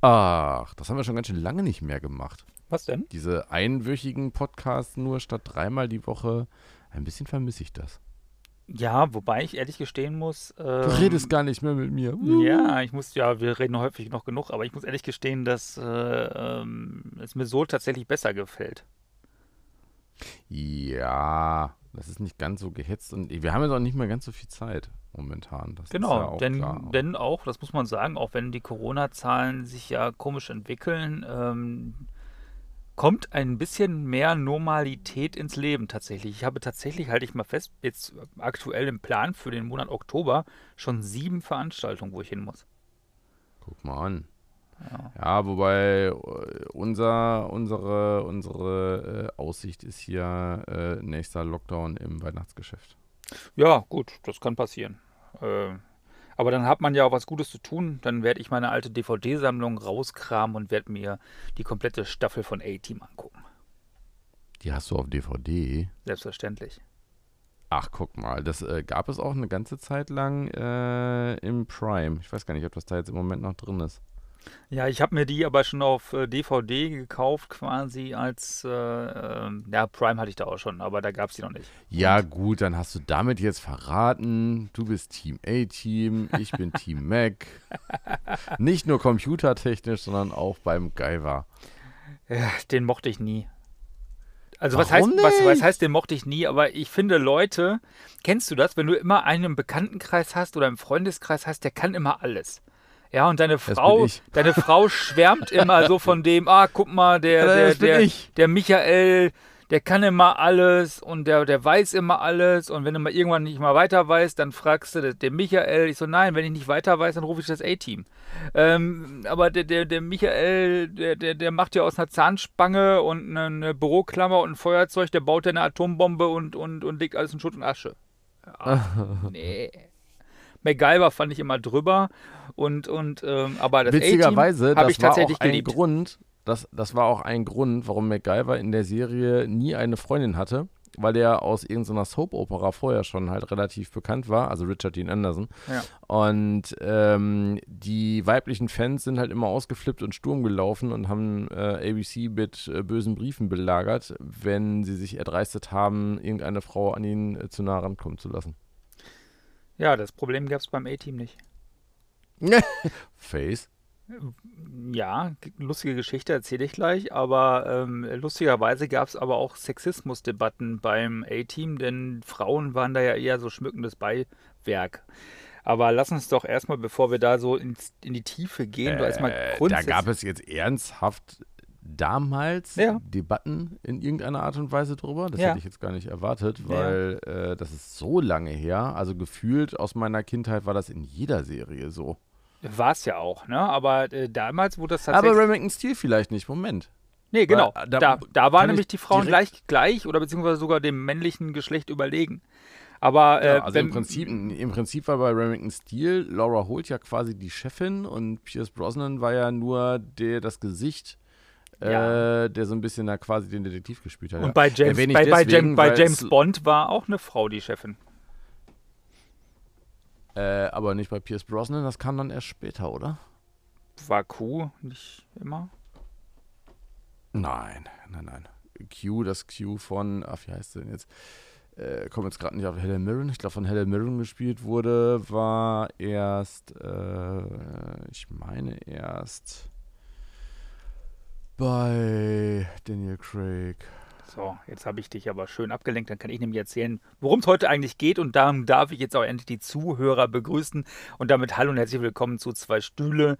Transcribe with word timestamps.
Ach, 0.00 0.74
das 0.74 0.88
haben 0.88 0.96
wir 0.96 1.04
schon 1.04 1.16
ganz 1.16 1.26
schön 1.26 1.42
lange 1.42 1.62
nicht 1.62 1.82
mehr 1.82 2.00
gemacht. 2.00 2.44
Was 2.68 2.84
denn? 2.84 3.06
Diese 3.10 3.50
einwöchigen 3.50 4.32
Podcasts 4.32 4.96
nur 4.96 5.20
statt 5.20 5.42
dreimal 5.44 5.88
die 5.88 6.06
Woche. 6.06 6.46
Ein 6.90 7.04
bisschen 7.04 7.26
vermisse 7.26 7.62
ich 7.62 7.72
das. 7.72 8.00
Ja, 8.68 9.12
wobei 9.14 9.42
ich 9.42 9.56
ehrlich 9.56 9.78
gestehen 9.78 10.18
muss. 10.18 10.52
Du 10.56 10.98
redest 11.00 11.30
gar 11.30 11.42
nicht 11.42 11.62
mehr 11.62 11.72
mit 11.74 11.90
mir. 11.90 12.10
Ähm, 12.12 12.40
Ja, 12.40 12.82
ich 12.82 12.92
muss, 12.92 13.14
ja, 13.14 13.40
wir 13.40 13.58
reden 13.58 13.78
häufig 13.78 14.10
noch 14.10 14.24
genug, 14.24 14.50
aber 14.50 14.66
ich 14.66 14.74
muss 14.74 14.84
ehrlich 14.84 15.02
gestehen, 15.02 15.46
dass 15.46 15.78
äh, 15.78 15.82
ähm, 15.82 17.12
es 17.22 17.34
mir 17.34 17.46
so 17.46 17.64
tatsächlich 17.64 18.06
besser 18.06 18.34
gefällt. 18.34 18.84
Ja, 20.48 21.74
das 21.94 22.08
ist 22.08 22.20
nicht 22.20 22.38
ganz 22.38 22.60
so 22.60 22.70
gehetzt 22.70 23.12
und 23.14 23.30
wir 23.30 23.52
haben 23.52 23.62
jetzt 23.62 23.72
auch 23.72 23.78
nicht 23.78 23.96
mehr 23.96 24.06
ganz 24.08 24.26
so 24.26 24.32
viel 24.32 24.48
Zeit 24.48 24.90
momentan. 25.18 25.74
Das 25.74 25.92
ist 25.92 25.92
ja 25.92 25.98
Genau, 25.98 26.22
auch 26.22 26.38
denn, 26.38 26.56
klar. 26.56 26.88
denn 26.92 27.16
auch, 27.16 27.44
das 27.44 27.60
muss 27.60 27.72
man 27.72 27.86
sagen, 27.86 28.16
auch 28.16 28.34
wenn 28.34 28.52
die 28.52 28.60
Corona-Zahlen 28.60 29.66
sich 29.66 29.90
ja 29.90 30.12
komisch 30.12 30.50
entwickeln, 30.50 31.26
ähm, 31.28 31.94
kommt 32.96 33.32
ein 33.32 33.58
bisschen 33.58 34.04
mehr 34.04 34.34
Normalität 34.34 35.36
ins 35.36 35.56
Leben 35.56 35.88
tatsächlich. 35.88 36.36
Ich 36.36 36.44
habe 36.44 36.60
tatsächlich, 36.60 37.08
halte 37.10 37.24
ich 37.24 37.34
mal 37.34 37.44
fest, 37.44 37.72
jetzt 37.82 38.14
aktuell 38.38 38.88
im 38.88 39.00
Plan 39.00 39.34
für 39.34 39.50
den 39.50 39.66
Monat 39.66 39.88
Oktober 39.88 40.44
schon 40.76 41.02
sieben 41.02 41.40
Veranstaltungen, 41.42 42.12
wo 42.12 42.20
ich 42.22 42.28
hin 42.28 42.40
muss. 42.42 42.66
Guck 43.60 43.84
mal 43.84 44.06
an. 44.06 44.24
Ja. 44.90 45.12
Ja, 45.16 45.46
wobei 45.46 46.06
äh, 46.06 46.10
unser, 46.72 47.50
unsere, 47.52 48.22
unsere 48.24 49.32
äh, 49.36 49.40
Aussicht 49.42 49.82
ist 49.84 49.98
hier 49.98 50.64
äh, 50.68 51.04
nächster 51.04 51.44
Lockdown 51.44 51.96
im 51.96 52.22
Weihnachtsgeschäft. 52.22 52.96
Ja, 53.56 53.84
gut, 53.88 54.12
das 54.22 54.40
kann 54.40 54.56
passieren. 54.56 54.98
Äh, 55.40 55.76
aber 56.36 56.52
dann 56.52 56.66
hat 56.66 56.80
man 56.80 56.94
ja 56.94 57.04
auch 57.04 57.12
was 57.12 57.26
Gutes 57.26 57.50
zu 57.50 57.58
tun. 57.58 57.98
Dann 58.02 58.22
werde 58.22 58.40
ich 58.40 58.50
meine 58.50 58.70
alte 58.70 58.90
DVD-Sammlung 58.90 59.76
rauskramen 59.76 60.56
und 60.56 60.70
werde 60.70 60.92
mir 60.92 61.18
die 61.58 61.64
komplette 61.64 62.04
Staffel 62.04 62.44
von 62.44 62.62
A-Team 62.62 63.02
angucken. 63.02 63.44
Die 64.62 64.72
hast 64.72 64.90
du 64.90 64.96
auf 64.96 65.08
DVD. 65.08 65.88
Selbstverständlich. 66.04 66.80
Ach, 67.70 67.88
guck 67.90 68.16
mal, 68.16 68.42
das 68.42 68.62
äh, 68.62 68.82
gab 68.82 69.08
es 69.08 69.18
auch 69.18 69.32
eine 69.32 69.48
ganze 69.48 69.78
Zeit 69.78 70.10
lang 70.10 70.48
äh, 70.48 71.34
im 71.38 71.66
Prime. 71.66 72.18
Ich 72.20 72.32
weiß 72.32 72.46
gar 72.46 72.54
nicht, 72.54 72.64
ob 72.64 72.72
das 72.72 72.86
da 72.86 72.96
jetzt 72.96 73.10
im 73.10 73.14
Moment 73.14 73.42
noch 73.42 73.54
drin 73.54 73.80
ist. 73.80 74.00
Ja, 74.70 74.86
ich 74.86 75.00
habe 75.00 75.14
mir 75.14 75.26
die 75.26 75.46
aber 75.46 75.64
schon 75.64 75.80
auf 75.82 76.12
äh, 76.12 76.26
DVD 76.26 76.90
gekauft, 76.90 77.48
quasi 77.48 78.14
als, 78.14 78.64
äh, 78.64 78.68
ähm, 78.68 79.64
ja, 79.72 79.86
Prime 79.86 80.20
hatte 80.20 80.28
ich 80.30 80.36
da 80.36 80.44
auch 80.44 80.58
schon, 80.58 80.80
aber 80.80 81.00
da 81.00 81.10
gab 81.10 81.30
es 81.30 81.36
die 81.36 81.42
noch 81.42 81.52
nicht. 81.52 81.70
Ja, 81.88 82.20
gut, 82.20 82.60
dann 82.60 82.76
hast 82.76 82.94
du 82.94 83.00
damit 83.06 83.40
jetzt 83.40 83.60
verraten, 83.60 84.70
du 84.74 84.84
bist 84.84 85.12
Team 85.12 85.38
A-Team, 85.46 86.28
ich 86.38 86.52
bin 86.52 86.72
Team 86.72 87.02
Mac. 87.08 87.46
Nicht 88.58 88.86
nur 88.86 89.00
computertechnisch, 89.00 90.02
sondern 90.02 90.32
auch 90.32 90.58
beim 90.58 90.94
Gaiva. 90.94 91.46
Ja, 92.28 92.50
den 92.70 92.84
mochte 92.84 93.08
ich 93.08 93.20
nie. 93.20 93.46
Also 94.58 94.76
was 94.76 94.90
Warum 94.90 95.12
heißt, 95.12 95.22
was, 95.22 95.44
was 95.44 95.62
heißt, 95.62 95.82
den 95.82 95.92
mochte 95.92 96.14
ich 96.14 96.26
nie, 96.26 96.46
aber 96.46 96.74
ich 96.74 96.90
finde 96.90 97.16
Leute, 97.18 97.80
kennst 98.24 98.50
du 98.50 98.56
das, 98.56 98.76
wenn 98.76 98.88
du 98.88 98.94
immer 98.94 99.24
einen 99.24 99.44
im 99.44 99.56
Bekanntenkreis 99.56 100.34
hast 100.34 100.56
oder 100.56 100.66
im 100.66 100.76
Freundeskreis 100.76 101.46
hast, 101.46 101.62
der 101.62 101.70
kann 101.70 101.94
immer 101.94 102.22
alles. 102.22 102.60
Ja, 103.12 103.28
und 103.28 103.40
deine 103.40 103.58
Frau, 103.58 104.06
deine 104.32 104.52
Frau 104.54 104.88
schwärmt 104.88 105.50
immer 105.50 105.86
so 105.86 105.98
von 105.98 106.22
dem, 106.22 106.48
ah, 106.48 106.66
guck 106.66 106.92
mal, 106.92 107.20
der, 107.20 107.46
der, 107.46 107.74
der, 107.74 108.10
der 108.36 108.48
Michael, 108.48 109.32
der 109.70 109.80
kann 109.80 110.02
immer 110.02 110.38
alles 110.38 111.00
und 111.00 111.26
der, 111.26 111.44
der 111.44 111.62
weiß 111.62 111.94
immer 111.94 112.20
alles 112.22 112.70
und 112.70 112.84
wenn 112.84 112.94
du 112.94 113.00
mal 113.00 113.12
irgendwann 113.12 113.42
nicht 113.42 113.58
mal 113.58 113.74
weiter 113.74 114.08
weißt, 114.08 114.38
dann 114.38 114.52
fragst 114.52 114.94
du 114.94 115.14
den 115.14 115.36
Michael. 115.36 115.88
Ich 115.88 115.98
so, 115.98 116.06
nein, 116.06 116.34
wenn 116.34 116.44
ich 116.44 116.50
nicht 116.50 116.68
weiter 116.68 116.98
weiß, 116.98 117.16
dann 117.16 117.24
rufe 117.24 117.40
ich 117.40 117.46
das 117.46 117.62
A-Team. 117.62 118.06
Ähm, 118.54 119.22
aber 119.28 119.50
der, 119.50 119.64
der, 119.64 119.84
der 119.84 120.00
Michael, 120.00 120.88
der, 120.88 121.16
der, 121.16 121.34
der 121.34 121.50
macht 121.50 121.76
ja 121.76 121.82
aus 121.82 121.98
einer 121.98 122.08
Zahnspange 122.08 123.02
und 123.02 123.30
eine, 123.30 123.46
eine 123.46 123.74
Büroklammer 123.74 124.40
und 124.40 124.52
ein 124.52 124.56
Feuerzeug, 124.56 125.10
der 125.10 125.20
baut 125.20 125.46
ja 125.46 125.50
eine 125.50 125.62
Atombombe 125.62 126.28
und, 126.28 126.56
und, 126.56 126.84
und 126.84 127.00
legt 127.00 127.16
alles 127.16 127.32
in 127.32 127.40
Schutt 127.40 127.54
und 127.54 127.62
Asche. 127.62 127.94
Ah, 128.58 128.80
nee. 129.30 129.70
MacGyver 130.68 131.10
fand 131.10 131.32
ich 131.32 131.38
immer 131.38 131.58
drüber 131.58 132.08
und, 132.54 132.88
und 132.88 133.22
ähm, 133.24 133.56
aber 133.60 133.84
das 133.84 133.94
Witzigerweise, 133.94 134.70
habe 134.70 134.82
das 134.82 134.90
ich 134.90 135.02
war 135.02 135.08
tatsächlich 135.10 135.36
auch 135.36 135.40
ein 135.40 135.50
geliebt. 135.50 135.68
Grund, 135.68 136.18
das, 136.44 136.68
das 136.72 136.94
war 136.94 137.04
auch 137.04 137.22
ein 137.22 137.44
Grund, 137.44 137.88
warum 137.88 138.08
MacGyver 138.08 138.58
in 138.58 138.72
der 138.72 138.84
Serie 138.84 139.46
nie 139.48 139.74
eine 139.74 139.96
Freundin 139.96 140.36
hatte, 140.36 140.68
weil 140.96 141.16
er 141.16 141.42
aus 141.42 141.62
irgendeiner 141.62 142.04
Soap-Opera 142.04 142.72
vorher 142.72 143.04
schon 143.04 143.30
halt 143.30 143.50
relativ 143.50 143.90
bekannt 143.92 144.28
war, 144.28 144.50
also 144.50 144.64
Richard 144.64 144.96
Dean 144.96 145.10
Anderson. 145.10 145.48
Ja. 145.68 145.84
Und 146.06 146.74
ähm, 146.80 147.60
die 147.66 148.26
weiblichen 148.26 148.68
Fans 148.68 149.04
sind 149.04 149.18
halt 149.18 149.30
immer 149.30 149.46
ausgeflippt 149.46 150.02
und 150.02 150.14
Sturm 150.14 150.42
gelaufen 150.42 150.90
und 150.90 151.08
haben 151.08 151.48
äh, 151.50 151.90
ABC 151.90 152.28
mit 152.28 152.68
äh, 152.74 152.82
bösen 152.82 153.14
Briefen 153.14 153.48
belagert, 153.48 154.14
wenn 154.18 154.84
sie 154.84 154.96
sich 154.96 155.18
erdreistet 155.18 155.70
haben, 155.70 156.18
irgendeine 156.20 156.60
Frau 156.60 156.92
an 156.92 157.04
ihn 157.04 157.36
äh, 157.36 157.48
zu 157.48 157.62
nah 157.62 157.78
rankommen 157.78 158.18
zu 158.18 158.28
lassen. 158.28 158.56
Ja, 159.78 159.96
das 159.96 160.12
Problem 160.12 160.48
gab 160.48 160.60
es 160.60 160.66
beim 160.68 160.86
A-Team 160.86 161.16
nicht. 161.16 161.38
Face. 163.16 163.68
Ja, 164.92 165.32
lustige 165.58 165.94
Geschichte 165.94 166.32
erzähle 166.32 166.64
ich 166.64 166.72
gleich, 166.72 167.12
aber 167.12 167.66
ähm, 167.68 168.04
lustigerweise 168.04 168.88
gab 168.88 169.06
es 169.08 169.16
aber 169.16 169.36
auch 169.36 169.56
Sexismusdebatten 169.56 170.80
beim 170.80 171.24
A-Team, 171.28 171.78
denn 171.78 172.22
Frauen 172.24 172.74
waren 172.74 172.94
da 172.94 173.00
ja 173.02 173.14
eher 173.14 173.38
so 173.38 173.50
schmückendes 173.50 173.96
Beiwerk. 173.96 175.04
Aber 175.62 175.92
lass 175.92 176.10
uns 176.10 176.28
doch 176.28 176.46
erstmal, 176.46 176.78
bevor 176.78 177.10
wir 177.10 177.18
da 177.18 177.38
so 177.38 177.56
ins, 177.56 177.92
in 178.02 178.14
die 178.14 178.22
Tiefe 178.22 178.66
gehen, 178.66 178.96
du 178.96 179.04
erstmal 179.04 179.32
Äh, 179.32 179.50
da 179.52 179.56
grundsätzlich. 179.58 179.86
gab 179.88 180.06
es 180.06 180.22
jetzt 180.22 180.48
ernsthaft 180.48 181.44
damals 181.96 182.76
Ja. 182.76 182.98
Debatten 183.02 183.78
in 183.82 184.00
irgendeiner 184.02 184.42
Art 184.42 184.56
und 184.56 184.72
Weise 184.72 184.96
drüber. 184.96 185.28
Das 185.30 185.40
Ja. 185.40 185.48
hätte 185.48 185.58
ich 185.58 185.64
jetzt 185.64 185.80
gar 185.80 185.92
nicht 185.92 186.06
erwartet, 186.08 186.60
Ja. 186.60 186.68
weil 186.68 187.18
äh, 187.26 187.56
das 187.56 187.72
ist 187.72 187.96
so 187.98 188.20
lange 188.20 188.50
her. 188.50 188.94
Also 188.96 189.14
gefühlt 189.14 189.78
aus 189.78 189.94
meiner 189.94 190.22
Kindheit 190.22 190.66
war 190.66 190.74
das 190.74 190.88
in 190.90 191.04
jeder 191.04 191.44
Serie 191.44 191.90
so. 191.90 192.16
War 192.62 192.90
es 192.92 193.04
ja 193.04 193.16
auch, 193.18 193.46
ne? 193.46 193.58
Aber 193.58 194.12
äh, 194.12 194.28
damals 194.28 194.78
wurde 194.78 194.94
das 194.96 195.08
Aber 195.08 195.18
tatsächlich. 195.28 195.38
Remington 195.42 195.70
Steel 195.70 195.94
vielleicht 195.94 196.30
nicht. 196.32 196.48
Moment. 196.48 196.90
nee, 197.30 197.46
genau. 197.46 197.72
weil, 197.74 197.84
äh, 197.86 197.90
Da, 197.90 197.98
da 197.98 198.18
da, 198.32 198.52
waren 198.52 198.66
nämlich 198.68 198.88
die 198.88 198.98
Frauen 198.98 199.26
gleich, 199.26 199.50
gleich 199.66 200.06
oder 200.06 200.18
beziehungsweise 200.18 200.56
sogar 200.58 200.80
dem 200.80 201.04
männlichen 201.04 201.52
Geschlecht 201.52 201.88
überlegen. 201.90 202.40
Aber 203.00 203.42
äh, 203.42 203.46
Ja, 203.58 203.62
also 203.62 203.74
wenn, 203.74 203.86
im, 203.86 203.92
Prinzip, 203.92 204.26
im 204.28 204.70
Prinzip 204.72 205.06
war 205.06 205.18
bei 205.18 205.30
Remington 205.30 205.70
Steel 205.70 206.26
Laura 206.28 206.66
Holt 206.66 206.88
ja 206.88 206.98
quasi 206.98 207.38
die 207.38 207.50
Chefin 207.50 208.04
und 208.06 208.42
Pierce 208.42 208.70
Brosnan 208.70 209.20
war 209.20 209.32
ja 209.34 209.52
nur 209.52 210.00
der, 210.00 210.40
das 210.40 210.58
Gesicht, 210.58 211.16
Ja. 211.80 212.44
äh, 212.44 212.50
der 212.50 212.66
so 212.66 212.74
ein 212.74 212.80
bisschen 212.80 213.06
da 213.06 213.18
quasi 213.18 213.48
den 213.48 213.62
Detektiv 213.64 214.02
gespielt 214.02 214.32
hat. 214.32 214.40
Und 214.40 214.46
ja. 214.48 214.52
bei 214.52 214.68
James, 214.68 214.96
bei, 214.96 215.06
bei, 215.06 215.24
deswegen, 215.24 215.50
James, 215.50 215.76
bei 215.76 215.94
James 215.94 216.22
es- 216.22 216.28
Bond 216.28 216.64
war 216.64 216.88
auch 216.88 217.06
eine 217.06 217.18
Frau 217.18 217.48
die 217.48 217.60
Chefin. 217.60 217.96
Äh, 220.34 220.66
aber 220.66 220.94
nicht 220.94 221.10
bei 221.10 221.20
Pierce 221.20 221.44
Brosnan, 221.44 221.84
das 221.84 221.98
kam 221.98 222.16
dann 222.16 222.30
erst 222.30 222.46
später, 222.46 222.92
oder? 222.92 223.18
War 224.06 224.24
Q 224.24 224.70
nicht 224.82 225.26
immer? 225.40 225.68
Nein, 227.32 227.88
nein, 228.08 228.24
nein. 228.24 228.48
Q, 229.00 229.24
das 229.24 229.46
Q 229.46 229.76
von, 229.78 230.24
ach, 230.26 230.38
wie 230.46 230.52
heißt 230.52 230.76
der 230.76 230.82
denn 230.82 230.92
jetzt? 230.92 231.08
Äh, 231.76 232.08
komme 232.08 232.28
jetzt 232.28 232.38
gerade 232.38 232.56
nicht 232.56 232.66
auf 232.66 232.76
Helen 232.76 233.04
Mirren. 233.04 233.28
Ich 233.28 233.38
glaube, 233.38 233.52
von 233.52 233.64
Helen 233.64 233.88
Mirren 233.88 234.18
gespielt 234.18 234.62
wurde, 234.62 235.20
war 235.28 235.88
erst, 235.98 236.74
äh, 236.80 237.42
ich 238.10 238.28
meine 238.30 238.78
erst 238.86 239.70
bei 241.58 242.66
Daniel 242.84 243.18
Craig. 243.18 243.76
So, 244.34 244.56
jetzt 244.66 244.86
habe 244.86 245.00
ich 245.00 245.10
dich 245.10 245.28
aber 245.28 245.48
schön 245.48 245.72
abgelenkt. 245.72 246.08
Dann 246.08 246.18
kann 246.18 246.30
ich 246.30 246.38
nämlich 246.38 246.58
erzählen, 246.58 247.00
worum 247.20 247.40
es 247.40 247.46
heute 247.46 247.68
eigentlich 247.68 247.98
geht. 247.98 248.18
Und 248.18 248.36
darum 248.36 248.64
darf 248.64 248.92
ich 248.92 249.00
jetzt 249.00 249.16
auch 249.16 249.24
endlich 249.24 249.46
die 249.46 249.58
Zuhörer 249.58 250.28
begrüßen. 250.28 250.84
Und 251.18 251.30
damit 251.30 251.56
hallo 251.56 251.70
und 251.70 251.76
herzlich 251.76 252.00
willkommen 252.00 252.38
zu 252.38 252.52
Zwei 252.52 252.80
Stühle. 252.80 253.38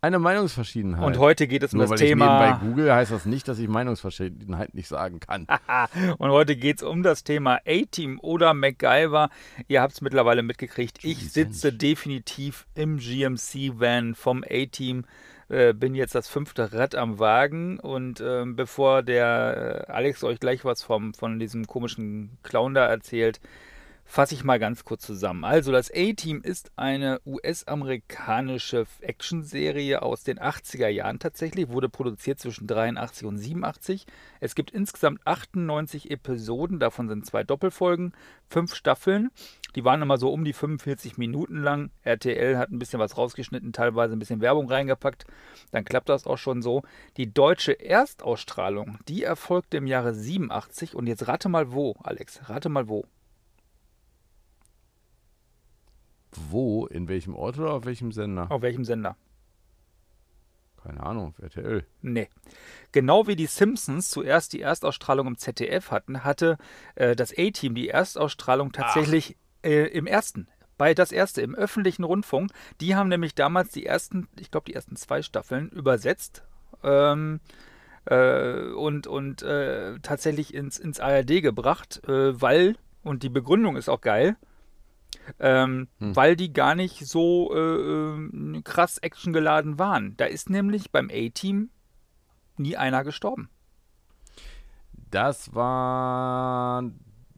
Eine 0.00 0.18
Meinungsverschiedenheit. 0.18 1.04
Und 1.04 1.18
heute 1.18 1.46
geht 1.46 1.62
es 1.62 1.74
um 1.74 1.78
Nur 1.78 1.84
das 1.84 1.90
weil 1.90 2.02
ich 2.02 2.10
nebenbei 2.10 2.52
Thema. 2.52 2.58
google, 2.60 2.94
heißt 2.94 3.10
das 3.10 3.26
nicht, 3.26 3.48
dass 3.48 3.58
ich 3.58 3.68
Meinungsverschiedenheit 3.68 4.72
nicht 4.72 4.88
sagen 4.88 5.20
kann. 5.20 5.46
Und 6.18 6.30
heute 6.30 6.56
geht 6.56 6.78
es 6.78 6.82
um 6.82 7.02
das 7.02 7.24
Thema 7.24 7.60
A-Team 7.66 8.18
oder 8.20 8.54
MacGyver. 8.54 9.30
Ihr 9.68 9.82
habt 9.82 9.94
es 9.94 10.00
mittlerweile 10.00 10.42
mitgekriegt. 10.42 11.04
Ich 11.04 11.32
sitze 11.32 11.72
definitiv 11.72 12.66
im 12.74 12.98
GMC-Van 12.98 14.14
vom 14.14 14.44
A-Team. 14.48 15.04
Äh, 15.48 15.74
bin 15.74 15.94
jetzt 15.94 16.14
das 16.14 16.28
fünfte 16.28 16.72
Rad 16.72 16.94
am 16.94 17.18
Wagen. 17.18 17.78
Und 17.78 18.20
ähm, 18.20 18.56
bevor 18.56 19.02
der 19.02 19.86
äh, 19.88 19.92
Alex 19.92 20.24
euch 20.24 20.40
gleich 20.40 20.64
was 20.64 20.82
vom, 20.82 21.14
von 21.14 21.38
diesem 21.38 21.66
komischen 21.66 22.38
Clown 22.42 22.74
da 22.74 22.86
erzählt, 22.86 23.40
fasse 24.06 24.34
ich 24.34 24.44
mal 24.44 24.58
ganz 24.58 24.84
kurz 24.84 25.02
zusammen. 25.02 25.44
Also 25.44 25.72
das 25.72 25.90
A-Team 25.92 26.40
ist 26.42 26.70
eine 26.76 27.20
US-amerikanische 27.26 28.86
Actionserie 29.00 30.00
aus 30.00 30.22
den 30.22 30.38
80er 30.38 30.88
Jahren 30.88 31.18
tatsächlich, 31.18 31.68
wurde 31.68 31.88
produziert 31.88 32.38
zwischen 32.38 32.66
83 32.66 33.26
und 33.26 33.38
87. 33.38 34.06
Es 34.40 34.54
gibt 34.54 34.70
insgesamt 34.70 35.20
98 35.26 36.10
Episoden, 36.10 36.78
davon 36.78 37.08
sind 37.08 37.26
zwei 37.26 37.42
Doppelfolgen, 37.42 38.12
fünf 38.48 38.74
Staffeln. 38.74 39.30
Die 39.76 39.84
waren 39.84 40.00
immer 40.00 40.16
so 40.16 40.32
um 40.32 40.42
die 40.42 40.54
45 40.54 41.18
Minuten 41.18 41.58
lang. 41.58 41.90
RTL 42.02 42.56
hat 42.56 42.70
ein 42.70 42.78
bisschen 42.78 42.98
was 42.98 43.18
rausgeschnitten, 43.18 43.74
teilweise 43.74 44.14
ein 44.14 44.18
bisschen 44.18 44.40
Werbung 44.40 44.70
reingepackt. 44.70 45.26
Dann 45.70 45.84
klappt 45.84 46.08
das 46.08 46.26
auch 46.26 46.38
schon 46.38 46.62
so. 46.62 46.82
Die 47.18 47.32
deutsche 47.32 47.78
Erstausstrahlung, 47.78 48.98
die 49.06 49.22
erfolgte 49.22 49.76
im 49.76 49.86
Jahre 49.86 50.14
87 50.14 50.94
und 50.94 51.06
jetzt 51.06 51.28
rate 51.28 51.50
mal 51.50 51.72
wo, 51.72 51.94
Alex, 52.02 52.48
rate 52.48 52.70
mal 52.70 52.88
wo. 52.88 53.04
Wo? 56.32 56.86
In 56.86 57.08
welchem 57.08 57.34
Ort 57.34 57.58
oder 57.58 57.74
auf 57.74 57.84
welchem 57.84 58.12
Sender? 58.12 58.50
Auf 58.50 58.62
welchem 58.62 58.84
Sender? 58.84 59.16
Keine 60.82 61.02
Ahnung, 61.02 61.34
RTL. 61.38 61.84
Nee. 62.00 62.28
Genau 62.92 63.26
wie 63.26 63.36
die 63.36 63.46
Simpsons 63.46 64.08
zuerst 64.08 64.54
die 64.54 64.60
Erstausstrahlung 64.62 65.26
im 65.26 65.36
ZDF 65.36 65.90
hatten, 65.90 66.24
hatte 66.24 66.56
äh, 66.94 67.14
das 67.14 67.32
A-Team 67.36 67.74
die 67.74 67.88
Erstausstrahlung 67.88 68.72
tatsächlich 68.72 69.36
äh, 69.66 69.86
im 69.86 70.06
ersten. 70.06 70.46
Bei 70.78 70.94
das 70.94 71.10
erste, 71.10 71.40
im 71.42 71.54
öffentlichen 71.54 72.04
Rundfunk. 72.04 72.52
Die 72.80 72.94
haben 72.94 73.08
nämlich 73.08 73.34
damals 73.34 73.70
die 73.70 73.86
ersten, 73.86 74.28
ich 74.38 74.50
glaube, 74.50 74.66
die 74.66 74.74
ersten 74.74 74.96
zwei 74.96 75.22
Staffeln 75.22 75.70
übersetzt. 75.70 76.44
Ähm, 76.82 77.40
äh, 78.04 78.72
und 78.72 79.06
und 79.06 79.42
äh, 79.42 79.98
tatsächlich 80.00 80.54
ins, 80.54 80.78
ins 80.78 81.00
ARD 81.00 81.42
gebracht, 81.42 82.06
äh, 82.06 82.40
weil, 82.40 82.76
und 83.02 83.22
die 83.22 83.28
Begründung 83.28 83.76
ist 83.76 83.88
auch 83.88 84.00
geil, 84.00 84.36
ähm, 85.40 85.88
hm. 85.98 86.14
weil 86.14 86.36
die 86.36 86.52
gar 86.52 86.74
nicht 86.74 87.06
so 87.06 87.52
äh, 87.54 88.58
äh, 88.58 88.62
krass 88.62 88.98
actiongeladen 88.98 89.78
waren. 89.78 90.16
Da 90.18 90.26
ist 90.26 90.50
nämlich 90.50 90.92
beim 90.92 91.10
A-Team 91.10 91.70
nie 92.58 92.76
einer 92.76 93.02
gestorben. 93.02 93.48
Das 95.10 95.54
war 95.54 96.84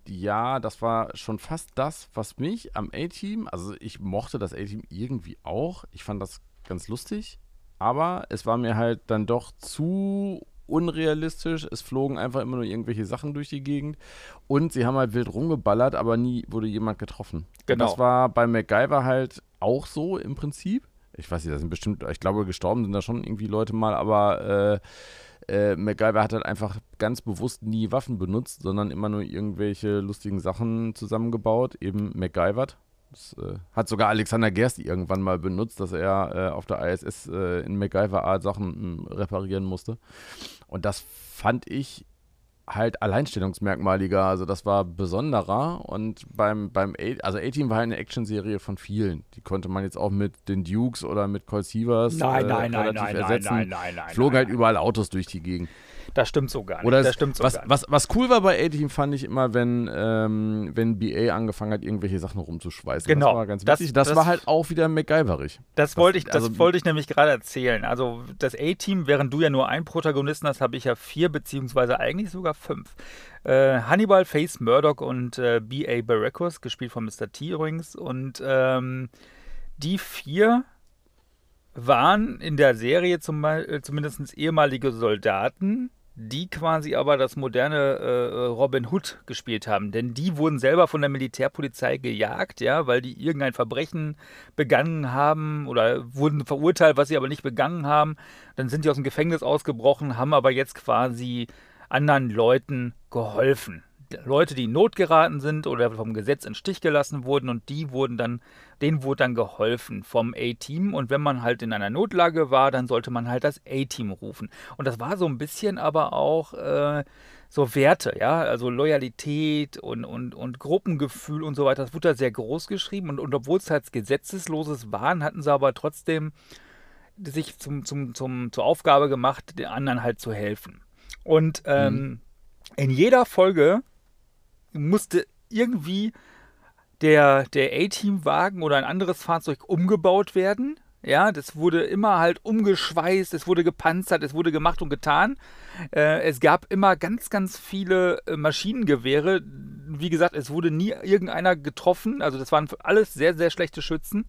ja, 0.08 0.60
das 0.60 0.82
war 0.82 1.14
schon 1.16 1.38
fast 1.38 1.70
das, 1.74 2.08
was 2.14 2.38
mich 2.38 2.76
am 2.76 2.90
A-Team, 2.92 3.48
also 3.50 3.74
ich 3.80 4.00
mochte 4.00 4.38
das 4.38 4.52
A-Team 4.52 4.82
irgendwie 4.88 5.38
auch. 5.42 5.84
Ich 5.92 6.04
fand 6.04 6.20
das 6.22 6.40
ganz 6.64 6.88
lustig, 6.88 7.38
aber 7.78 8.26
es 8.28 8.46
war 8.46 8.56
mir 8.56 8.76
halt 8.76 9.00
dann 9.06 9.26
doch 9.26 9.52
zu 9.58 10.46
unrealistisch. 10.66 11.66
Es 11.70 11.80
flogen 11.80 12.18
einfach 12.18 12.40
immer 12.40 12.56
nur 12.56 12.64
irgendwelche 12.64 13.06
Sachen 13.06 13.34
durch 13.34 13.48
die 13.48 13.62
Gegend. 13.62 13.96
Und 14.46 14.72
sie 14.72 14.86
haben 14.86 14.96
halt 14.96 15.14
wild 15.14 15.32
rumgeballert, 15.32 15.94
aber 15.94 16.16
nie 16.16 16.44
wurde 16.48 16.66
jemand 16.66 16.98
getroffen. 16.98 17.46
Genau. 17.66 17.84
Und 17.84 17.90
das 17.90 17.98
war 17.98 18.28
bei 18.28 18.46
MacGyver 18.46 19.04
halt 19.04 19.42
auch 19.60 19.86
so 19.86 20.18
im 20.18 20.34
Prinzip. 20.34 20.86
Ich 21.16 21.30
weiß 21.30 21.44
nicht, 21.44 21.54
da 21.54 21.58
sind 21.58 21.70
bestimmt, 21.70 22.04
ich 22.08 22.20
glaube, 22.20 22.44
gestorben 22.44 22.84
sind 22.84 22.92
da 22.92 23.02
schon 23.02 23.24
irgendwie 23.24 23.46
Leute 23.46 23.74
mal, 23.74 23.94
aber 23.94 24.74
äh, 24.74 24.80
äh, 25.48 25.76
MacGyver 25.76 26.22
hat 26.22 26.32
halt 26.32 26.46
einfach 26.46 26.78
ganz 26.98 27.20
bewusst 27.20 27.62
nie 27.62 27.90
Waffen 27.90 28.18
benutzt, 28.18 28.62
sondern 28.62 28.90
immer 28.90 29.08
nur 29.08 29.22
irgendwelche 29.22 30.00
lustigen 30.00 30.40
Sachen 30.40 30.94
zusammengebaut, 30.94 31.76
eben 31.80 32.12
MacGyvert. 32.14 32.76
Das 33.10 33.34
äh, 33.38 33.54
hat 33.72 33.88
sogar 33.88 34.08
Alexander 34.08 34.50
Gerst 34.50 34.78
irgendwann 34.78 35.22
mal 35.22 35.38
benutzt, 35.38 35.80
dass 35.80 35.92
er 35.92 36.34
äh, 36.34 36.48
auf 36.50 36.66
der 36.66 36.86
ISS 36.92 37.28
äh, 37.28 37.60
in 37.60 37.76
MacGyver-Art 37.78 38.42
Sachen 38.42 39.06
mh, 39.06 39.14
reparieren 39.14 39.64
musste. 39.64 39.96
Und 40.66 40.84
das 40.84 41.02
fand 41.32 41.70
ich 41.70 42.04
halt 42.68 43.02
alleinstellungsmerkmaliger. 43.02 44.24
Also 44.24 44.44
das 44.44 44.64
war 44.64 44.84
besonderer. 44.84 45.88
Und 45.88 46.22
beim, 46.34 46.70
beim 46.70 46.94
A 46.98 47.24
also 47.24 47.38
A-Team 47.38 47.70
war 47.70 47.78
halt 47.78 47.84
eine 47.84 47.96
Actionserie 47.96 48.58
von 48.58 48.76
vielen. 48.76 49.24
Die 49.34 49.40
konnte 49.40 49.68
man 49.68 49.84
jetzt 49.84 49.96
auch 49.96 50.10
mit 50.10 50.48
den 50.48 50.64
Dukes 50.64 51.04
oder 51.04 51.28
mit 51.28 51.46
Colt 51.46 51.66
Sievers 51.66 52.16
nein, 52.16 52.46
nein, 52.46 52.72
äh, 52.72 52.76
nein, 52.76 52.94
nein, 52.94 53.16
ersetzen. 53.16 53.54
Nein, 53.54 53.68
nein, 53.68 53.80
nein, 53.80 53.94
nein, 53.96 54.14
Flogen 54.14 54.36
halt 54.36 54.48
überall 54.48 54.76
Autos 54.76 55.08
durch 55.08 55.26
die 55.26 55.40
Gegend. 55.40 55.68
Das 56.14 56.28
stimmt 56.28 56.50
so 56.50 56.64
gar 56.64 56.78
nicht. 56.78 56.86
Oder 56.86 57.02
das 57.02 57.14
stimmt 57.14 57.36
so 57.36 57.44
was, 57.44 57.54
gar 57.54 57.62
nicht. 57.62 57.70
Was, 57.70 57.84
was 57.88 58.08
cool 58.14 58.28
war 58.28 58.40
bei 58.40 58.64
A-Team, 58.64 58.90
fand 58.90 59.14
ich 59.14 59.24
immer, 59.24 59.54
wenn, 59.54 59.90
ähm, 59.92 60.72
wenn 60.74 60.98
BA 60.98 61.34
angefangen 61.34 61.72
hat, 61.72 61.82
irgendwelche 61.82 62.18
Sachen 62.18 62.40
rumzuschweißen. 62.40 63.08
Genau. 63.08 63.26
Das 63.26 63.34
war 63.34 63.46
ganz 63.46 63.66
wichtig. 63.66 63.92
Das, 63.92 64.08
das, 64.08 64.08
das 64.08 64.16
war 64.16 64.26
halt 64.26 64.46
auch 64.46 64.70
wieder 64.70 64.88
MacGyverig. 64.88 65.60
Das, 65.74 65.90
das 65.90 65.96
wollte 65.96 66.18
ich, 66.18 66.32
also, 66.32 66.58
wollte 66.58 66.78
ich 66.78 66.84
nämlich 66.84 67.06
gerade 67.06 67.30
erzählen. 67.30 67.84
Also 67.84 68.24
das 68.38 68.54
A-Team, 68.54 69.06
während 69.06 69.32
du 69.32 69.40
ja 69.40 69.50
nur 69.50 69.68
einen 69.68 69.84
Protagonisten 69.84 70.48
hast, 70.48 70.60
habe 70.60 70.76
ich 70.76 70.84
ja 70.84 70.94
vier, 70.94 71.28
beziehungsweise 71.28 72.00
eigentlich 72.00 72.30
sogar 72.30 72.54
fünf. 72.54 72.94
Äh, 73.44 73.80
Hannibal, 73.82 74.24
Face, 74.24 74.60
Murdoch 74.60 75.00
und 75.00 75.38
äh, 75.38 75.60
B.A. 75.60 76.02
Baracus, 76.02 76.60
gespielt 76.60 76.92
von 76.92 77.04
Mr. 77.04 77.30
T 77.30 77.48
übrigens. 77.50 77.94
Und 77.94 78.42
ähm, 78.44 79.08
die 79.76 79.98
vier 79.98 80.64
waren 81.74 82.40
in 82.40 82.56
der 82.56 82.74
Serie 82.74 83.20
zum, 83.20 83.44
äh, 83.44 83.80
zumindest 83.82 84.36
ehemalige 84.36 84.92
Soldaten, 84.92 85.90
die 86.20 86.50
quasi 86.50 86.96
aber 86.96 87.16
das 87.16 87.36
moderne 87.36 87.76
äh, 87.76 88.46
Robin 88.46 88.86
Hood 88.90 89.18
gespielt 89.26 89.68
haben. 89.68 89.92
Denn 89.92 90.14
die 90.14 90.36
wurden 90.36 90.58
selber 90.58 90.88
von 90.88 91.00
der 91.00 91.08
Militärpolizei 91.08 91.96
gejagt, 91.96 92.60
ja, 92.60 92.88
weil 92.88 93.00
die 93.00 93.24
irgendein 93.24 93.52
Verbrechen 93.52 94.16
begangen 94.56 95.12
haben 95.12 95.68
oder 95.68 96.12
wurden 96.12 96.44
verurteilt, 96.44 96.96
was 96.96 97.06
sie 97.06 97.16
aber 97.16 97.28
nicht 97.28 97.44
begangen 97.44 97.86
haben. 97.86 98.16
Dann 98.56 98.68
sind 98.68 98.84
die 98.84 98.90
aus 98.90 98.96
dem 98.96 99.04
Gefängnis 99.04 99.44
ausgebrochen, 99.44 100.18
haben 100.18 100.34
aber 100.34 100.50
jetzt 100.50 100.74
quasi 100.74 101.46
anderen 101.88 102.30
Leuten 102.30 102.94
geholfen. 103.10 103.84
Leute, 104.24 104.54
die 104.54 104.64
in 104.64 104.72
Not 104.72 104.96
geraten 104.96 105.40
sind 105.40 105.66
oder 105.66 105.90
vom 105.90 106.14
Gesetz 106.14 106.44
in 106.44 106.54
Stich 106.54 106.80
gelassen 106.80 107.24
wurden 107.24 107.48
und 107.48 107.68
die 107.68 107.90
wurden 107.90 108.16
dann, 108.16 108.40
denen 108.80 109.02
wurde 109.02 109.24
dann 109.24 109.34
geholfen 109.34 110.02
vom 110.02 110.34
A-Team 110.36 110.94
und 110.94 111.10
wenn 111.10 111.20
man 111.20 111.42
halt 111.42 111.62
in 111.62 111.72
einer 111.72 111.90
Notlage 111.90 112.50
war, 112.50 112.70
dann 112.70 112.86
sollte 112.86 113.10
man 113.10 113.28
halt 113.28 113.44
das 113.44 113.60
A-Team 113.66 114.10
rufen. 114.10 114.50
Und 114.76 114.86
das 114.86 114.98
war 114.98 115.16
so 115.16 115.26
ein 115.26 115.38
bisschen 115.38 115.78
aber 115.78 116.12
auch 116.12 116.54
äh, 116.54 117.04
so 117.48 117.74
Werte, 117.74 118.16
ja, 118.18 118.40
also 118.40 118.70
Loyalität 118.70 119.78
und, 119.78 120.04
und, 120.04 120.34
und 120.34 120.58
Gruppengefühl 120.58 121.42
und 121.42 121.54
so 121.54 121.64
weiter, 121.64 121.84
das 121.84 121.94
wurde 121.94 122.08
da 122.08 122.14
sehr 122.14 122.30
groß 122.30 122.66
geschrieben 122.66 123.08
und, 123.10 123.20
und 123.20 123.34
obwohl 123.34 123.58
es 123.58 123.70
halt 123.70 123.92
gesetzesloses 123.92 124.92
waren, 124.92 125.24
hatten 125.24 125.42
sie 125.42 125.52
aber 125.52 125.72
trotzdem 125.74 126.32
sich 127.22 127.58
zum, 127.58 127.84
zum, 127.84 128.14
zum, 128.14 128.52
zur 128.52 128.64
Aufgabe 128.64 129.08
gemacht, 129.08 129.58
den 129.58 129.66
anderen 129.66 130.02
halt 130.02 130.20
zu 130.20 130.32
helfen. 130.32 130.82
Und 131.24 131.62
ähm, 131.64 131.94
mhm. 131.94 132.20
in 132.76 132.90
jeder 132.90 133.26
Folge 133.26 133.82
musste 134.72 135.26
irgendwie 135.48 136.12
der, 137.00 137.44
der 137.44 137.70
A-Team-Wagen 137.72 138.62
oder 138.62 138.76
ein 138.76 138.84
anderes 138.84 139.22
Fahrzeug 139.22 139.68
umgebaut 139.68 140.34
werden. 140.34 140.78
Ja, 141.02 141.30
das 141.30 141.54
wurde 141.54 141.84
immer 141.84 142.18
halt 142.18 142.40
umgeschweißt, 142.44 143.32
es 143.32 143.46
wurde 143.46 143.62
gepanzert, 143.62 144.24
es 144.24 144.34
wurde 144.34 144.50
gemacht 144.50 144.82
und 144.82 144.88
getan. 144.88 145.36
Äh, 145.94 146.22
es 146.22 146.40
gab 146.40 146.66
immer 146.70 146.96
ganz, 146.96 147.30
ganz 147.30 147.56
viele 147.56 148.20
äh, 148.26 148.36
Maschinengewehre. 148.36 149.42
Wie 149.86 150.10
gesagt, 150.10 150.34
es 150.34 150.50
wurde 150.50 150.72
nie 150.72 150.92
irgendeiner 151.02 151.54
getroffen. 151.54 152.20
Also 152.20 152.36
das 152.36 152.50
waren 152.50 152.68
alles 152.80 153.14
sehr, 153.14 153.36
sehr 153.36 153.50
schlechte 153.50 153.80
Schützen. 153.80 154.26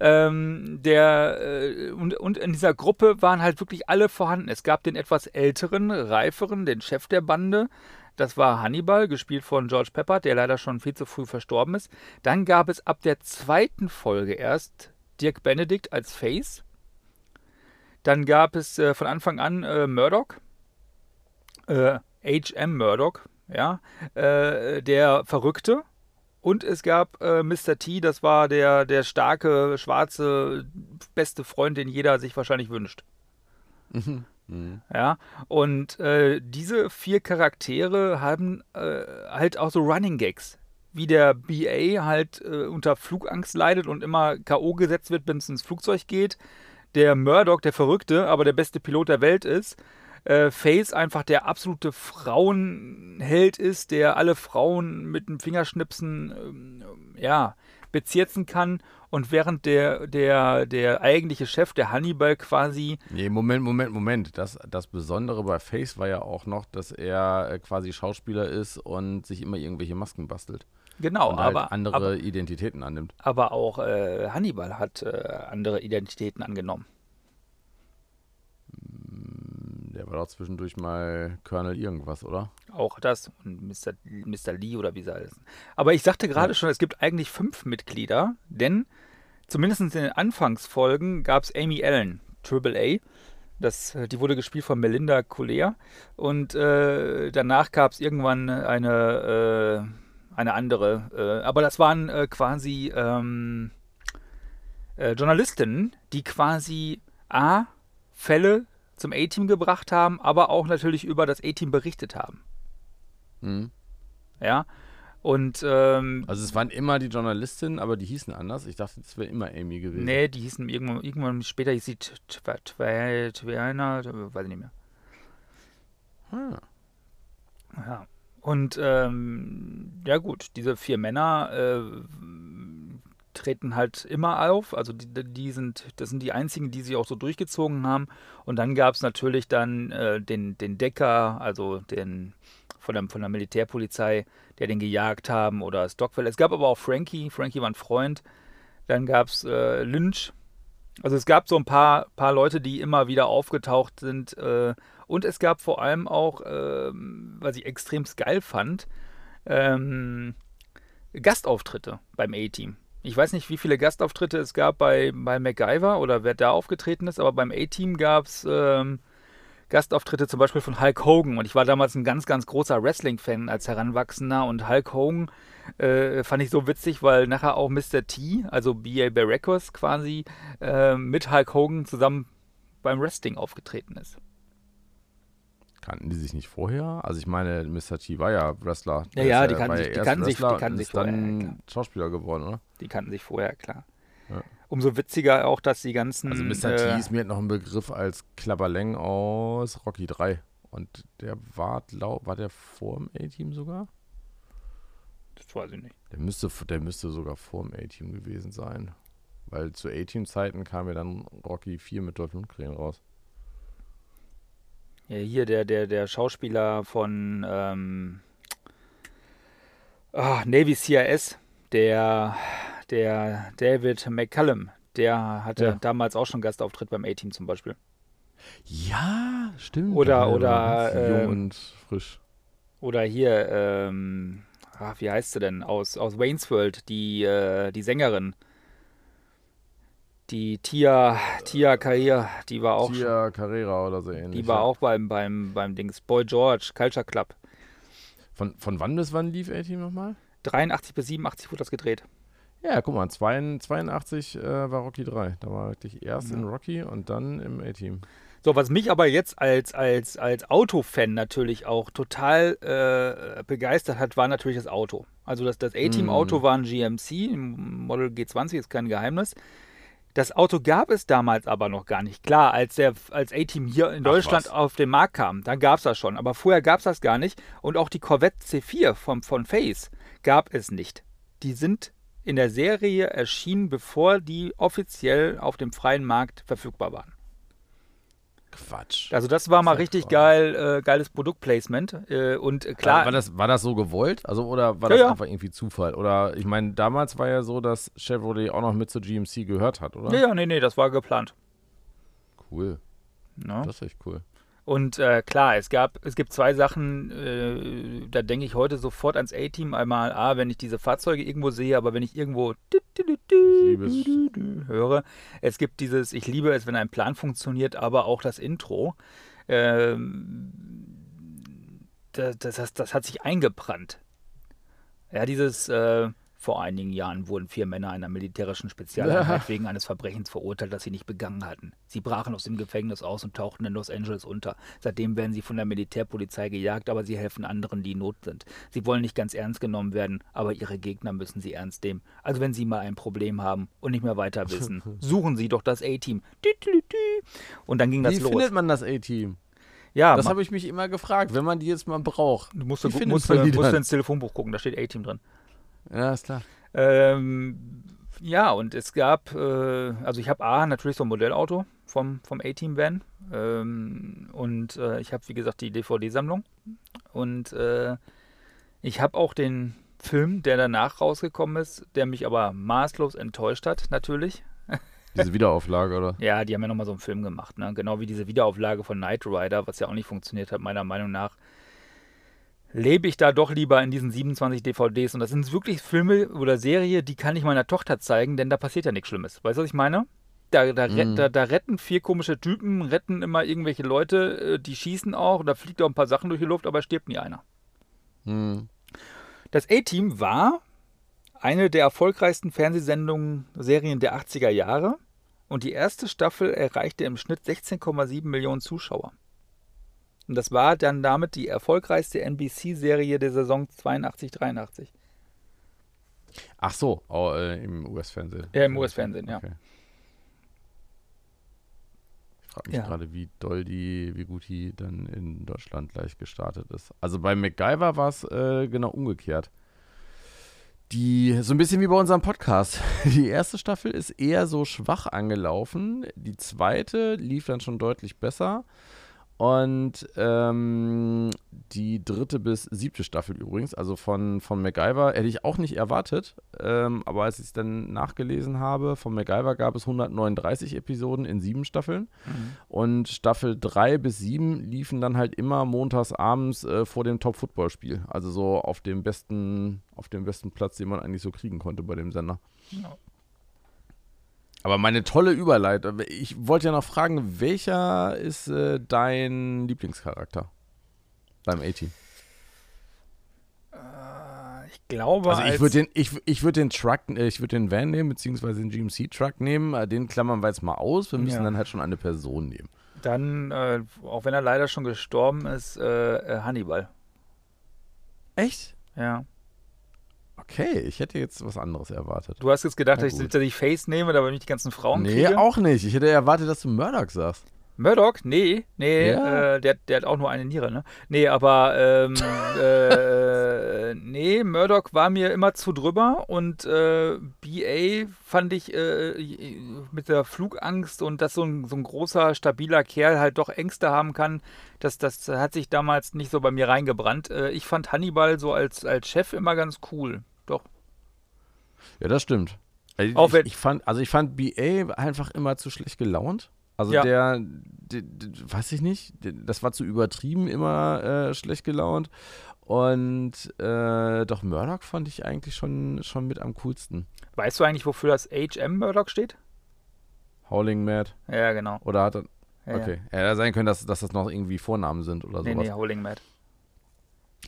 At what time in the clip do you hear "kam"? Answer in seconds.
210.64-210.88, 275.14-275.44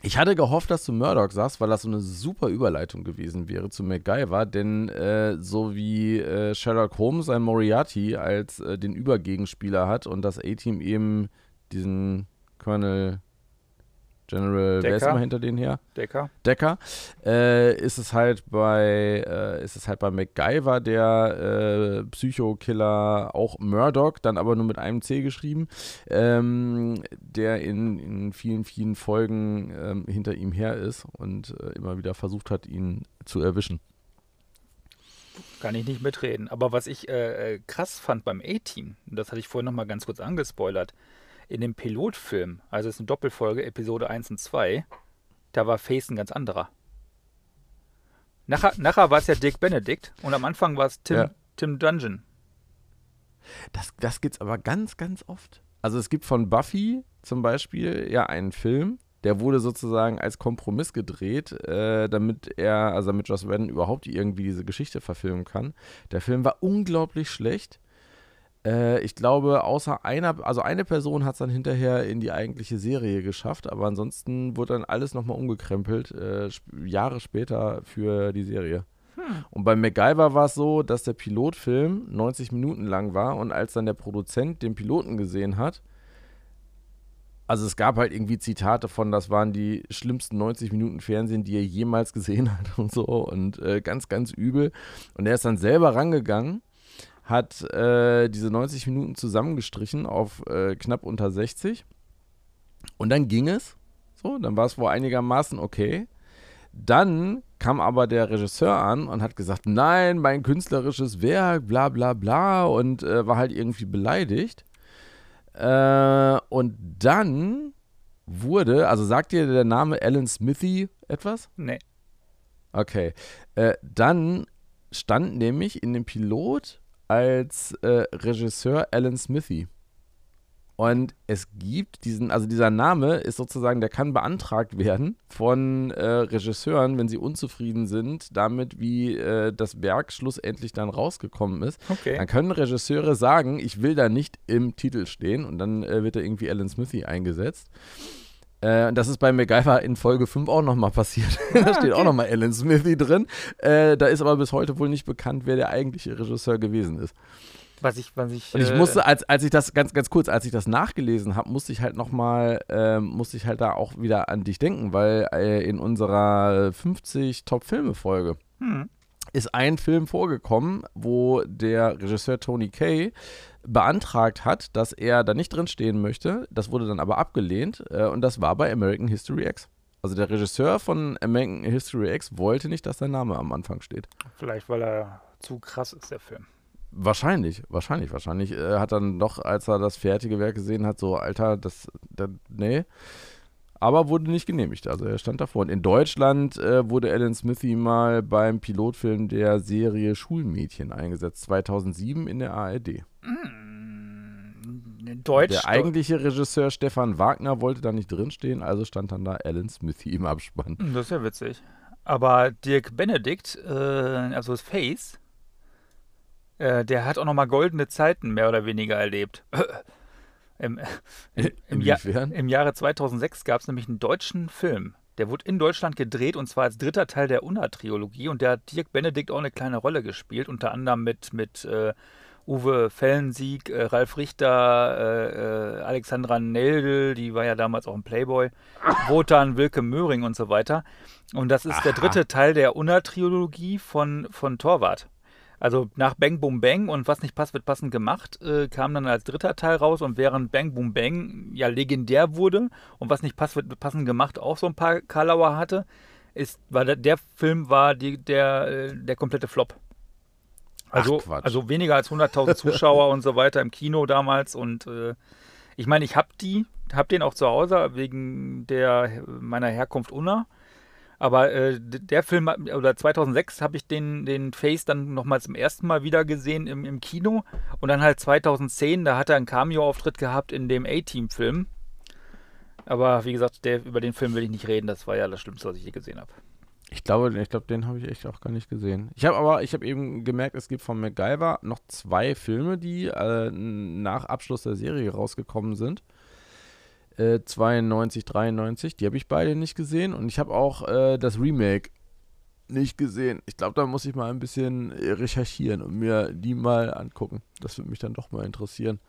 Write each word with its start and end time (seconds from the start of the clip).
Ich 0.03 0.17
hatte 0.17 0.35
gehofft, 0.35 0.71
dass 0.71 0.83
du 0.83 0.93
Murdoch 0.93 1.31
sagst, 1.31 1.61
weil 1.61 1.69
das 1.69 1.83
so 1.83 1.87
eine 1.87 1.99
super 1.99 2.47
Überleitung 2.47 3.03
gewesen 3.03 3.47
wäre 3.47 3.69
zu 3.69 3.83
MacGyver, 3.83 4.47
denn 4.47 4.89
äh, 4.89 5.37
so 5.39 5.75
wie 5.75 6.19
äh, 6.19 6.55
Sherlock 6.55 6.97
Holmes 6.97 7.29
ein 7.29 7.43
Moriarty 7.43 8.15
als 8.15 8.59
äh, 8.59 8.79
den 8.79 8.93
Übergegenspieler 8.93 9.87
hat 9.87 10.07
und 10.07 10.23
das 10.23 10.39
A-Team 10.39 10.81
eben 10.81 11.29
diesen 11.71 12.25
Colonel 12.57 13.19
General, 14.31 14.81
wer 14.81 14.95
ist 14.95 15.01
Decker. 15.01 15.11
immer 15.11 15.19
hinter 15.19 15.39
denen 15.39 15.57
her? 15.57 15.79
Decker. 15.97 16.29
Decker, 16.45 16.79
äh, 17.25 17.75
ist 17.75 17.97
es 17.97 18.13
halt 18.13 18.43
bei 18.49 19.23
äh, 19.27 19.61
ist 19.61 19.75
es 19.75 19.89
halt 19.89 19.99
bei 19.99 20.09
MacGyver 20.09 20.79
der 20.79 22.01
äh, 22.01 22.03
Psychokiller 22.11 23.35
auch 23.35 23.59
Murdoch, 23.59 24.19
dann 24.19 24.37
aber 24.37 24.55
nur 24.55 24.65
mit 24.65 24.77
einem 24.77 25.01
C 25.01 25.21
geschrieben, 25.21 25.67
ähm, 26.09 27.03
der 27.19 27.61
in, 27.61 27.99
in 27.99 28.33
vielen 28.33 28.63
vielen 28.63 28.95
Folgen 28.95 29.73
ähm, 29.77 30.05
hinter 30.07 30.33
ihm 30.33 30.53
her 30.53 30.75
ist 30.77 31.05
und 31.11 31.53
äh, 31.59 31.73
immer 31.73 31.97
wieder 31.97 32.13
versucht 32.13 32.51
hat, 32.51 32.65
ihn 32.67 33.03
zu 33.25 33.41
erwischen. 33.41 33.81
Kann 35.59 35.75
ich 35.75 35.85
nicht 35.85 36.01
mitreden. 36.01 36.47
Aber 36.47 36.71
was 36.71 36.87
ich 36.87 37.09
äh, 37.09 37.55
äh, 37.55 37.59
krass 37.67 37.99
fand 37.99 38.23
beim 38.23 38.41
A-Team, 38.41 38.95
das 39.05 39.27
hatte 39.27 39.39
ich 39.39 39.47
vorhin 39.47 39.65
noch 39.65 39.73
mal 39.73 39.85
ganz 39.85 40.05
kurz 40.05 40.19
angespoilert, 40.19 40.93
in 41.51 41.61
dem 41.61 41.75
Pilotfilm, 41.75 42.61
also 42.69 42.89
es 42.89 42.95
ist 42.95 43.01
eine 43.01 43.07
Doppelfolge, 43.07 43.65
Episode 43.65 44.09
1 44.09 44.31
und 44.31 44.39
2, 44.39 44.85
da 45.51 45.67
war 45.67 45.77
Face 45.77 46.09
ein 46.09 46.15
ganz 46.15 46.31
anderer. 46.31 46.69
Nachher, 48.47 48.73
nachher 48.77 49.09
war 49.09 49.19
es 49.19 49.27
ja 49.27 49.35
Dick 49.35 49.59
Benedict 49.59 50.13
und 50.23 50.33
am 50.33 50.45
Anfang 50.45 50.77
war 50.77 50.85
es 50.87 51.01
Tim, 51.03 51.17
Ja. 51.17 51.31
Tim 51.57 51.77
Dungeon. 51.77 52.23
Das, 53.71 53.93
das 53.99 54.21
gibt's 54.21 54.39
aber 54.39 54.57
ganz, 54.57 54.97
ganz 54.97 55.23
oft. 55.27 55.61
Also 55.81 55.97
es 55.97 56.09
gibt 56.09 56.25
von 56.25 56.49
Buffy 56.49 57.03
zum 57.21 57.41
Beispiel 57.41 58.07
ja 58.11 58.25
einen 58.27 58.51
Film, 58.51 58.99
der 59.23 59.39
wurde 59.39 59.59
sozusagen 59.59 60.19
als 60.19 60.37
Kompromiss 60.39 60.93
gedreht, 60.93 61.51
äh, 61.67 62.07
damit 62.07 62.57
er, 62.57 62.93
also 62.93 63.07
damit 63.07 63.27
Joss 63.27 63.47
Whedon 63.47 63.69
überhaupt 63.69 64.07
irgendwie 64.07 64.43
diese 64.43 64.65
Geschichte 64.65 65.01
verfilmen 65.01 65.45
kann. 65.45 65.73
Der 66.11 66.21
Film 66.21 66.43
war 66.45 66.57
unglaublich 66.61 67.29
schlecht. 67.29 67.79
Äh, 68.65 69.01
ich 69.01 69.15
glaube, 69.15 69.63
außer 69.63 70.05
einer, 70.05 70.45
also 70.45 70.61
eine 70.61 70.85
Person 70.85 71.25
hat 71.25 71.33
es 71.35 71.39
dann 71.39 71.49
hinterher 71.49 72.05
in 72.05 72.19
die 72.19 72.31
eigentliche 72.31 72.77
Serie 72.77 73.23
geschafft, 73.23 73.71
aber 73.71 73.87
ansonsten 73.87 74.57
wurde 74.57 74.73
dann 74.73 74.85
alles 74.85 75.13
nochmal 75.13 75.37
umgekrempelt, 75.37 76.11
äh, 76.11 76.47
sp 76.53 76.63
Jahre 76.85 77.19
später 77.19 77.81
für 77.83 78.33
die 78.33 78.43
Serie. 78.43 78.85
Und 79.51 79.63
bei 79.63 79.75
MacGyver 79.75 80.33
war 80.33 80.45
es 80.45 80.55
so, 80.55 80.83
dass 80.83 81.03
der 81.03 81.13
Pilotfilm 81.13 82.07
90 82.09 82.51
Minuten 82.51 82.85
lang 82.85 83.13
war 83.13 83.37
und 83.37 83.51
als 83.51 83.73
dann 83.73 83.85
der 83.85 83.93
Produzent 83.93 84.61
den 84.61 84.75
Piloten 84.75 85.17
gesehen 85.17 85.57
hat, 85.57 85.81
also 87.51 87.65
es 87.65 87.75
gab 87.75 87.97
halt 87.97 88.13
irgendwie 88.13 88.39
Zitate 88.39 88.87
von, 88.87 89.11
das 89.11 89.29
waren 89.29 89.51
die 89.51 89.83
schlimmsten 89.89 90.37
90 90.37 90.71
Minuten 90.71 91.01
Fernsehen, 91.01 91.43
die 91.43 91.57
er 91.57 91.65
jemals 91.65 92.13
gesehen 92.13 92.57
hat 92.57 92.79
und 92.79 92.93
so 92.93 93.03
und 93.03 93.59
äh, 93.59 93.81
ganz, 93.81 94.07
ganz 94.07 94.31
übel. 94.31 94.71
Und 95.15 95.27
er 95.27 95.33
ist 95.33 95.43
dann 95.43 95.57
selber 95.57 95.93
rangegangen, 95.93 96.61
hat 97.23 97.61
äh, 97.73 98.29
diese 98.29 98.49
90 98.51 98.87
Minuten 98.87 99.15
zusammengestrichen 99.15 100.05
auf 100.05 100.41
äh, 100.47 100.75
knapp 100.75 101.03
unter 101.03 101.31
60 101.31 101.85
und 102.97 103.09
dann 103.09 103.27
ging 103.27 103.47
es. 103.47 103.75
So, 104.15 104.37
dann 104.37 104.57
war 104.57 104.65
es 104.65 104.77
wohl 104.77 104.89
einigermaßen 104.89 105.59
okay. 105.59 106.07
Dann 106.73 107.43
kam 107.59 107.81
aber 107.81 108.07
der 108.07 108.29
Regisseur 108.29 108.75
an 108.75 109.07
und 109.07 109.21
hat 109.21 109.35
gesagt, 109.35 109.65
nein, 109.65 110.19
mein 110.19 110.43
künstlerisches 110.43 111.21
Werk, 111.21 111.67
bla 111.67 111.89
bla 111.89 112.13
bla 112.13 112.65
und 112.65 113.03
äh, 113.03 113.27
war 113.27 113.37
halt 113.37 113.51
irgendwie 113.51 113.85
beleidigt. 113.85 114.63
Äh, 115.53 116.39
und 116.49 116.75
dann 116.99 117.73
wurde, 118.25 118.87
also 118.87 119.03
sagt 119.03 119.31
dir 119.31 119.47
der 119.47 119.65
Name 119.65 120.01
Alan 120.01 120.27
Smithy 120.27 120.89
etwas? 121.07 121.49
Nee. 121.57 121.79
Okay. 122.71 123.13
Äh, 123.55 123.73
dann 123.81 124.45
stand 124.91 125.37
nämlich 125.37 125.83
in 125.83 125.93
dem 125.93 126.05
Pilot 126.05 126.80
als 127.11 127.73
äh, 127.81 128.05
Regisseur 128.13 128.87
Alan 128.91 129.17
Smithy. 129.17 129.67
Und 130.77 131.13
es 131.27 131.47
gibt 131.59 132.05
diesen, 132.05 132.31
also 132.31 132.47
dieser 132.47 132.69
Name 132.69 133.17
ist 133.17 133.35
sozusagen, 133.35 133.81
der 133.81 133.89
kann 133.89 134.13
beantragt 134.13 134.77
werden 134.77 135.17
von 135.27 135.91
äh, 135.91 136.05
Regisseuren, 136.05 136.97
wenn 136.97 137.09
sie 137.09 137.17
unzufrieden 137.17 137.85
sind 137.85 138.35
damit, 138.37 138.79
wie 138.79 139.17
äh, 139.17 139.51
das 139.51 139.81
Werk 139.81 140.13
schlussendlich 140.13 140.71
dann 140.71 140.87
rausgekommen 140.87 141.63
ist. 141.63 141.81
Okay. 141.89 142.15
Dann 142.15 142.27
können 142.27 142.51
Regisseure 142.51 143.15
sagen, 143.15 143.59
ich 143.59 143.81
will 143.81 143.93
da 143.93 144.07
nicht 144.07 144.39
im 144.47 144.77
Titel 144.77 145.05
stehen 145.05 145.43
und 145.43 145.57
dann 145.57 145.83
äh, 145.83 146.03
wird 146.03 146.15
da 146.15 146.21
irgendwie 146.21 146.49
Alan 146.49 146.69
Smithy 146.69 147.03
eingesetzt. 147.03 147.67
Äh, 148.61 148.93
das 148.93 149.07
ist 149.07 149.17
bei 149.17 149.31
MacGyver 149.31 149.81
in 149.81 149.95
Folge 149.95 150.27
5 150.27 150.47
auch 150.47 150.61
nochmal 150.61 150.91
passiert. 150.91 151.39
da 151.53 151.73
steht 151.73 151.93
auch 151.93 152.03
nochmal 152.03 152.27
Alan 152.27 152.53
Smithy 152.53 152.95
drin. 152.95 153.27
Äh, 153.57 153.97
da 153.97 154.07
ist 154.07 154.21
aber 154.21 154.37
bis 154.37 154.51
heute 154.53 154.79
wohl 154.79 154.89
nicht 154.89 155.05
bekannt, 155.05 155.43
wer 155.45 155.55
der 155.55 155.69
eigentliche 155.69 156.17
Regisseur 156.17 156.57
gewesen 156.59 156.99
ist. 156.99 157.13
Was 157.81 157.97
ich, 157.97 158.11
was 158.15 158.31
ich. 158.31 158.53
Und 158.53 158.61
ich 158.61 158.69
äh, 158.71 158.77
musste, 158.77 159.05
als, 159.07 159.23
als 159.23 159.43
ich 159.43 159.49
das, 159.49 159.73
ganz, 159.73 159.93
ganz 159.93 160.11
kurz, 160.11 160.29
als 160.29 160.45
ich 160.45 160.51
das 160.51 160.67
nachgelesen 160.67 161.35
habe, 161.35 161.49
musste 161.49 161.71
ich 161.71 161.81
halt 161.81 161.95
nochmal, 161.95 162.59
äh, 162.69 162.99
musste 162.99 163.37
ich 163.37 163.47
halt 163.47 163.59
da 163.59 163.73
auch 163.73 163.97
wieder 163.97 164.29
an 164.29 164.43
dich 164.43 164.59
denken, 164.59 164.93
weil 164.93 165.27
äh, 165.33 165.63
in 165.63 165.79
unserer 165.79 166.71
50 166.71 167.45
Top-Filme-Folge 167.45 168.37
Hm. 168.59 168.89
ist 169.33 169.55
ein 169.55 169.79
Film 169.79 170.05
vorgekommen, 170.05 170.83
wo 170.93 171.41
der 171.47 171.99
Regisseur 171.99 172.39
Tony 172.39 172.69
Kay 172.69 173.11
beantragt 173.63 174.45
hat, 174.45 174.75
dass 174.75 174.93
er 174.93 175.23
da 175.23 175.33
nicht 175.33 175.49
drinstehen 175.49 176.01
möchte. 176.01 176.47
Das 176.51 176.71
wurde 176.71 176.87
dann 176.87 176.99
aber 176.99 177.17
abgelehnt 177.17 177.83
äh, 177.89 178.05
und 178.05 178.21
das 178.21 178.41
war 178.41 178.55
bei 178.55 178.71
American 178.71 179.07
History 179.07 179.47
X. 179.47 179.67
Also 180.01 180.15
der 180.15 180.29
Regisseur 180.29 180.79
von 180.79 181.17
American 181.21 181.63
History 181.63 182.13
X 182.15 182.37
wollte 182.37 182.69
nicht, 182.69 182.85
dass 182.85 182.97
sein 182.97 183.11
Name 183.11 183.37
am 183.37 183.53
Anfang 183.53 183.81
steht. 183.81 184.07
Vielleicht, 184.35 184.67
weil 184.67 184.81
er 184.81 185.21
zu 185.39 185.59
krass 185.59 185.93
ist, 185.93 186.09
der 186.09 186.19
Film. 186.19 186.45
Wahrscheinlich, 186.91 187.63
wahrscheinlich, 187.69 188.11
wahrscheinlich. 188.11 188.51
Er 188.51 188.79
hat 188.79 188.91
dann 188.91 189.19
doch, 189.19 189.39
als 189.39 189.67
er 189.67 189.79
das 189.79 189.95
fertige 189.95 190.39
Werk 190.39 190.55
gesehen 190.55 190.85
hat, 190.85 190.99
so, 190.99 191.15
Alter, 191.15 191.55
das, 191.55 191.87
das 192.09 192.29
nee. 192.49 192.83
Aber 193.79 194.09
wurde 194.09 194.29
nicht 194.29 194.45
genehmigt. 194.45 194.87
Also 194.87 195.05
er 195.05 195.17
stand 195.17 195.39
davor. 195.39 195.63
Und 195.63 195.69
in 195.69 195.81
Deutschland 195.81 196.57
äh, 196.57 196.87
wurde 196.87 197.11
Alan 197.11 197.33
Smithy 197.33 197.75
mal 197.75 198.21
beim 198.21 198.59
Pilotfilm 198.59 199.27
der 199.27 199.59
Serie 199.59 200.15
Schulmädchen 200.15 200.91
eingesetzt, 200.91 201.43
2007 201.43 202.27
in 202.27 202.39
der 202.39 202.53
ARD. 202.53 203.03
Hm. 203.21 203.61
Deutsch. 205.23 205.51
der 205.51 205.67
eigentliche 205.67 206.23
Regisseur 206.23 206.71
Stefan 206.71 207.17
Wagner 207.17 207.61
wollte 207.61 207.81
da 207.81 207.91
nicht 207.91 208.11
drinstehen, 208.11 208.63
also 208.63 208.85
stand 208.85 209.11
dann 209.11 209.25
da 209.25 209.37
Alan 209.43 209.69
Smithy 209.69 210.13
im 210.13 210.25
Abspann. 210.25 210.77
Hm, 210.79 210.93
Das 210.93 211.05
ist 211.07 211.11
ja 211.11 211.23
witzig. 211.23 211.61
Aber 212.03 212.51
Dirk 212.51 212.95
Benedict, 212.95 213.57
äh, 213.63 213.69
also 213.69 214.53
das 214.53 214.61
Face, 214.61 215.19
äh, 216.57 216.85
der 216.85 217.05
hat 217.05 217.17
auch 217.17 217.25
nochmal 217.25 217.47
goldene 217.47 217.87
Zeiten 217.87 218.31
mehr 218.31 218.49
oder 218.49 218.65
weniger 218.65 218.95
erlebt. 218.95 219.43
Im, 220.59 220.79
im, 221.33 221.49
im, 221.69 221.81
Jahr? 221.81 221.99
Im 222.05 222.47
Jahre 222.47 222.71
2006 222.75 223.45
gab 223.45 223.61
es 223.61 223.67
nämlich 223.67 223.87
einen 223.87 223.97
deutschen 223.97 224.47
Film. 224.47 224.93
Der 225.17 225.27
wurde 225.27 225.45
in 225.45 225.57
Deutschland 225.57 225.95
gedreht 225.95 226.35
und 226.35 226.45
zwar 226.45 226.65
als 226.65 226.77
dritter 226.77 227.07
Teil 227.07 227.27
der 227.27 227.41
Unna-Trilogie 227.41 228.27
und 228.27 228.43
der 228.43 228.51
hat 228.51 228.71
Dirk 228.71 228.91
Benedict 228.91 229.31
auch 229.31 229.39
eine 229.39 229.49
kleine 229.49 229.77
Rolle 229.77 230.03
gespielt, 230.03 230.47
unter 230.47 230.71
anderem 230.71 231.03
mit, 231.03 231.33
mit 231.33 231.65
äh, 231.65 231.95
Uwe 232.47 232.89
Fellensieg, 232.89 233.69
äh, 233.69 233.83
Ralf 233.83 234.17
Richter, 234.17 234.97
äh, 234.97 235.79
äh, 235.79 235.81
Alexandra 235.81 236.39
Neldl, 236.39 237.13
die 237.13 237.33
war 237.33 237.45
ja 237.45 237.55
damals 237.55 237.87
auch 237.87 237.95
ein 237.95 238.03
Playboy, 238.03 238.49
Wotan 239.07 239.57
Wilke 239.57 239.81
Möhring 239.81 240.23
und 240.23 240.35
so 240.35 240.49
weiter. 240.49 240.83
Und 241.33 241.49
das 241.49 241.65
ist 241.65 241.83
der 241.85 241.93
Aha. 241.93 242.01
dritte 242.01 242.27
Teil 242.27 242.53
der 242.53 242.75
Unna-Trilogie 242.75 243.77
von, 243.77 244.27
von 244.31 244.57
Torwart. 244.57 245.07
Also 245.61 245.91
nach 245.95 246.15
Bang 246.15 246.39
Boom 246.39 246.59
Bang 246.59 246.89
und 246.89 247.07
was 247.07 247.21
nicht 247.21 247.35
passt, 247.35 247.53
wird 247.53 247.65
passend 247.65 247.91
gemacht, 247.91 248.41
äh, 248.41 248.67
kam 248.67 248.95
dann 248.95 249.05
als 249.05 249.23
dritter 249.23 249.55
Teil 249.55 249.75
raus 249.75 250.01
und 250.01 250.17
während 250.17 250.51
Bang 250.51 250.73
Boom 250.73 250.91
Bang 250.91 251.51
ja 251.53 251.67
legendär 251.67 252.35
wurde 252.35 252.69
und 252.97 253.11
was 253.11 253.21
nicht 253.21 253.35
passt, 253.35 253.55
wird 253.55 253.79
passend 253.79 254.07
gemacht 254.07 254.39
auch 254.39 254.57
so 254.57 254.65
ein 254.65 254.73
paar 254.73 255.01
Karlauer 255.01 255.55
hatte, 255.55 255.85
ist, 256.33 256.59
war 256.69 256.83
der, 256.83 256.95
der 256.95 257.17
Film 257.35 257.69
war 257.69 257.93
die, 257.93 258.17
der, 258.17 258.67
äh, 258.67 258.95
der 258.95 259.15
komplette 259.15 259.47
Flop. 259.47 259.75
Also, 260.91 261.21
Ach, 261.29 261.43
also 261.43 261.69
weniger 261.69 261.95
als 261.95 262.11
100.000 262.11 262.55
Zuschauer 262.55 263.09
und 263.09 263.21
so 263.21 263.35
weiter 263.35 263.61
im 263.61 263.71
Kino 263.71 264.05
damals 264.05 264.55
und 264.55 264.87
äh, 264.87 265.15
ich 265.77 265.87
meine, 265.87 266.05
ich 266.05 266.15
habe 266.15 266.27
die, 266.41 266.65
habe 266.93 267.07
den 267.07 267.21
auch 267.21 267.33
zu 267.33 267.47
Hause 267.47 267.95
wegen 267.95 268.67
der 268.67 269.23
meiner 269.25 269.67
Herkunft 269.67 270.11
Unna. 270.11 270.45
Aber 271.17 271.51
äh, 271.51 271.79
der 271.79 272.23
Film, 272.23 272.47
oder 272.47 272.95
2006 272.95 273.61
habe 273.61 273.77
ich 273.77 273.85
den, 273.85 274.25
den 274.25 274.53
Face 274.53 274.85
dann 274.85 275.13
nochmal 275.13 275.39
zum 275.39 275.53
ersten 275.53 275.85
Mal 275.85 276.01
wieder 276.01 276.25
gesehen 276.25 276.65
im, 276.65 276.83
im 276.83 276.99
Kino. 276.99 277.43
Und 277.79 277.89
dann 277.89 278.01
halt 278.01 278.19
2010, 278.19 279.05
da 279.05 279.17
hat 279.17 279.29
er 279.29 279.35
einen 279.35 279.45
Cameo-Auftritt 279.45 280.17
gehabt 280.17 280.51
in 280.51 280.67
dem 280.67 280.85
A-Team-Film. 280.85 281.67
Aber 282.85 283.23
wie 283.23 283.33
gesagt, 283.33 283.65
der, 283.65 283.85
über 283.85 284.01
den 284.01 284.13
Film 284.13 284.33
will 284.33 284.43
ich 284.43 284.49
nicht 284.49 284.67
reden. 284.67 284.87
Das 284.87 285.05
war 285.05 285.15
ja 285.15 285.27
das 285.27 285.39
Schlimmste, 285.39 285.69
was 285.69 285.77
ich 285.77 285.83
je 285.83 285.91
gesehen 285.91 286.19
habe. 286.19 286.31
Ich 286.93 287.05
glaube, 287.05 287.41
ich 287.41 287.49
glaube, 287.49 287.67
den 287.67 287.87
habe 287.87 287.99
ich 287.99 288.07
echt 288.07 288.25
auch 288.25 288.41
gar 288.41 288.51
nicht 288.51 288.69
gesehen. 288.69 289.11
Ich 289.15 289.25
habe 289.25 289.37
aber, 289.37 289.63
ich 289.63 289.73
habe 289.73 289.85
eben 289.85 290.25
gemerkt, 290.25 290.57
es 290.57 290.67
gibt 290.67 290.81
von 290.81 290.99
MacGyver 290.99 291.59
noch 291.61 291.79
zwei 291.87 292.35
Filme, 292.35 292.77
die 292.77 293.05
äh, 293.05 293.49
nach 293.49 294.25
Abschluss 294.25 294.63
der 294.63 294.75
Serie 294.75 295.09
rausgekommen 295.09 295.75
sind. 295.75 296.03
Äh, 297.15 297.39
92, 297.45 298.25
93, 298.25 298.97
die 298.97 299.05
habe 299.05 299.15
ich 299.15 299.29
beide 299.29 299.55
nicht 299.55 299.75
gesehen 299.75 300.13
und 300.13 300.27
ich 300.27 300.37
habe 300.37 300.53
auch 300.53 300.85
äh, 300.87 301.17
das 301.17 301.39
Remake 301.39 301.91
nicht 302.67 302.97
gesehen. 302.97 303.41
Ich 303.45 303.55
glaube, 303.55 303.79
da 303.79 303.85
muss 303.85 304.05
ich 304.05 304.15
mal 304.15 304.29
ein 304.29 304.39
bisschen 304.39 304.91
äh, 304.91 305.11
recherchieren 305.11 305.81
und 305.81 305.97
mir 305.97 306.33
die 306.33 306.55
mal 306.55 306.93
angucken. 306.93 307.41
Das 307.61 307.77
würde 307.77 307.89
mich 307.89 307.99
dann 307.99 308.13
doch 308.13 308.31
mal 308.31 308.45
interessieren. 308.45 308.99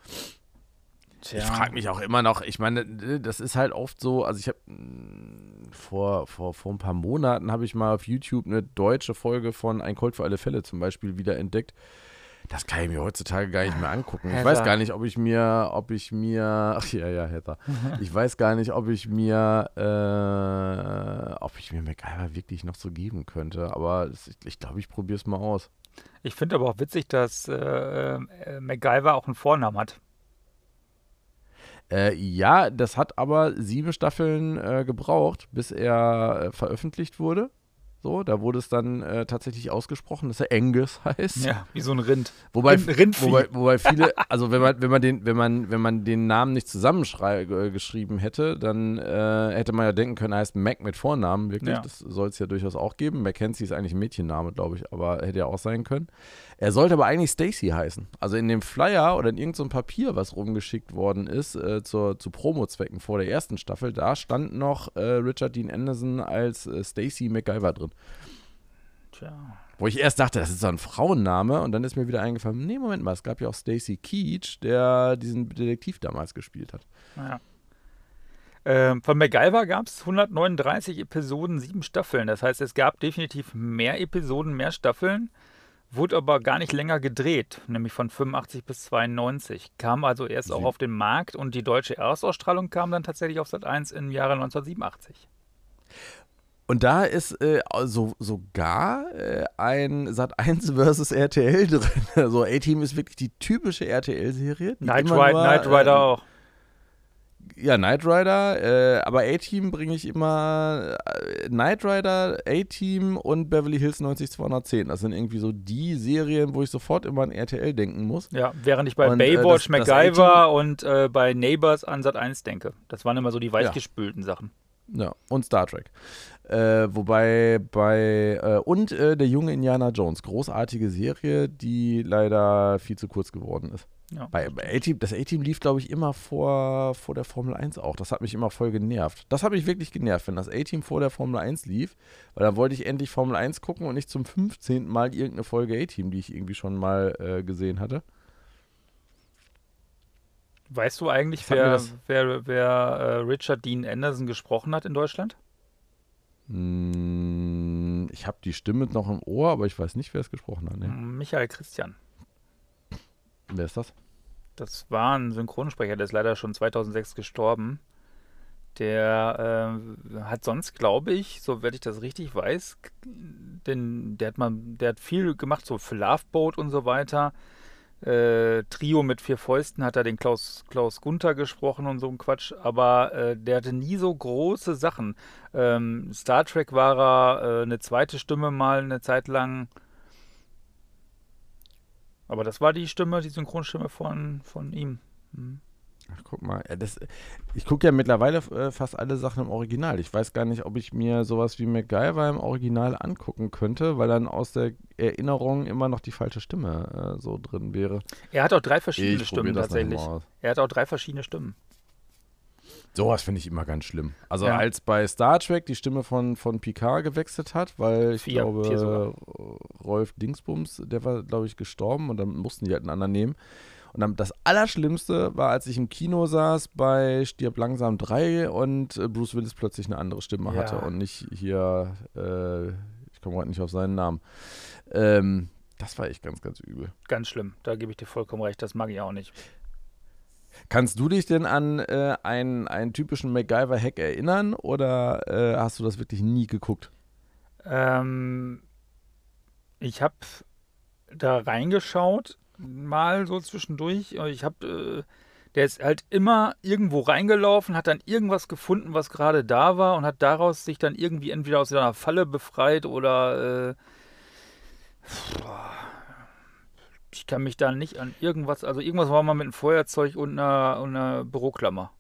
Ich 1.31 1.45
frage 1.45 1.73
mich 1.73 1.89
auch 1.89 2.01
immer 2.01 2.23
noch, 2.23 2.41
ich 2.41 2.59
meine, 2.59 2.85
das 3.21 3.41
ist 3.41 3.55
halt 3.55 3.73
oft 3.73 4.01
so, 4.01 4.25
also 4.25 4.39
ich 4.39 4.49
habe 4.49 4.59
vor, 5.71 6.27
vor, 6.27 6.55
vor 6.55 6.73
ein 6.73 6.79
paar 6.79 6.95
Monaten 6.95 7.53
habe 7.53 7.65
ich 7.65 7.75
mal 7.75 7.95
auf 7.95 8.07
YouTube 8.07 8.47
eine 8.47 8.63
deutsche 8.63 9.15
Folge 9.15 9.53
von 9.53 9.81
Ein 9.81 9.95
Colt 9.95 10.17
für 10.17 10.25
alle 10.25 10.39
Fälle 10.39 10.63
zum 10.63 10.81
Beispiel 10.81 11.19
wieder 11.19 11.37
entdeckt. 11.37 11.75
Das 12.49 12.67
kann 12.67 12.83
ich 12.83 12.89
mir 12.89 13.01
heutzutage 13.01 13.51
gar 13.51 13.65
nicht 13.65 13.81
mehr 13.81 13.91
angucken. 13.91 14.29
Ich 14.29 14.35
Heather. 14.35 14.45
weiß 14.45 14.65
gar 14.65 14.77
nicht, 14.77 14.93
ob 14.93 15.05
ich 15.05 15.17
mir, 15.17 15.71
ob 15.73 15.91
ich 15.91 16.13
mir, 16.13 16.75
ach 16.77 16.87
ja, 16.93 17.09
ja, 17.09 17.27
Heather. 17.27 17.57
Ich 18.01 18.13
weiß 18.13 18.37
gar 18.37 18.55
nicht, 18.57 18.73
ob 18.73 18.89
ich 18.89 19.09
mir, 19.09 19.71
äh, 19.77 21.35
ob 21.41 21.53
ich 21.59 21.73
mir 21.73 21.83
MacGyver 21.83 22.35
wirklich 22.35 22.65
noch 22.65 22.75
so 22.75 22.91
geben 22.91 23.27
könnte. 23.27 23.75
Aber 23.75 24.11
ich 24.45 24.59
glaube, 24.59 24.81
ich 24.81 24.89
probiere 24.89 25.17
es 25.17 25.27
mal 25.27 25.37
aus. 25.37 25.71
Ich 26.23 26.35
finde 26.35 26.57
aber 26.57 26.69
auch 26.69 26.79
witzig, 26.79 27.07
dass 27.09 27.49
äh, 27.49 27.55
äh, 27.55 28.61
MacGyver 28.61 29.15
auch 29.15 29.27
einen 29.27 29.35
Vornamen 29.35 29.79
hat. 29.79 30.01
Äh, 31.93 32.15
ja, 32.15 32.71
das 32.71 32.97
hat 32.97 33.19
aber 33.19 33.53
sieben 33.61 33.93
Staffeln 33.93 34.57
äh, 34.57 34.85
gebraucht, 34.87 35.49
bis 35.53 35.71
er 35.71 36.47
äh, 36.47 36.53
veröffentlicht 36.53 37.21
wurde. 37.21 37.51
So, 38.03 38.25
da 38.25 38.41
wurde 38.41 38.59
es 38.59 38.69
dann 38.69 39.01
äh, 39.03 39.27
tatsächlich 39.27 39.71
ausgesprochen, 39.71 40.29
dass 40.29 40.41
er 40.41 40.49
Angus 40.51 41.01
heißt. 41.05 41.45
Ja, 41.45 41.67
wie 41.73 41.81
so 41.81 41.93
ein 41.93 42.01
Rind. 42.01 42.33
Wobei, 42.53 42.75
Rind- 42.75 42.99
Rindvieh. 42.99 43.27
wobei, 43.27 43.47
wobei 43.53 43.79
viele, 43.79 44.13
also 44.29 44.51
wenn 44.51 44.61
man, 44.61 44.83
wenn 44.83 44.91
man 44.91 45.01
den, 45.01 45.25
wenn 45.25 45.37
man, 45.37 45.71
wenn 45.71 45.81
man 45.81 46.05
den 46.05 46.27
Namen 46.27 46.53
nicht 46.53 46.67
zusammengeschrieben 46.67 48.19
hätte, 48.19 48.59
dann 48.59 48.99
äh, 48.99 49.51
hätte 49.55 49.73
man 49.73 49.87
ja 49.87 49.93
denken 49.93 50.15
können, 50.17 50.33
er 50.33 50.41
heißt 50.41 50.57
Mac 50.57 50.83
mit 50.83 50.97
Vornamen, 50.97 51.51
wirklich. 51.53 51.75
Ja. 51.77 51.81
Das 51.81 51.99
soll 52.01 52.29
es 52.29 52.39
ja 52.39 52.47
durchaus 52.47 52.75
auch 52.77 52.97
geben. 52.97 53.23
Mackenzie 53.23 53.65
ist 53.65 53.73
eigentlich 53.73 53.93
ein 53.93 53.99
Mädchenname, 53.99 54.53
glaube 54.53 54.77
ich, 54.77 54.93
aber 54.93 55.19
hätte 55.25 55.39
ja 55.39 55.47
auch 55.47 55.59
sein 55.59 55.85
können. 55.85 56.09
Er 56.59 56.73
sollte 56.73 56.95
aber 56.95 57.07
eigentlich 57.07 57.31
Stacy 57.31 57.69
heißen. 57.69 58.09
Also 58.21 58.37
in 58.37 58.49
dem 58.49 58.63
Flyer 58.63 59.17
oder 59.17 59.31
in 59.31 59.39
irgendeinem 59.39 59.69
Papier, 59.69 60.17
was 60.17 60.37
rumgeschickt 60.37 60.93
worden 60.93 61.27
ist, 61.27 61.55
äh, 61.55 61.83
zur, 61.83 62.19
zu 62.19 62.31
Promo-Zwecken 62.31 63.01
vor 63.01 63.19
der 63.19 63.29
ersten 63.29 63.59
Staffel, 63.59 63.93
da 63.93 64.17
stand 64.17 64.53
noch 64.55 64.95
äh, 64.97 65.01
Richard 65.03 65.57
Dean 65.57 65.71
Anderson 65.71 66.21
als 66.21 66.67
äh, 66.67 66.83
Stacy 66.85 67.29
MacGyver 67.29 67.73
drin. 67.73 67.91
Tja. 69.13 69.33
Wo 69.79 69.87
ich 69.87 69.99
erst 69.99 70.21
dachte, 70.21 70.39
das 70.39 70.51
ist 70.51 70.61
so 70.61 70.69
ein 70.69 70.79
Frauenname 70.79 71.61
und 71.61 71.73
dann 71.73 71.83
ist 71.85 71.97
mir 71.97 72.07
wieder 72.07 72.23
eingefallen, 72.23 72.67
nee, 72.67 72.79
Moment 72.79 73.03
mal, 73.03 73.13
es 73.13 73.23
gab 73.23 73.41
ja 73.41 73.49
auch 73.49 73.55
Stacy 73.55 73.97
Keach, 73.97 74.59
der 74.61 75.17
diesen 75.17 75.49
Detektiv 75.49 75.99
damals 75.99 76.35
gespielt 76.35 76.73
hat. 76.73 76.87
Ja. 77.17 77.41
Ähm, 78.65 79.03
von 79.03 79.19
MacGyver 79.19 79.67
gab 79.67 79.89
es 79.89 80.01
139 80.03 80.99
Episoden, 80.99 81.59
sieben 81.59 81.83
Staffeln. 81.83 82.29
Das 82.29 82.43
heißt, 82.45 82.61
es 82.61 82.75
gab 82.75 83.01
definitiv 83.01 83.55
mehr 83.55 84.01
Episoden, 84.01 84.55
mehr 84.55 84.71
Staffeln, 84.71 85.31
wurde 85.91 86.17
aber 86.17 86.39
gar 86.39 86.59
nicht 86.61 86.73
länger 86.73 87.01
gedreht, 87.01 87.61
nämlich 87.67 87.93
von 87.93 88.09
85 88.09 88.65
bis 88.65 88.85
92. 88.85 89.73
Kam 89.79 90.05
also 90.05 90.27
erst 90.29 90.53
auch 90.53 90.61
Sie- 90.61 90.65
auf 90.65 90.79
den 90.79 90.93
Markt 90.93 91.35
und 91.35 91.57
die 91.57 91.65
deutsche 91.65 91.99
Erstausstrahlung 91.99 92.71
kam 92.71 92.93
dann 92.93 93.03
tatsächlich 93.03 93.41
auf 93.41 93.49
Sat 93.49 93.65
1 93.65 93.91
im 93.91 94.13
Jahre 94.13 94.35
1987. 94.35 95.29
Und 96.73 96.83
da 96.85 97.05
ist 97.05 97.33
äh, 97.43 97.61
so, 97.85 98.15
sogar 98.19 99.05
äh, 99.15 99.45
ein 99.59 100.09
Sat1 100.09 100.75
versus 100.75 101.13
RTL 101.13 101.67
drin. 101.67 101.83
Also 102.17 102.45
A-Team 102.45 102.81
ist 102.81 102.97
wirklich 102.97 103.15
die 103.17 103.29
typische 103.39 103.87
RTL-Serie. 103.87 104.77
immer 104.81 104.95
Rider, 104.95 105.13
nur, 105.13 105.31
Knight 105.33 105.67
Rider 105.67 105.81
ähm, 105.81 105.89
auch. 105.99 106.23
ja, 107.57 107.77
Knight 107.77 108.07
Rider, 108.07 108.97
äh, 108.97 109.03
aber 109.03 109.21
A-Team 109.21 109.71
bringe 109.71 109.95
ich 109.95 110.07
immer 110.09 110.97
äh, 111.05 111.49
Knight 111.51 111.85
Rider, 111.85 112.39
A-Team 112.49 113.19
und 113.19 113.51
Beverly 113.51 113.79
Hills 113.79 114.01
90210. 114.01 114.89
Das 114.89 115.01
sind 115.01 115.13
irgendwie 115.13 115.41
so 115.41 115.53
die 115.53 115.97
Serien, 115.97 116.55
wo 116.55 116.63
ich 116.63 116.71
sofort 116.71 117.05
immer 117.05 117.21
an 117.25 117.33
RTL 117.33 117.75
denken 117.75 118.07
muss. 118.07 118.31
Ja, 118.33 118.53
während 118.63 118.89
ich 118.89 118.97
bei 118.97 119.09
Und, 119.11 119.21
äh, 119.21 119.37
Baywatch, 119.37 119.69
das- 119.69 119.79
das 119.87 119.89
MacGyver 119.89 120.53
und 120.53 120.83
äh, 120.85 121.11
bei 121.13 121.35
Neighbors 121.35 121.85
an 121.85 122.03
Sat 122.03 122.17
1 122.17 122.45
denke. 122.45 122.73
Das 122.89 123.05
waren 123.05 123.19
immer 123.19 123.31
so 123.31 123.39
die 123.39 123.53
weichgespülten 123.53 124.23
Sachen. 124.23 124.53
Ja, 124.95 125.15
und 125.31 125.45
Star 125.45 125.67
Trek. 125.67 125.91
Äh, 126.45 126.89
wobei 126.95 127.61
bei 127.71 128.41
äh, 128.43 128.59
und 128.59 128.91
äh, 128.91 129.17
der 129.17 129.29
junge 129.29 129.53
Indiana 129.53 129.91
Jones, 129.91 130.23
großartige 130.23 130.91
Serie, 130.91 131.49
die 131.49 132.03
leider 132.03 132.79
viel 132.81 132.99
zu 132.99 133.07
kurz 133.07 133.31
geworden 133.31 133.71
ist. 133.73 133.87
Ja. 134.11 134.27
Bei, 134.31 134.51
bei 134.51 134.75
A-Team, 134.75 134.99
das 134.99 135.13
A-Team 135.15 135.41
lief, 135.43 135.61
glaube 135.61 135.81
ich, 135.81 135.89
immer 135.89 136.13
vor, 136.13 136.95
vor 136.95 137.15
der 137.15 137.25
Formel 137.25 137.55
1 137.55 137.79
auch. 137.79 137.97
Das 137.97 138.13
hat 138.13 138.21
mich 138.21 138.35
immer 138.35 138.51
voll 138.51 138.71
genervt. 138.71 139.25
Das 139.31 139.43
hat 139.43 139.53
mich 139.53 139.67
wirklich 139.67 139.91
genervt, 139.93 140.27
wenn 140.27 140.37
das 140.37 140.49
A-Team 140.49 140.83
vor 140.83 141.01
der 141.01 141.11
Formel 141.11 141.41
1 141.41 141.65
lief, 141.67 141.97
weil 142.35 142.45
dann 142.45 142.57
wollte 142.57 142.75
ich 142.75 142.87
endlich 142.87 143.09
Formel 143.09 143.37
1 143.37 143.61
gucken 143.61 143.87
und 143.87 143.95
nicht 143.95 144.11
zum 144.11 144.25
15. 144.25 144.87
Mal 144.87 145.15
irgendeine 145.15 145.45
Folge 145.45 145.81
A-Team, 145.81 146.11
die 146.11 146.19
ich 146.19 146.35
irgendwie 146.35 146.55
schon 146.55 146.77
mal 146.77 147.15
äh, 147.19 147.43
gesehen 147.43 147.81
hatte. 147.81 148.03
Weißt 150.69 151.01
du 151.01 151.09
eigentlich, 151.09 151.49
wer, 151.49 151.81
wer, 152.07 152.47
wer 152.47 152.69
äh, 152.69 153.15
Richard 153.19 153.65
Dean 153.65 153.85
Anderson 153.87 154.27
gesprochen 154.27 154.75
hat 154.75 154.85
in 154.85 154.95
Deutschland? 154.95 155.37
Hm, 156.53 158.09
ich 158.13 158.27
habe 158.27 158.37
die 158.45 158.53
Stimme 158.53 158.87
noch 158.87 159.09
im 159.09 159.21
Ohr, 159.25 159.51
aber 159.51 159.67
ich 159.67 159.79
weiß 159.79 159.97
nicht, 159.97 160.13
wer 160.13 160.21
es 160.21 160.31
gesprochen 160.31 160.69
hat. 160.69 160.77
Nee. 160.77 160.89
Michael 160.89 161.49
Christian. 161.49 161.97
Wer 163.49 163.65
ist 163.65 163.77
das? 163.77 163.95
Das 164.57 164.87
war 164.91 165.19
ein 165.19 165.33
Synchronsprecher, 165.33 165.97
der 165.97 166.05
ist 166.05 166.13
leider 166.13 166.37
schon 166.37 166.53
2006 166.53 167.15
gestorben. 167.15 167.81
Der 168.79 169.81
äh, 170.15 170.21
hat 170.23 170.45
sonst, 170.45 170.75
glaube 170.75 171.13
ich, 171.13 171.43
soweit 171.43 171.75
ich 171.75 171.81
das 171.81 172.01
richtig 172.01 172.35
weiß, 172.35 172.79
denn 173.67 174.17
der 174.17 174.29
hat 174.29 174.39
mal, 174.39 174.51
der 174.53 174.91
hat 174.91 175.01
viel 175.01 175.35
gemacht, 175.35 175.67
so 175.67 175.79
für 175.79 175.95
Loveboat 175.95 176.57
und 176.59 176.71
so 176.71 176.85
weiter. 176.85 177.33
Äh, 178.03 178.65
Trio 178.69 179.05
mit 179.05 179.21
vier 179.21 179.39
Fäusten 179.39 179.85
hat 179.85 179.95
er 179.97 180.03
den 180.03 180.17
Klaus, 180.17 180.65
Klaus 180.69 181.01
Gunther 181.01 181.35
gesprochen 181.35 181.87
und 181.87 182.01
so 182.01 182.09
ein 182.09 182.19
Quatsch, 182.19 182.53
aber 182.61 183.15
äh, 183.15 183.37
der 183.37 183.59
hatte 183.59 183.73
nie 183.73 183.97
so 183.97 184.13
große 184.13 184.75
Sachen. 184.75 185.15
Ähm, 185.55 186.11
Star 186.13 186.45
Trek 186.45 186.73
war 186.73 186.99
er 186.99 187.61
äh, 187.61 187.63
eine 187.63 187.79
zweite 187.79 188.19
Stimme 188.19 188.51
mal 188.51 188.81
eine 188.81 189.01
Zeit 189.01 189.29
lang. 189.29 189.69
Aber 192.27 192.43
das 192.43 192.61
war 192.61 192.73
die 192.73 192.89
Stimme, 192.89 193.21
die 193.21 193.29
Synchronstimme 193.29 193.89
von, 193.89 194.41
von 194.43 194.73
ihm. 194.73 194.99
Hm. 195.35 195.61
Ach, 196.15 196.21
guck 196.25 196.43
mal, 196.43 196.63
ja, 196.69 196.77
das, 196.77 196.99
ich 197.55 197.65
gucke 197.65 197.87
ja 197.87 197.93
mittlerweile 197.93 198.39
äh, 198.39 198.71
fast 198.71 198.99
alle 198.99 199.17
Sachen 199.17 199.45
im 199.45 199.51
Original. 199.51 200.01
Ich 200.01 200.13
weiß 200.13 200.33
gar 200.33 200.45
nicht, 200.45 200.65
ob 200.65 200.77
ich 200.77 200.93
mir 200.93 201.25
sowas 201.25 201.59
wie 201.59 201.67
MacGyver 201.67 202.29
im 202.29 202.39
Original 202.39 202.97
angucken 202.99 203.51
könnte, 203.51 203.99
weil 203.99 204.09
dann 204.09 204.27
aus 204.27 204.53
der 204.53 204.73
Erinnerung 204.97 205.67
immer 205.67 205.89
noch 205.89 206.01
die 206.01 206.13
falsche 206.13 206.41
Stimme 206.41 207.17
äh, 207.19 207.21
so 207.21 207.39
drin 207.41 207.75
wäre. 207.75 208.01
Er 208.31 208.45
hat 208.45 208.53
auch 208.53 208.61
drei 208.61 208.81
verschiedene 208.81 209.23
Ich 209.23 209.29
Stimmen 209.29 209.55
tatsächlich. 209.55 210.01
Er 210.41 210.51
hat 210.51 210.59
auch 210.59 210.69
drei 210.69 210.87
verschiedene 210.87 211.23
Stimmen. 211.23 211.55
Sowas 212.95 213.23
finde 213.23 213.39
ich 213.39 213.47
immer 213.47 213.65
ganz 213.65 213.87
schlimm. 213.87 214.13
Also 214.29 214.47
Ja. 214.47 214.57
als 214.59 214.81
bei 214.81 215.07
Star 215.07 215.39
Trek 215.39 215.65
die 215.67 215.75
Stimme 215.75 216.03
von, 216.03 216.37
von 216.37 216.61
Picard 216.61 217.05
gewechselt 217.05 217.55
hat, 217.55 217.79
weil 217.79 218.13
ich 218.15 218.23
Vier, 218.23 218.43
glaube, 218.43 218.65
vier. 218.65 219.15
Rolf 219.83 220.13
Dingsbums, 220.17 220.83
der 220.85 221.03
war, 221.03 221.23
glaube 221.23 221.47
ich, 221.47 221.57
gestorben 221.57 222.11
und 222.11 222.19
dann 222.19 222.37
mussten 222.37 222.67
die 222.67 222.73
halt 222.73 222.83
einen 222.83 222.91
anderen 222.91 223.13
nehmen. 223.13 223.35
Und 223.93 224.01
dann 224.01 224.17
das 224.17 224.33
Allerschlimmste 224.45 225.37
war, 225.37 225.51
als 225.51 225.67
ich 225.67 225.77
im 225.77 225.89
Kino 225.89 226.25
saß 226.27 226.69
bei 226.69 227.25
Stirb 227.25 227.59
langsam 227.59 227.99
3 227.99 228.49
und 228.51 228.97
äh, 228.97 229.09
Bruce 229.09 229.35
Willis 229.35 229.55
plötzlich 229.55 229.87
eine 229.87 229.99
andere 229.99 230.23
Stimme 230.23 230.51
Ja. 230.55 230.61
hatte 230.63 230.81
und 230.81 230.97
nicht 230.97 231.27
hier, 231.31 231.95
äh, 232.17 232.69
ich 233.13 233.21
komme 233.21 233.37
gerade 233.37 233.49
nicht 233.49 233.61
auf 233.61 233.71
seinen 233.71 233.95
Namen. 233.95 234.21
Ähm, 234.93 235.51
das 235.79 235.99
war 235.99 236.07
echt 236.09 236.23
ganz, 236.23 236.41
ganz 236.41 236.61
übel. 236.61 236.93
Ganz 237.09 237.29
schlimm. 237.29 237.55
Da 237.65 237.77
gebe 237.77 237.91
ich 237.93 237.97
dir 237.97 238.07
vollkommen 238.07 238.43
recht. 238.43 238.63
Das 238.63 238.75
mag 238.75 238.89
ich 238.91 239.01
auch 239.01 239.13
nicht. 239.13 239.33
Kannst 240.69 240.99
du 241.01 241.09
dich 241.09 241.27
denn 241.27 241.45
an 241.47 241.79
äh, 241.79 242.17
einen, 242.23 242.69
einen 242.69 242.93
typischen 242.93 243.33
MacGyver-Hack 243.33 243.99
erinnern 243.99 244.55
oder 244.55 245.27
äh, 245.27 245.57
hast 245.57 245.79
du 245.81 245.85
das 245.85 245.99
wirklich 245.99 246.21
nie 246.23 246.47
geguckt? 246.47 246.91
Ähm, 247.65 248.63
ich 249.81 250.03
habe 250.03 250.15
da 251.15 251.39
reingeschaut, 251.39 252.39
mal 252.63 253.27
so 253.27 253.41
zwischendurch. 253.41 254.19
Und 254.19 254.29
Ich 254.29 254.45
habe, 254.45 254.67
äh, 254.67 255.03
der 255.55 255.65
ist 255.65 255.83
halt 255.83 256.05
immer 256.11 256.55
irgendwo 256.63 257.01
reingelaufen, 257.01 257.77
hat 257.77 257.87
dann 257.87 258.01
irgendwas 258.07 258.49
gefunden, 258.49 258.95
was 258.95 259.11
gerade 259.11 259.45
da 259.45 259.77
war 259.77 259.97
und 259.97 260.05
hat 260.07 260.23
daraus 260.23 260.65
sich 260.65 260.79
dann 260.79 260.95
irgendwie 260.95 261.31
entweder 261.31 261.61
aus 261.61 261.73
einer 261.73 261.95
Falle 261.95 262.25
befreit 262.25 262.87
oder 262.87 263.71
äh, 263.71 263.75
ich 267.13 267.27
kann 267.27 267.43
mich 267.43 267.57
da 267.57 267.73
nicht 267.73 267.99
an 267.99 268.15
irgendwas, 268.21 268.65
also 268.65 268.81
irgendwas 268.81 269.11
war 269.11 269.23
mal 269.23 269.35
mit 269.35 269.45
einem 269.45 269.53
Feuerzeug 269.53 270.17
und 270.17 270.39
einer, 270.39 270.81
und 270.81 270.97
einer 270.97 271.25
Büroklammer. 271.25 271.93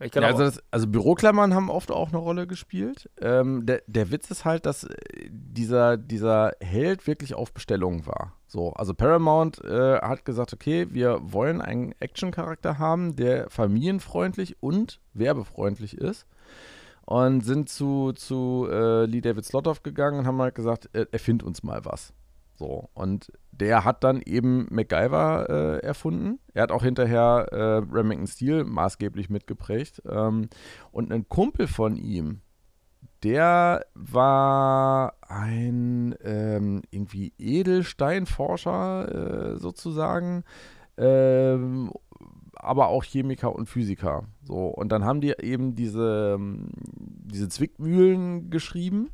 Ja, 0.00 0.22
also, 0.22 0.42
das, 0.42 0.62
also 0.72 0.88
Büroklammern 0.88 1.54
haben 1.54 1.70
oft 1.70 1.92
auch 1.92 2.08
eine 2.08 2.18
Rolle 2.18 2.48
gespielt. 2.48 3.08
Ähm, 3.20 3.66
der, 3.66 3.82
der 3.86 4.10
Witz 4.10 4.30
ist 4.32 4.44
halt, 4.44 4.66
dass 4.66 4.84
äh, 4.84 4.96
dieser, 5.30 5.96
dieser 5.96 6.52
Held 6.60 7.06
wirklich 7.06 7.34
auf 7.34 7.52
Bestellung 7.52 8.04
war. 8.06 8.34
So, 8.52 8.74
also 8.74 8.92
Paramount 8.92 9.64
äh, 9.64 9.98
hat 10.02 10.26
gesagt, 10.26 10.52
okay, 10.52 10.86
wir 10.90 11.20
wollen 11.22 11.62
einen 11.62 11.94
Action-Charakter 12.00 12.78
haben, 12.78 13.16
der 13.16 13.48
familienfreundlich 13.48 14.62
und 14.62 15.00
werbefreundlich 15.14 15.96
ist. 15.96 16.26
Und 17.06 17.46
sind 17.46 17.70
zu, 17.70 18.12
zu 18.12 18.68
äh, 18.70 19.06
Lee 19.06 19.22
David 19.22 19.46
Slotoff 19.46 19.82
gegangen 19.82 20.18
und 20.18 20.26
haben 20.26 20.42
halt 20.42 20.54
gesagt, 20.54 20.90
äh, 20.92 21.06
erfind 21.12 21.42
uns 21.42 21.62
mal 21.62 21.86
was. 21.86 22.12
So, 22.56 22.90
und 22.92 23.32
der 23.52 23.86
hat 23.86 24.04
dann 24.04 24.20
eben 24.20 24.66
MacGyver 24.70 25.46
äh, 25.48 25.86
erfunden. 25.86 26.38
Er 26.52 26.64
hat 26.64 26.72
auch 26.72 26.82
hinterher 26.82 27.46
äh, 27.52 27.56
Remington 27.90 28.26
Steel 28.26 28.64
maßgeblich 28.64 29.30
mitgeprägt. 29.30 30.02
Ähm, 30.06 30.50
und 30.90 31.10
ein 31.10 31.26
Kumpel 31.26 31.68
von 31.68 31.96
ihm, 31.96 32.42
der 33.22 33.86
war 33.94 35.14
ein 35.22 36.14
ähm, 36.22 36.82
irgendwie 36.90 37.32
Edelsteinforscher 37.38 39.54
äh, 39.54 39.58
sozusagen, 39.58 40.44
ähm, 40.96 41.92
aber 42.54 42.88
auch 42.88 43.04
Chemiker 43.04 43.54
und 43.54 43.66
Physiker. 43.66 44.24
So, 44.42 44.66
und 44.66 44.90
dann 44.90 45.04
haben 45.04 45.20
die 45.20 45.34
eben 45.40 45.74
diese, 45.74 46.36
ähm, 46.38 46.68
diese 46.76 47.48
Zwickmühlen 47.48 48.50
geschrieben 48.50 49.10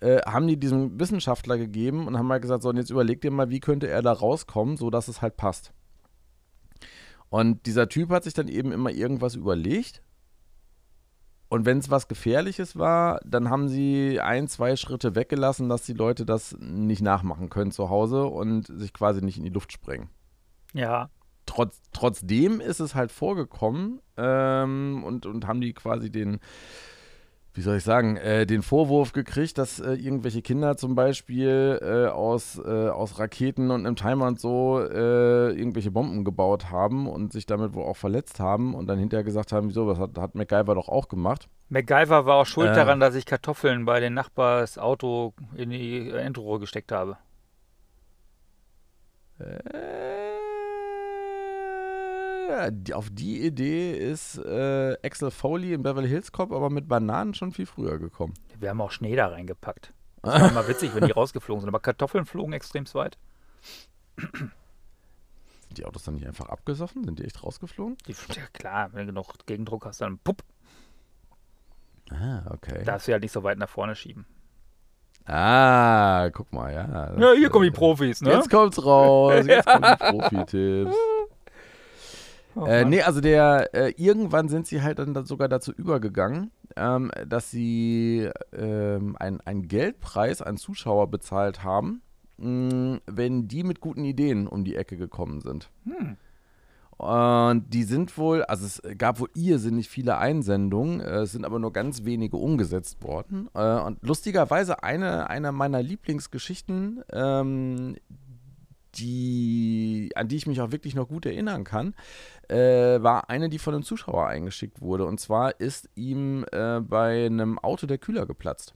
äh, 0.00 0.20
haben 0.26 0.46
die 0.46 0.56
diesem 0.56 0.98
Wissenschaftler 0.98 1.58
gegeben 1.58 2.06
und 2.06 2.16
haben 2.16 2.30
halt 2.30 2.42
gesagt, 2.42 2.62
so, 2.62 2.68
und 2.68 2.76
jetzt 2.76 2.90
überleg 2.90 3.20
dir 3.20 3.30
mal, 3.30 3.50
wie 3.50 3.60
könnte 3.60 3.88
er 3.88 4.02
da 4.02 4.12
rauskommen, 4.12 4.76
so 4.76 4.90
dass 4.90 5.08
es 5.08 5.22
halt 5.22 5.36
passt. 5.36 5.72
Und 7.30 7.66
dieser 7.66 7.88
Typ 7.88 8.10
hat 8.10 8.24
sich 8.24 8.34
dann 8.34 8.48
eben 8.48 8.72
immer 8.72 8.90
irgendwas 8.90 9.34
überlegt. 9.34 10.02
Und 11.48 11.64
wenn 11.64 11.78
es 11.78 11.90
was 11.90 12.08
Gefährliches 12.08 12.76
war, 12.76 13.20
dann 13.24 13.48
haben 13.48 13.68
sie 13.68 14.20
ein, 14.20 14.48
zwei 14.48 14.76
Schritte 14.76 15.14
weggelassen, 15.14 15.68
dass 15.68 15.82
die 15.82 15.94
Leute 15.94 16.26
das 16.26 16.56
nicht 16.60 17.00
nachmachen 17.00 17.48
können 17.48 17.70
zu 17.70 17.88
Hause 17.88 18.26
und 18.26 18.66
sich 18.66 18.92
quasi 18.92 19.22
nicht 19.22 19.38
in 19.38 19.44
die 19.44 19.50
Luft 19.50 19.72
sprengen. 19.72 20.10
ja, 20.74 21.10
Trotz, 21.46 21.80
trotzdem 21.92 22.60
ist 22.60 22.78
es 22.78 22.94
halt 22.94 23.10
vorgekommen 23.10 24.02
ähm, 24.18 25.02
und, 25.02 25.24
und 25.24 25.46
haben 25.46 25.62
die 25.62 25.72
quasi 25.72 26.10
den, 26.10 26.40
wie 27.58 27.62
soll 27.62 27.78
ich 27.78 27.82
sagen, 27.82 28.16
äh, 28.18 28.46
den 28.46 28.62
Vorwurf 28.62 29.12
gekriegt, 29.12 29.58
dass 29.58 29.80
äh, 29.80 29.94
irgendwelche 29.94 30.42
Kinder 30.42 30.76
zum 30.76 30.94
Beispiel 30.94 31.80
äh, 31.82 32.06
aus, 32.06 32.56
äh, 32.64 32.88
aus 32.88 33.18
Raketen 33.18 33.72
und 33.72 33.84
einem 33.84 33.96
Timer 33.96 34.28
und 34.28 34.38
so 34.38 34.80
äh, 34.80 35.50
irgendwelche 35.50 35.90
Bomben 35.90 36.24
gebaut 36.24 36.70
haben 36.70 37.08
und 37.08 37.32
sich 37.32 37.46
damit 37.46 37.74
wohl 37.74 37.82
auch 37.82 37.96
verletzt 37.96 38.38
haben 38.38 38.76
und 38.76 38.86
dann 38.86 39.00
hinterher 39.00 39.24
gesagt 39.24 39.50
haben, 39.50 39.70
wieso, 39.70 39.88
was 39.88 39.98
hat, 39.98 40.16
hat 40.18 40.36
MacGyver 40.36 40.76
doch 40.76 40.88
auch 40.88 41.08
gemacht. 41.08 41.48
MacGyver 41.68 42.26
war 42.26 42.36
auch 42.36 42.46
schuld 42.46 42.70
Äh. 42.70 42.74
daran, 42.74 43.00
dass 43.00 43.16
ich 43.16 43.26
Kartoffeln 43.26 43.84
bei 43.84 43.98
den 43.98 44.14
Nachbars 44.14 44.78
Auto 44.78 45.34
in 45.56 45.70
die 45.70 46.10
Endrohre 46.10 46.60
gesteckt 46.60 46.92
habe. 46.92 47.16
Äh, 49.40 50.17
die, 52.70 52.94
auf 52.94 53.08
die 53.10 53.44
Idee 53.44 53.92
ist 53.92 54.38
äh, 54.38 54.96
Axel 55.02 55.30
Foley 55.30 55.74
in 55.74 55.82
Beverly 55.82 56.08
Hills 56.08 56.32
Cop 56.32 56.52
aber 56.52 56.70
mit 56.70 56.88
Bananen 56.88 57.34
schon 57.34 57.52
viel 57.52 57.66
früher 57.66 57.98
gekommen. 57.98 58.34
Wir 58.58 58.70
haben 58.70 58.80
auch 58.80 58.90
Schnee 58.90 59.16
da 59.16 59.28
reingepackt. 59.28 59.92
Das 60.22 60.34
war 60.42 60.50
immer 60.50 60.68
witzig, 60.68 60.94
wenn 60.94 61.06
die 61.06 61.12
rausgeflogen 61.12 61.60
sind. 61.60 61.68
Aber 61.68 61.80
Kartoffeln 61.80 62.24
flogen 62.26 62.52
extrem 62.52 62.84
weit. 62.94 63.18
Sind 64.16 65.78
die 65.78 65.84
Autos 65.84 66.04
dann 66.04 66.14
nicht 66.14 66.26
einfach 66.26 66.48
abgesoffen? 66.48 67.04
Sind 67.04 67.18
die 67.18 67.24
echt 67.24 67.42
rausgeflogen? 67.42 67.96
Die, 68.06 68.12
ja, 68.12 68.46
klar, 68.52 68.90
wenn 68.92 69.06
du 69.06 69.12
genug 69.12 69.34
Gegendruck 69.46 69.84
hast, 69.86 70.00
dann 70.00 70.18
pupp, 70.18 70.42
Ah, 72.10 72.42
okay. 72.50 72.82
darfst 72.84 73.06
du 73.06 73.12
halt 73.12 73.22
nicht 73.22 73.32
so 73.32 73.42
weit 73.42 73.58
nach 73.58 73.68
vorne 73.68 73.94
schieben. 73.94 74.24
Ah, 75.26 76.30
guck 76.32 76.52
mal, 76.54 76.72
ja. 76.72 77.14
Ja, 77.18 77.32
hier 77.32 77.42
das, 77.42 77.52
kommen 77.52 77.64
die 77.64 77.70
Profis, 77.70 78.22
ne? 78.22 78.32
Jetzt 78.32 78.48
kommt's 78.48 78.82
raus. 78.82 79.44
Jetzt 79.46 79.66
kommen 79.66 79.96
die 80.00 80.04
Profi-Tipps. 80.10 80.96
Oh, 82.60 82.66
Äh, 82.66 82.84
nee, 82.84 83.02
also 83.02 83.20
der, 83.20 83.72
äh, 83.74 83.92
irgendwann 83.96 84.48
sind 84.48 84.66
sie 84.66 84.82
halt 84.82 84.98
dann 84.98 85.14
da 85.14 85.24
sogar 85.24 85.48
dazu 85.48 85.72
übergegangen, 85.72 86.50
ähm, 86.76 87.10
dass 87.26 87.50
sie 87.50 88.28
ähm, 88.52 89.16
ein- 89.20 89.40
einen 89.42 89.68
Geldpreis 89.68 90.42
an 90.42 90.56
Zuschauer 90.56 91.08
bezahlt 91.08 91.62
haben, 91.62 92.02
mh, 92.38 92.98
wenn 93.06 93.46
die 93.48 93.62
mit 93.62 93.80
guten 93.80 94.04
Ideen 94.04 94.48
um 94.48 94.64
die 94.64 94.74
Ecke 94.76 94.96
gekommen 94.96 95.40
sind. 95.40 95.70
Hm. 95.84 96.16
Und 96.96 97.72
die 97.72 97.84
sind 97.84 98.18
wohl, 98.18 98.42
also 98.42 98.66
es 98.66 98.82
gab 98.98 99.20
wohl 99.20 99.30
irrsinnig 99.36 99.88
viele 99.88 100.18
Einsendungen, 100.18 100.98
äh, 101.00 101.20
es 101.20 101.30
sind 101.30 101.44
aber 101.44 101.60
nur 101.60 101.72
ganz 101.72 102.04
wenige 102.04 102.36
umgesetzt 102.36 103.04
worden. 103.04 103.48
Äh, 103.54 103.80
und 103.82 104.04
lustigerweise 104.04 104.82
eine, 104.82 105.30
eine 105.30 105.52
meiner 105.52 105.80
Lieblingsgeschichten, 105.80 107.04
ähm, 107.12 107.94
die, 108.94 110.10
an 110.14 110.28
die 110.28 110.36
ich 110.36 110.46
mich 110.46 110.60
auch 110.60 110.72
wirklich 110.72 110.94
noch 110.94 111.08
gut 111.08 111.26
erinnern 111.26 111.64
kann, 111.64 111.94
äh, 112.48 113.02
war 113.02 113.30
eine, 113.30 113.48
die 113.48 113.58
von 113.58 113.74
einem 113.74 113.82
Zuschauer 113.82 114.26
eingeschickt 114.26 114.80
wurde. 114.80 115.04
Und 115.04 115.20
zwar 115.20 115.60
ist 115.60 115.88
ihm 115.94 116.44
äh, 116.52 116.80
bei 116.80 117.26
einem 117.26 117.58
Auto 117.58 117.86
der 117.86 117.98
Kühler 117.98 118.26
geplatzt. 118.26 118.74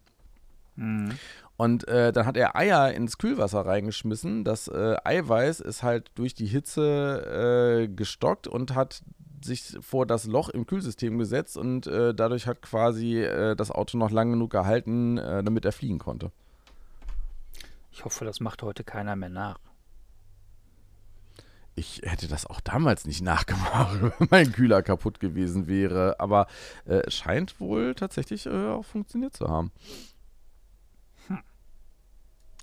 Hm. 0.77 1.12
Und 1.57 1.87
äh, 1.87 2.12
dann 2.12 2.27
hat 2.27 2.37
er 2.37 2.57
Eier 2.57 2.92
ins 2.92 3.18
Kühlwasser 3.18 3.64
reingeschmissen. 3.64 4.44
Das 4.44 4.68
äh, 4.68 4.96
Eiweiß 5.05 5.61
ist 5.61 5.83
halt 5.83 6.11
durch 6.14 6.35
die 6.35 6.46
Hitze 6.46 7.85
äh, 7.85 7.88
gestockt 7.88 8.48
und 8.48 8.75
hat 8.75 9.03
sich 9.44 9.77
vor 9.81 10.07
das 10.07 10.27
Loch 10.27 10.48
im 10.51 10.66
Kühlsystem 10.66 11.18
gesetzt 11.18 11.57
und 11.57 11.88
äh, 11.88 12.14
dadurch 12.14 12.46
hat 12.46 12.62
quasi 12.62 13.27
das 13.57 13.72
Auto 13.72 13.98
noch 13.98 14.12
lang 14.12 14.31
genug 14.31 14.51
gehalten, 14.51 15.16
damit 15.16 15.64
er 15.64 15.72
fliegen 15.72 15.98
konnte. 15.98 16.31
Ich 17.90 18.05
hoffe, 18.05 18.25
das 18.25 18.38
macht 18.38 18.62
heute 18.62 18.85
keiner 18.85 19.16
mehr 19.16 19.31
nach. 19.31 19.59
Ich 21.74 22.02
hätte 22.04 22.28
das 22.28 22.46
auch 22.46 22.61
damals 22.61 23.06
nicht 23.06 23.22
nachgemacht, 23.22 24.02
wenn 24.18 24.28
mein 24.30 24.52
Kühler 24.52 24.82
kaputt 24.82 25.20
gewesen 25.20 25.66
wäre. 25.66 26.20
Aber 26.20 26.46
äh, 26.85 27.02
es 27.06 27.14
scheint 27.14 27.58
wohl 27.61 27.94
tatsächlich 27.94 28.46
äh, 28.46 28.68
auch 28.68 28.85
funktioniert 28.85 29.35
zu 29.35 29.48
haben. 29.48 29.72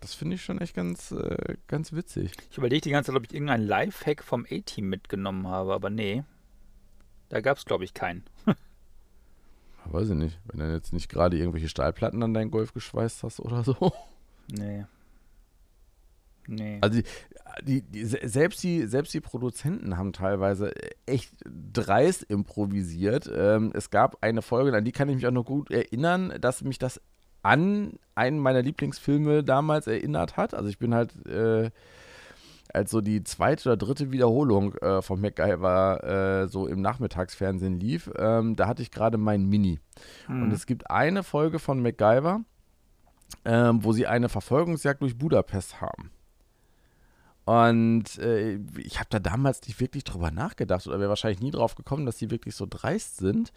Das 0.01 0.13
finde 0.13 0.35
ich 0.35 0.43
schon 0.43 0.61
echt 0.61 0.75
ganz, 0.75 1.11
äh, 1.11 1.57
ganz 1.67 1.91
witzig. 1.91 2.31
Ich 2.49 2.57
überlege 2.57 2.81
die 2.81 2.91
ganze 2.91 3.11
Zeit, 3.11 3.17
ob 3.17 3.25
ich 3.25 3.33
irgendeinen 3.33 3.67
Lifehack 3.67 4.23
vom 4.23 4.45
A-Team 4.49 4.87
mitgenommen 4.87 5.47
habe, 5.47 5.73
aber 5.73 5.89
nee. 5.89 6.23
Da 7.27 7.41
gab 7.41 7.57
es, 7.57 7.65
glaube 7.65 7.83
ich, 7.83 7.93
keinen. 7.93 8.23
Weiß 9.85 10.09
ich 10.09 10.15
nicht. 10.15 10.39
Wenn 10.45 10.59
du 10.59 10.71
jetzt 10.71 10.93
nicht 10.93 11.09
gerade 11.09 11.37
irgendwelche 11.37 11.67
Stahlplatten 11.67 12.23
an 12.23 12.33
deinen 12.33 12.51
Golf 12.51 12.73
geschweißt 12.73 13.23
hast 13.23 13.39
oder 13.39 13.63
so. 13.63 13.93
Nee. 14.47 14.85
Nee. 16.47 16.79
Also 16.81 17.01
die, 17.01 17.03
die, 17.63 17.81
die, 17.81 18.05
se- 18.05 18.21
selbst, 18.23 18.63
die, 18.63 18.85
selbst 18.85 19.13
die 19.13 19.21
Produzenten 19.21 19.97
haben 19.97 20.13
teilweise 20.13 20.71
echt 21.05 21.33
dreist 21.45 22.23
improvisiert. 22.23 23.29
Ähm, 23.33 23.71
es 23.73 23.89
gab 23.89 24.17
eine 24.21 24.41
Folge, 24.41 24.75
an 24.75 24.83
die 24.85 24.91
kann 24.91 25.09
ich 25.09 25.15
mich 25.15 25.27
auch 25.27 25.31
noch 25.31 25.45
gut 25.45 25.71
erinnern, 25.71 26.33
dass 26.41 26.63
mich 26.63 26.79
das 26.79 27.01
an 27.41 27.93
einen 28.15 28.39
meiner 28.39 28.61
Lieblingsfilme 28.61 29.43
damals 29.43 29.87
erinnert 29.87 30.37
hat. 30.37 30.53
Also 30.53 30.69
ich 30.69 30.77
bin 30.77 30.93
halt, 30.93 31.25
äh, 31.25 31.71
als 32.73 32.91
so 32.91 33.01
die 33.01 33.23
zweite 33.23 33.69
oder 33.69 33.77
dritte 33.77 34.11
Wiederholung 34.11 34.75
äh, 34.75 35.01
von 35.01 35.19
MacGyver 35.21 36.43
äh, 36.43 36.47
so 36.49 36.67
im 36.67 36.81
Nachmittagsfernsehen 36.81 37.79
lief, 37.79 38.11
ähm, 38.17 38.55
da 38.55 38.67
hatte 38.67 38.81
ich 38.81 38.91
gerade 38.91 39.17
mein 39.17 39.45
Mini. 39.45 39.79
Hm. 40.27 40.43
Und 40.43 40.51
es 40.51 40.65
gibt 40.65 40.91
eine 40.91 41.23
Folge 41.23 41.59
von 41.59 41.81
MacGyver, 41.81 42.41
ähm, 43.45 43.83
wo 43.83 43.91
sie 43.93 44.05
eine 44.05 44.29
Verfolgungsjagd 44.29 45.01
durch 45.01 45.17
Budapest 45.17 45.81
haben. 45.81 46.11
Und 47.49 48.19
äh, 48.19 48.59
ich 48.77 48.99
habe 48.99 49.07
da 49.09 49.17
damals 49.17 49.65
nicht 49.65 49.79
wirklich 49.79 50.03
drüber 50.03 50.29
nachgedacht 50.29 50.85
oder 50.85 50.99
wäre 50.99 51.09
wahrscheinlich 51.09 51.41
nie 51.41 51.49
drauf 51.49 51.73
gekommen, 51.73 52.05
dass 52.05 52.17
die 52.17 52.29
wirklich 52.29 52.53
so 52.55 52.67
dreist 52.69 53.17
sind, 53.17 53.51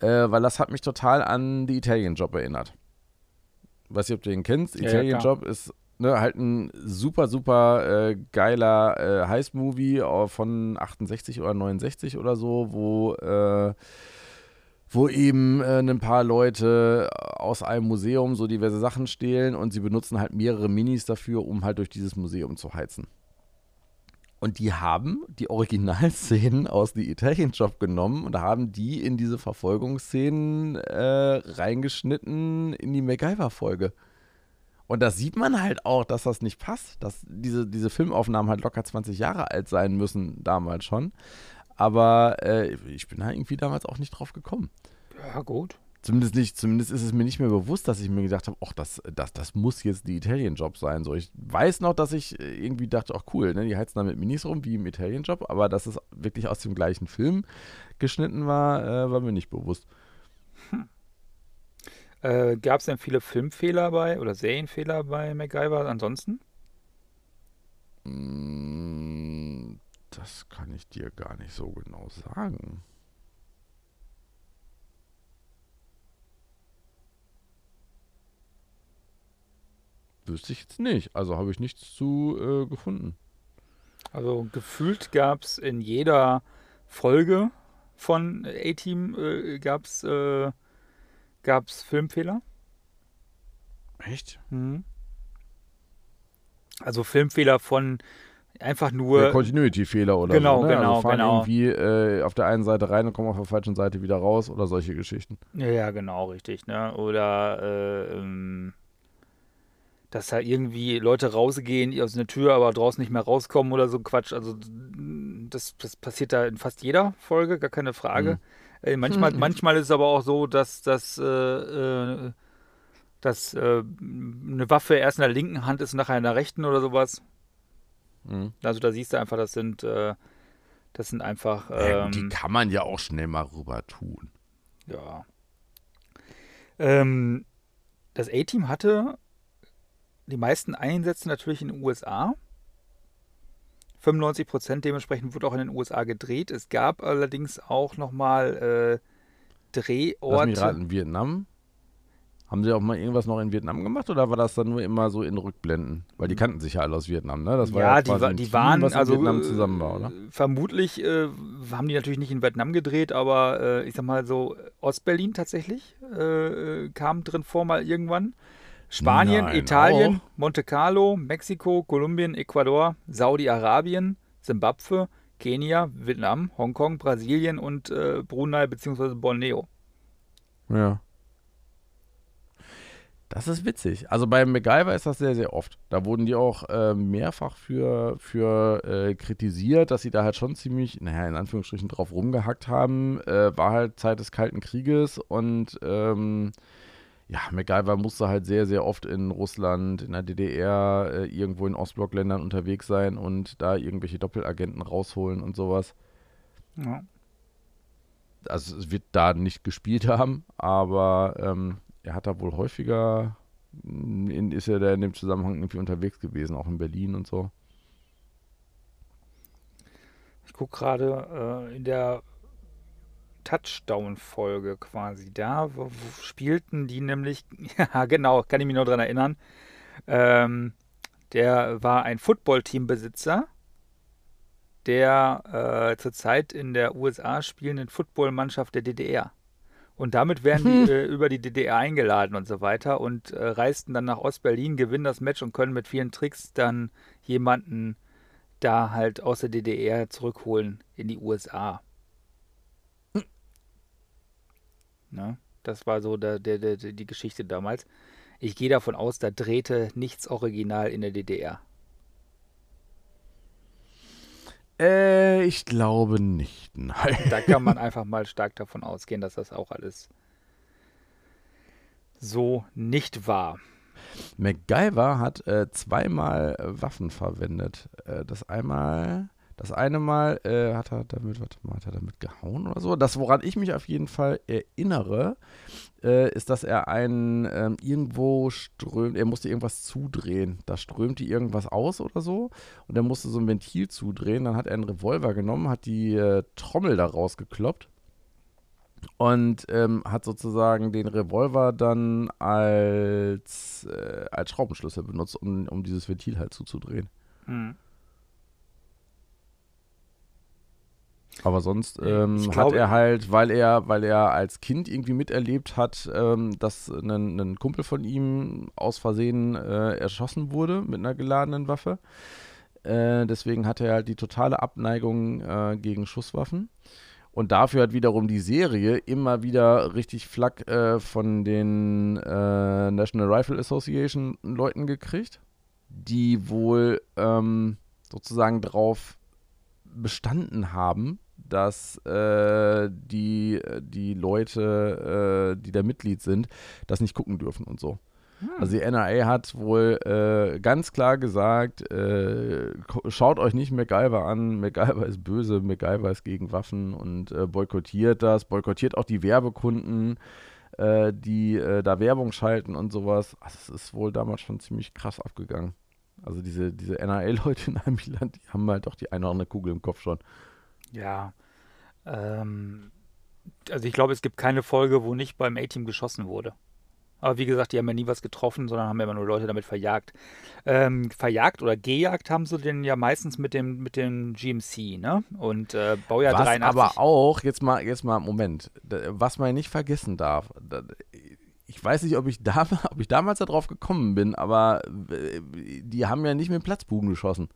äh, 0.00 0.08
weil 0.08 0.42
das 0.42 0.58
hat 0.58 0.72
mich 0.72 0.80
total 0.80 1.22
an 1.22 1.68
die 1.68 1.76
Italian 1.76 2.16
Job 2.16 2.34
erinnert. 2.34 2.74
Weiß 3.88 4.08
nicht, 4.08 4.16
ob 4.16 4.22
du 4.24 4.30
den 4.30 4.42
kennst. 4.42 4.74
Ja, 4.74 4.82
ja, 4.82 4.88
Italian 4.88 5.20
klar. 5.20 5.34
Job 5.36 5.44
ist 5.46 5.72
ne, 5.98 6.18
halt 6.18 6.34
ein 6.34 6.72
super, 6.74 7.28
super 7.28 8.08
äh, 8.08 8.16
geiler 8.32 8.98
äh, 8.98 9.28
Heist-Movie 9.28 10.02
von 10.26 10.76
68 10.76 11.40
oder 11.40 11.54
69 11.54 12.18
oder 12.18 12.34
so, 12.34 12.72
wo 12.72 13.14
äh, 13.14 13.74
wo 14.88 15.08
eben 15.08 15.60
äh, 15.60 15.78
ein 15.78 16.00
paar 16.00 16.24
Leute 16.24 17.10
aus 17.12 17.62
einem 17.62 17.86
Museum 17.86 18.34
so 18.34 18.48
diverse 18.48 18.80
Sachen 18.80 19.06
stehlen 19.06 19.54
und 19.54 19.72
sie 19.72 19.80
benutzen 19.80 20.18
halt 20.18 20.32
mehrere 20.32 20.68
Minis 20.68 21.04
dafür, 21.04 21.46
um 21.46 21.64
halt 21.64 21.78
durch 21.78 21.90
dieses 21.90 22.16
Museum 22.16 22.56
zu 22.56 22.74
heizen. 22.74 23.06
Und 24.38 24.58
die 24.58 24.72
haben 24.72 25.24
die 25.28 25.48
Originalszenen 25.48 26.66
aus 26.66 26.92
The 26.92 27.10
Italian 27.10 27.52
Job 27.52 27.80
genommen 27.80 28.24
und 28.24 28.36
haben 28.36 28.70
die 28.70 29.02
in 29.02 29.16
diese 29.16 29.38
Verfolgungsszenen 29.38 30.76
äh, 30.76 31.40
reingeschnitten 31.44 32.74
in 32.74 32.92
die 32.92 33.02
MacGyver-Folge. 33.02 33.92
Und 34.86 35.00
das 35.00 35.16
sieht 35.16 35.36
man 35.36 35.60
halt 35.60 35.84
auch, 35.84 36.04
dass 36.04 36.24
das 36.24 36.42
nicht 36.42 36.60
passt, 36.60 37.02
dass 37.02 37.22
diese, 37.26 37.66
diese 37.66 37.90
Filmaufnahmen 37.90 38.50
halt 38.50 38.62
locker 38.62 38.84
20 38.84 39.18
Jahre 39.18 39.50
alt 39.50 39.68
sein 39.68 39.96
müssen, 39.96 40.44
damals 40.44 40.84
schon. 40.84 41.12
Aber 41.76 42.36
äh, 42.42 42.74
ich 42.88 43.08
bin 43.08 43.18
da 43.18 43.30
irgendwie 43.30 43.56
damals 43.56 43.84
auch 43.84 43.98
nicht 43.98 44.10
drauf 44.10 44.32
gekommen. 44.32 44.70
ja, 45.18 45.42
gut. 45.42 45.76
Zumindest 46.06 46.36
nicht, 46.36 46.56
zumindest 46.56 46.92
ist 46.92 47.02
es 47.02 47.12
mir 47.12 47.24
nicht 47.24 47.40
mehr 47.40 47.48
bewusst, 47.48 47.88
dass 47.88 48.00
ich 48.00 48.08
mir 48.08 48.22
gedacht 48.22 48.46
habe, 48.46 48.56
ach, 48.64 48.72
das, 48.72 49.02
das, 49.12 49.32
das 49.32 49.56
muss 49.56 49.82
jetzt 49.82 50.06
die 50.06 50.14
Italien-Job 50.16 50.78
sein. 50.78 51.02
So, 51.02 51.16
ich 51.16 51.32
weiß 51.34 51.80
noch, 51.80 51.94
dass 51.94 52.12
ich 52.12 52.38
äh, 52.38 52.64
irgendwie 52.64 52.86
dachte, 52.86 53.12
ach 53.16 53.24
cool, 53.34 53.54
ne, 53.54 53.64
die 53.64 53.76
heizen 53.76 53.98
da 53.98 54.04
mit 54.04 54.16
Minis 54.16 54.44
rum, 54.44 54.64
wie 54.64 54.76
im 54.76 54.86
Italien-Job, 54.86 55.46
aber 55.50 55.68
dass 55.68 55.86
es 55.86 55.98
wirklich 56.12 56.46
aus 56.46 56.60
dem 56.60 56.76
gleichen 56.76 57.08
Film 57.08 57.44
geschnitten 57.98 58.46
war, 58.46 58.84
äh, 58.84 59.10
war 59.10 59.18
mir 59.18 59.32
nicht 59.32 59.50
bewusst. 59.50 59.84
Äh, 62.22 62.56
Gab 62.56 62.78
es 62.80 62.86
denn 62.86 62.98
viele 62.98 63.20
Filmfehler 63.20 63.90
bei 63.90 64.20
oder 64.20 64.36
Serienfehler 64.36 65.02
bei 65.02 65.34
MacGyver 65.34 65.88
ansonsten? 65.88 66.38
Mm, 68.04 69.80
Das 70.10 70.48
kann 70.48 70.72
ich 70.72 70.88
dir 70.88 71.10
gar 71.10 71.36
nicht 71.36 71.52
so 71.52 71.72
genau 71.72 72.08
sagen. 72.10 72.82
Wüsste 80.28 80.52
ich 80.52 80.60
jetzt 80.60 80.80
nicht. 80.80 81.14
Also 81.14 81.36
habe 81.36 81.50
ich 81.50 81.60
nichts 81.60 81.94
zu 81.94 82.36
äh, 82.40 82.66
gefunden. 82.66 83.16
Also 84.12 84.46
gefühlt 84.52 85.12
gab 85.12 85.42
es 85.42 85.58
in 85.58 85.80
jeder 85.80 86.42
Folge 86.86 87.50
von 87.96 88.46
A-Team 88.46 89.16
äh, 89.18 89.58
gab 89.58 89.84
es 89.84 90.04
äh, 90.04 90.50
gab's 91.42 91.82
Filmfehler. 91.82 92.42
Echt? 93.98 94.38
Mhm. 94.50 94.84
Also 96.80 97.04
Filmfehler 97.04 97.58
von 97.58 97.98
einfach 98.60 98.90
nur 98.90 99.30
Continuity-Fehler 99.32 100.16
oder 100.18 100.34
Genau, 100.34 100.60
so. 100.60 100.66
Ne? 100.66 100.76
genau, 100.76 100.90
also 100.90 101.02
fahren 101.02 101.18
genau. 101.18 101.36
irgendwie 101.40 101.66
äh, 101.66 102.22
auf 102.22 102.34
der 102.34 102.46
einen 102.46 102.64
Seite 102.64 102.90
rein 102.90 103.06
und 103.06 103.12
kommen 103.12 103.28
auf 103.28 103.36
der 103.36 103.44
falschen 103.44 103.74
Seite 103.74 104.02
wieder 104.02 104.16
raus 104.16 104.50
oder 104.50 104.66
solche 104.66 104.94
Geschichten. 104.94 105.38
Ja, 105.54 105.66
ja, 105.66 105.90
genau, 105.90 106.30
richtig. 106.30 106.66
Ne? 106.66 106.94
Oder 106.96 107.62
äh, 107.62 108.18
ähm, 108.18 108.74
dass 110.16 110.28
da 110.28 110.40
irgendwie 110.40 110.98
Leute 110.98 111.32
rausgehen 111.32 112.00
aus 112.00 112.14
einer 112.14 112.26
Tür, 112.26 112.54
aber 112.54 112.72
draußen 112.72 113.00
nicht 113.02 113.10
mehr 113.10 113.20
rauskommen 113.20 113.70
oder 113.72 113.86
so 113.86 114.00
Quatsch. 114.00 114.32
Also 114.32 114.56
das, 115.50 115.76
das 115.76 115.94
passiert 115.94 116.32
da 116.32 116.46
in 116.46 116.56
fast 116.56 116.82
jeder 116.82 117.12
Folge, 117.18 117.58
gar 117.58 117.68
keine 117.68 117.92
Frage. 117.92 118.40
Äh, 118.80 118.96
manchmal, 118.96 119.32
Mhm. 119.32 119.38
manchmal 119.38 119.76
ist 119.76 119.82
es 119.84 119.90
aber 119.90 120.06
auch 120.06 120.22
so, 120.22 120.46
dass, 120.46 120.80
dass, 120.80 121.18
äh, 121.18 121.22
äh, 121.22 122.32
dass 123.20 123.52
äh, 123.52 123.82
eine 124.00 124.70
Waffe 124.70 124.94
erst 124.94 125.18
in 125.18 125.22
der 125.22 125.30
linken 125.32 125.66
Hand 125.66 125.82
ist 125.82 125.92
und 125.92 125.98
nachher 125.98 126.16
in 126.16 126.22
der 126.22 126.34
rechten 126.34 126.64
oder 126.64 126.80
sowas. 126.80 127.20
Mhm. 128.24 128.54
Also 128.62 128.80
da 128.80 128.92
siehst 128.92 129.12
du 129.12 129.20
einfach, 129.20 129.36
das 129.36 129.52
sind, 129.52 129.82
äh, 129.82 130.14
das 130.94 131.08
sind 131.08 131.20
einfach. 131.20 131.70
Ähm, 131.74 132.10
die 132.12 132.28
kann 132.30 132.52
man 132.52 132.70
ja 132.70 132.82
auch 132.84 132.98
schnell 132.98 133.26
mal 133.26 133.42
rüber 133.42 133.86
tun. 133.86 134.30
Ja. 134.86 135.26
Ähm, 136.78 137.44
das 138.14 138.30
A-Team 138.32 138.68
hatte 138.68 139.18
die 140.26 140.36
meisten 140.36 140.74
Einsätze 140.74 141.28
natürlich 141.28 141.62
in 141.62 141.68
den 141.68 141.82
USA. 141.82 142.34
95 144.00 144.46
Prozent 144.46 144.84
dementsprechend 144.84 145.34
wurde 145.34 145.46
auch 145.48 145.52
in 145.52 145.58
den 145.58 145.68
USA 145.70 146.04
gedreht. 146.04 146.50
Es 146.50 146.68
gab 146.68 147.02
allerdings 147.02 147.58
auch 147.58 147.96
nochmal 147.96 148.56
äh, 148.56 148.98
Lass 149.74 149.88
mich 149.88 150.16
Drehorte. 150.18 150.60
raten, 150.60 150.90
Vietnam? 150.90 151.46
Haben 152.48 152.62
sie 152.62 152.72
auch 152.72 152.80
mal 152.80 152.96
irgendwas 152.96 153.26
noch 153.26 153.40
in 153.40 153.50
Vietnam 153.50 153.82
gemacht 153.82 154.08
oder 154.08 154.30
war 154.30 154.36
das 154.36 154.54
dann 154.54 154.68
nur 154.68 154.80
immer 154.80 155.10
so 155.10 155.24
in 155.24 155.36
Rückblenden? 155.36 156.04
Weil 156.16 156.28
die 156.28 156.36
kannten 156.36 156.60
sich 156.60 156.74
ja 156.74 156.82
alle 156.82 156.94
aus 156.94 157.08
Vietnam, 157.08 157.42
ne? 157.42 157.56
Das 157.56 157.74
war 157.74 157.82
ja, 157.82 157.96
ja, 157.96 158.02
die, 158.02 158.10
quasi 158.10 158.22
wa- 158.22 158.28
ein 158.28 158.36
die 158.36 158.44
Team, 158.44 158.52
waren 158.52 158.82
was 158.82 158.92
in 158.92 158.98
also 158.98 159.12
Vietnam 159.14 159.38
äh, 159.38 159.42
zusammen 159.42 159.80
war, 159.80 159.96
oder? 159.96 160.12
Vermutlich 160.30 161.02
äh, 161.02 161.26
haben 161.72 161.88
die 161.88 161.94
natürlich 161.96 162.20
nicht 162.20 162.30
in 162.30 162.42
Vietnam 162.42 162.72
gedreht, 162.72 163.10
aber 163.10 163.58
äh, 163.60 163.88
ich 163.88 163.94
sag 163.96 164.04
mal 164.04 164.24
so 164.26 164.54
Ostberlin 164.80 165.34
tatsächlich 165.34 165.96
äh, 166.16 166.84
äh, 166.84 166.90
kam 166.90 167.24
drin 167.24 167.42
vor 167.42 167.64
mal 167.64 167.82
irgendwann. 167.82 168.34
Spanien, 168.88 169.46
Nein, 169.46 169.56
Italien, 169.56 170.16
auch? 170.16 170.38
Monte 170.38 170.62
Carlo, 170.62 171.16
Mexiko, 171.16 171.82
Kolumbien, 171.82 172.34
Ecuador, 172.34 172.96
Saudi-Arabien, 173.08 174.16
Simbabwe, 174.40 175.08
Kenia, 175.38 175.90
Vietnam, 175.94 176.50
Hongkong, 176.56 176.98
Brasilien 176.98 177.58
und 177.58 177.90
äh, 177.90 178.22
Brunei 178.22 178.66
bzw. 178.66 179.14
Borneo. 179.14 179.68
Ja. 180.68 181.00
Das 183.28 183.48
ist 183.48 183.64
witzig. 183.64 184.10
Also 184.10 184.28
bei 184.28 184.46
MacGyver 184.46 184.94
ist 184.94 185.04
das 185.04 185.18
sehr, 185.18 185.34
sehr 185.34 185.52
oft. 185.52 185.78
Da 185.88 186.04
wurden 186.04 186.26
die 186.26 186.36
auch 186.36 186.68
äh, 186.68 186.94
mehrfach 186.94 187.56
für, 187.56 188.16
für 188.20 188.84
äh, 188.84 189.14
kritisiert, 189.16 189.90
dass 189.90 190.02
sie 190.02 190.12
da 190.12 190.22
halt 190.22 190.36
schon 190.36 190.54
ziemlich, 190.54 191.00
naja, 191.00 191.26
in 191.26 191.34
Anführungsstrichen 191.34 191.88
drauf 191.88 192.12
rumgehackt 192.12 192.68
haben. 192.68 193.20
Äh, 193.22 193.56
war 193.56 193.72
halt 193.72 193.98
Zeit 193.98 194.20
des 194.20 194.30
Kalten 194.30 194.60
Krieges 194.60 195.18
und 195.18 195.76
ähm, 195.82 196.52
ja, 197.28 197.40
MacGyver 197.50 197.96
musste 197.96 198.28
halt 198.28 198.46
sehr, 198.46 198.66
sehr 198.66 198.84
oft 198.84 199.04
in 199.04 199.30
Russland, 199.32 200.02
in 200.02 200.12
der 200.12 200.22
DDR, 200.22 201.10
äh, 201.12 201.26
irgendwo 201.26 201.66
in 201.66 201.74
Ostblockländern 201.74 202.40
unterwegs 202.40 202.86
sein 202.86 203.18
und 203.18 203.60
da 203.60 203.74
irgendwelche 203.74 204.18
Doppelagenten 204.18 204.80
rausholen 204.80 205.40
und 205.40 205.56
sowas. 205.56 205.94
Ja. 206.76 207.02
Also 208.48 208.76
es 208.76 208.92
wird 208.92 209.02
da 209.10 209.34
nicht 209.34 209.64
gespielt 209.64 210.06
haben, 210.08 210.44
aber 210.56 211.34
ähm, 211.38 211.78
er 212.04 212.14
hat 212.14 212.28
da 212.28 212.38
wohl 212.38 212.52
häufiger, 212.52 213.36
in, 213.82 214.52
ist 214.52 214.68
er 214.68 214.78
da 214.78 214.94
in 214.94 215.00
dem 215.00 215.14
Zusammenhang 215.14 215.56
irgendwie 215.56 215.78
unterwegs 215.78 216.20
gewesen, 216.20 216.56
auch 216.56 216.68
in 216.68 216.78
Berlin 216.78 217.16
und 217.16 217.26
so. 217.26 217.50
Ich 220.46 220.52
gucke 220.52 220.78
gerade 220.78 221.66
äh, 221.68 221.76
in 221.76 221.82
der 221.82 222.22
Touchdown-Folge 223.46 224.76
quasi 224.76 225.32
da, 225.32 225.70
spielten 226.20 226.86
die 226.86 227.00
nämlich, 227.00 227.44
ja 227.78 228.04
genau, 228.06 228.42
kann 228.42 228.60
ich 228.60 228.66
mich 228.66 228.76
noch 228.76 228.84
dran 228.84 229.00
erinnern, 229.00 229.36
ähm, 230.06 230.72
der 231.32 231.82
war 231.82 232.04
ein 232.04 232.18
Football-Teambesitzer, 232.18 233.46
der 234.86 235.92
äh, 235.92 235.96
zurzeit 235.96 236.52
in 236.52 236.74
der 236.74 236.94
USA 236.94 237.42
spielenden 237.42 237.88
Footballmannschaft 237.88 238.74
der 238.74 238.82
DDR. 238.82 239.32
Und 239.96 240.14
damit 240.14 240.44
werden 240.44 240.86
die 240.86 240.92
äh, 240.92 241.06
über 241.06 241.28
die 241.28 241.40
DDR 241.40 241.76
eingeladen 241.76 242.36
und 242.36 242.46
so 242.46 242.60
weiter 242.60 243.00
und 243.00 243.30
äh, 243.30 243.44
reisten 243.44 243.94
dann 243.94 244.04
nach 244.04 244.18
Ostberlin, 244.18 244.76
gewinnen 244.76 245.04
das 245.04 245.20
Match 245.20 245.42
und 245.42 245.52
können 245.52 245.72
mit 245.72 245.88
vielen 245.88 246.12
Tricks 246.12 246.52
dann 246.52 246.90
jemanden 247.22 247.96
da 248.60 248.90
halt 248.90 249.22
aus 249.22 249.40
der 249.40 249.48
DDR 249.48 250.08
zurückholen 250.08 250.82
in 250.94 251.08
die 251.08 251.18
USA. 251.18 251.82
Hm. 253.14 253.24
Ne? 255.10 255.36
Das 255.62 255.86
war 255.86 256.00
so 256.00 256.16
der, 256.16 256.38
der, 256.38 256.58
der, 256.58 256.76
die 256.76 257.06
Geschichte 257.06 257.44
damals. 257.44 257.86
Ich 258.38 258.54
gehe 258.54 258.68
davon 258.68 258.94
aus, 258.94 259.18
da 259.18 259.30
drehte 259.30 259.88
nichts 259.94 260.28
original 260.28 260.88
in 260.88 261.00
der 261.00 261.10
DDR. 261.10 261.60
Äh, 264.78 265.44
ich 265.44 265.64
glaube 265.64 266.20
nicht. 266.20 266.76
Nein. 266.76 267.16
Da 267.30 267.40
kann 267.40 267.62
man 267.62 267.78
einfach 267.78 268.04
mal 268.04 268.26
stark 268.26 268.54
davon 268.56 268.82
ausgehen, 268.84 269.20
dass 269.20 269.34
das 269.34 269.52
auch 269.52 269.70
alles 269.70 270.08
so 272.18 272.64
nicht 272.74 273.26
war. 273.26 273.58
MacGyver 274.36 275.18
hat 275.18 275.46
äh, 275.46 275.70
zweimal 275.70 276.56
Waffen 276.60 277.10
verwendet. 277.10 277.88
Äh, 278.04 278.24
das 278.24 278.48
einmal 278.48 279.28
das 279.56 279.72
eine 279.72 279.98
Mal 279.98 280.38
äh, 280.44 280.74
hat 280.74 280.92
er 280.92 281.04
damit, 281.04 281.40
warte 281.40 281.56
mal, 281.62 281.76
hat 281.76 281.86
er 281.86 281.92
damit 281.92 282.20
gehauen 282.20 282.66
oder 282.66 282.80
so. 282.80 282.94
Das, 282.94 283.18
woran 283.18 283.40
ich 283.42 283.56
mich 283.56 283.72
auf 283.72 283.88
jeden 283.88 284.06
Fall 284.06 284.40
erinnere, 284.46 285.38
äh, 286.02 286.30
ist, 286.34 286.50
dass 286.50 286.62
er 286.62 286.88
einen 286.88 287.48
ähm, 287.50 287.76
irgendwo 287.80 288.50
strömt, 288.50 289.16
er 289.16 289.24
musste 289.24 289.48
irgendwas 289.48 289.82
zudrehen. 289.82 290.58
Da 290.66 290.76
strömte 290.76 291.24
irgendwas 291.24 291.66
aus 291.66 292.02
oder 292.02 292.20
so 292.20 292.50
und 292.86 292.96
er 292.96 293.02
musste 293.02 293.28
so 293.28 293.38
ein 293.38 293.48
Ventil 293.48 293.88
zudrehen. 293.88 294.44
Dann 294.44 294.56
hat 294.56 294.66
er 294.66 294.74
einen 294.74 294.84
Revolver 294.84 295.32
genommen, 295.32 295.70
hat 295.70 295.86
die 295.86 296.14
äh, 296.14 296.42
Trommel 296.54 296.98
da 296.98 297.06
rausgekloppt 297.06 297.88
und 299.16 299.64
ähm, 299.70 300.02
hat 300.06 300.26
sozusagen 300.26 300.92
den 300.92 301.06
Revolver 301.06 301.72
dann 301.72 302.30
als, 302.38 303.86
äh, 303.90 304.26
als 304.30 304.50
Schraubenschlüssel 304.50 305.02
benutzt, 305.02 305.36
um, 305.36 305.66
um 305.68 305.82
dieses 305.82 306.08
Ventil 306.10 306.38
halt 306.38 306.52
zuzudrehen. 306.52 307.08
Mhm. 307.46 307.76
Aber 311.42 311.60
sonst 311.60 312.00
ähm, 312.02 312.50
hat 312.56 312.72
er 312.72 312.90
halt, 312.90 313.30
weil 313.30 313.50
er, 313.50 313.88
weil 313.88 314.04
er 314.04 314.32
als 314.32 314.60
Kind 314.60 314.88
irgendwie 314.88 315.12
miterlebt 315.12 315.76
hat, 315.76 316.10
ähm, 316.14 316.58
dass 316.58 316.88
ein, 316.88 317.38
ein, 317.38 317.56
Kumpel 317.56 317.84
von 317.84 318.04
ihm 318.04 318.68
aus 318.74 318.98
Versehen 318.98 319.54
äh, 319.54 319.96
erschossen 319.96 320.50
wurde 320.50 320.82
mit 320.82 321.00
einer 321.00 321.14
geladenen 321.14 321.68
Waffe. 321.68 321.98
Äh, 322.82 323.26
deswegen 323.26 323.66
hat 323.66 323.80
er 323.80 323.94
halt 323.94 324.08
die 324.08 324.16
totale 324.16 324.62
Abneigung 324.62 325.40
äh, 325.40 325.76
gegen 325.76 326.06
Schusswaffen. 326.06 326.70
Und 327.32 327.52
dafür 327.52 327.82
hat 327.82 327.92
wiederum 327.92 328.28
die 328.28 328.40
Serie 328.40 328.96
immer 328.96 329.42
wieder 329.42 329.94
richtig 329.94 330.26
Flack 330.26 330.66
äh, 330.68 330.98
von 330.98 331.44
den 331.44 332.16
äh, 332.16 332.90
National 332.90 333.30
Rifle 333.30 333.58
Association 333.58 334.38
Leuten 334.42 334.86
gekriegt, 334.86 335.40
die 335.90 336.48
wohl 336.48 337.02
ähm, 337.16 337.76
sozusagen 338.10 338.62
drauf 338.62 339.18
bestanden 339.84 340.72
haben, 340.72 341.18
dass 341.48 341.98
äh, 342.04 342.88
die, 342.90 343.60
die 343.80 344.14
Leute, 344.14 345.56
äh, 345.56 345.62
die 345.62 345.72
da 345.72 345.82
Mitglied 345.82 346.22
sind, 346.22 346.48
das 346.86 347.00
nicht 347.00 347.14
gucken 347.14 347.38
dürfen 347.38 347.64
und 347.64 347.80
so. 347.80 347.98
Hm. 348.40 348.50
Also 348.58 348.76
die 348.76 348.82
NRA 348.82 349.24
hat 349.24 349.54
wohl 349.54 349.98
äh, 350.04 350.60
ganz 350.60 350.92
klar 350.92 351.16
gesagt, 351.16 351.90
äh, 351.90 352.74
schaut 353.08 353.38
euch 353.38 353.54
nicht 353.54 353.72
MacGyver 353.72 354.26
an, 354.26 354.60
MacGyver 354.60 355.06
ist 355.06 355.24
böse, 355.24 355.60
MacGyver 355.60 356.10
ist 356.10 356.24
gegen 356.24 356.52
Waffen 356.52 356.92
und 356.92 357.32
äh, 357.32 357.46
boykottiert 357.46 358.22
das, 358.22 358.44
boykottiert 358.44 358.96
auch 358.96 359.04
die 359.04 359.22
Werbekunden, 359.22 360.18
äh, 360.76 361.12
die 361.14 361.58
da 361.58 361.98
Werbung 361.98 362.32
schalten 362.32 362.76
und 362.76 362.92
sowas. 362.92 363.36
Also 363.40 363.58
es 363.62 363.68
ist 363.68 363.94
wohl 363.94 364.12
damals 364.12 364.42
schon 364.42 364.60
ziemlich 364.60 364.92
krass 364.92 365.20
abgegangen. 365.20 365.74
Also 366.22 366.42
diese, 366.42 366.72
diese 366.72 366.98
NRA-Leute 366.98 367.70
in 367.70 367.76
einem 367.78 367.98
Land, 368.06 368.36
die 368.36 368.48
haben 368.50 368.70
halt 368.70 368.86
doch 368.86 368.94
die 368.94 369.12
eine 369.12 369.26
oder 369.26 369.32
andere 369.32 369.46
Kugel 369.46 369.72
im 369.72 369.82
Kopf 369.82 370.00
schon. 370.00 370.18
Ja. 370.92 371.32
Ähm, 372.04 372.92
also 373.70 373.86
ich 373.86 373.92
glaube, 373.92 374.12
es 374.12 374.22
gibt 374.22 374.36
keine 374.36 374.62
Folge, 374.62 375.02
wo 375.04 375.14
nicht 375.14 375.36
beim 375.36 375.56
A-Team 375.56 375.84
geschossen 375.84 376.26
wurde. 376.26 376.52
Aber 377.20 377.38
wie 377.38 377.46
gesagt, 377.46 377.72
die 377.72 377.78
haben 377.78 377.88
ja 377.88 377.94
nie 377.94 378.06
was 378.06 378.20
getroffen, 378.20 378.68
sondern 378.68 378.88
haben 378.88 379.00
ja 379.00 379.04
immer 379.04 379.14
nur 379.14 379.24
Leute 379.24 379.46
damit 379.46 379.64
verjagt. 379.64 380.12
Ähm, 380.66 381.10
verjagt 381.10 381.62
oder 381.62 381.76
gejagt 381.76 382.30
haben 382.30 382.44
sie 382.44 382.58
den 382.58 382.84
ja 382.84 382.94
meistens 382.94 383.38
mit 383.38 383.54
dem, 383.54 383.78
mit 383.78 383.96
dem 383.96 384.34
GMC, 384.34 384.98
ne? 384.98 385.24
Und 385.38 385.72
äh, 385.72 385.96
Baujahr 386.08 386.34
was 386.34 386.44
83. 386.44 386.62
aber 386.62 386.98
auch, 386.98 387.42
jetzt 387.42 387.62
mal, 387.62 387.82
jetzt 387.82 388.04
mal, 388.04 388.20
Moment, 388.20 388.70
was 388.82 389.38
man 389.38 389.54
nicht 389.54 389.70
vergessen 389.70 390.16
darf, 390.16 390.50
ich 391.66 391.82
weiß 391.82 392.02
nicht, 392.02 392.16
ob 392.16 392.26
ich, 392.26 392.42
da, 392.42 392.66
ob 392.90 393.00
ich 393.00 393.08
damals 393.08 393.38
darauf 393.38 393.66
gekommen 393.66 394.14
bin, 394.14 394.34
aber 394.34 394.82
äh, 395.10 395.40
die 395.82 396.06
haben 396.06 396.24
ja 396.26 396.34
nicht 396.34 396.50
mit 396.50 396.64
Platzbuben 396.64 397.08
geschossen. 397.08 397.48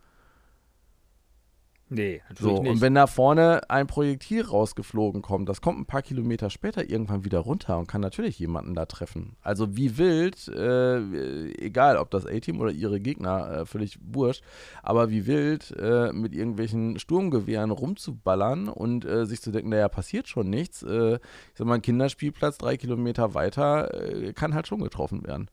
Nee, 1.93 2.23
natürlich 2.29 2.57
so, 2.57 2.63
nicht. 2.63 2.71
Und 2.71 2.81
wenn 2.81 2.95
da 2.95 3.09
vorne 3.09 3.69
ein 3.69 3.89
Projektil 3.89 4.43
rausgeflogen 4.43 5.23
kommt, 5.23 5.49
das 5.49 5.61
kommt 5.61 5.81
ein 5.81 5.87
paar 5.87 6.03
Kilometer 6.03 6.49
später 6.49 6.89
irgendwann 6.89 7.25
wieder 7.25 7.41
runter 7.41 7.79
und 7.79 7.89
kann 7.89 8.01
natürlich 8.01 8.39
jemanden 8.39 8.75
da 8.75 8.87
treffen. 8.87 9.37
Also 9.43 9.77
wie 9.77 9.99
wild, 9.99 10.47
äh, 10.49 10.99
egal 11.55 11.97
ob 11.97 12.11
das 12.13 12.27
A-Team 12.27 12.61
oder 12.61 12.71
ihre 12.71 13.01
Gegner, 13.01 13.51
äh, 13.51 13.67
völlig 13.67 13.99
wurscht, 14.01 14.45
aber 14.85 15.11
wie 15.11 15.27
wild 15.27 15.75
äh, 15.81 16.13
mit 16.13 16.33
irgendwelchen 16.33 17.01
Sturmgewehren 17.01 17.73
rumzuballern 17.73 18.69
und 18.69 19.05
äh, 19.05 19.27
sich 19.27 19.43
zu 19.43 19.51
denken, 19.51 19.71
naja, 19.71 19.89
passiert 19.89 20.29
schon 20.29 20.49
nichts. 20.49 20.85
Äh, 20.85 21.15
ich 21.17 21.59
sag 21.59 21.67
mal, 21.67 21.75
ein 21.75 21.83
Kinderspielplatz 21.83 22.59
drei 22.59 22.77
Kilometer 22.77 23.35
weiter 23.35 23.93
äh, 23.95 24.33
kann 24.33 24.55
halt 24.55 24.69
schon 24.69 24.81
getroffen 24.81 25.27
werden 25.27 25.51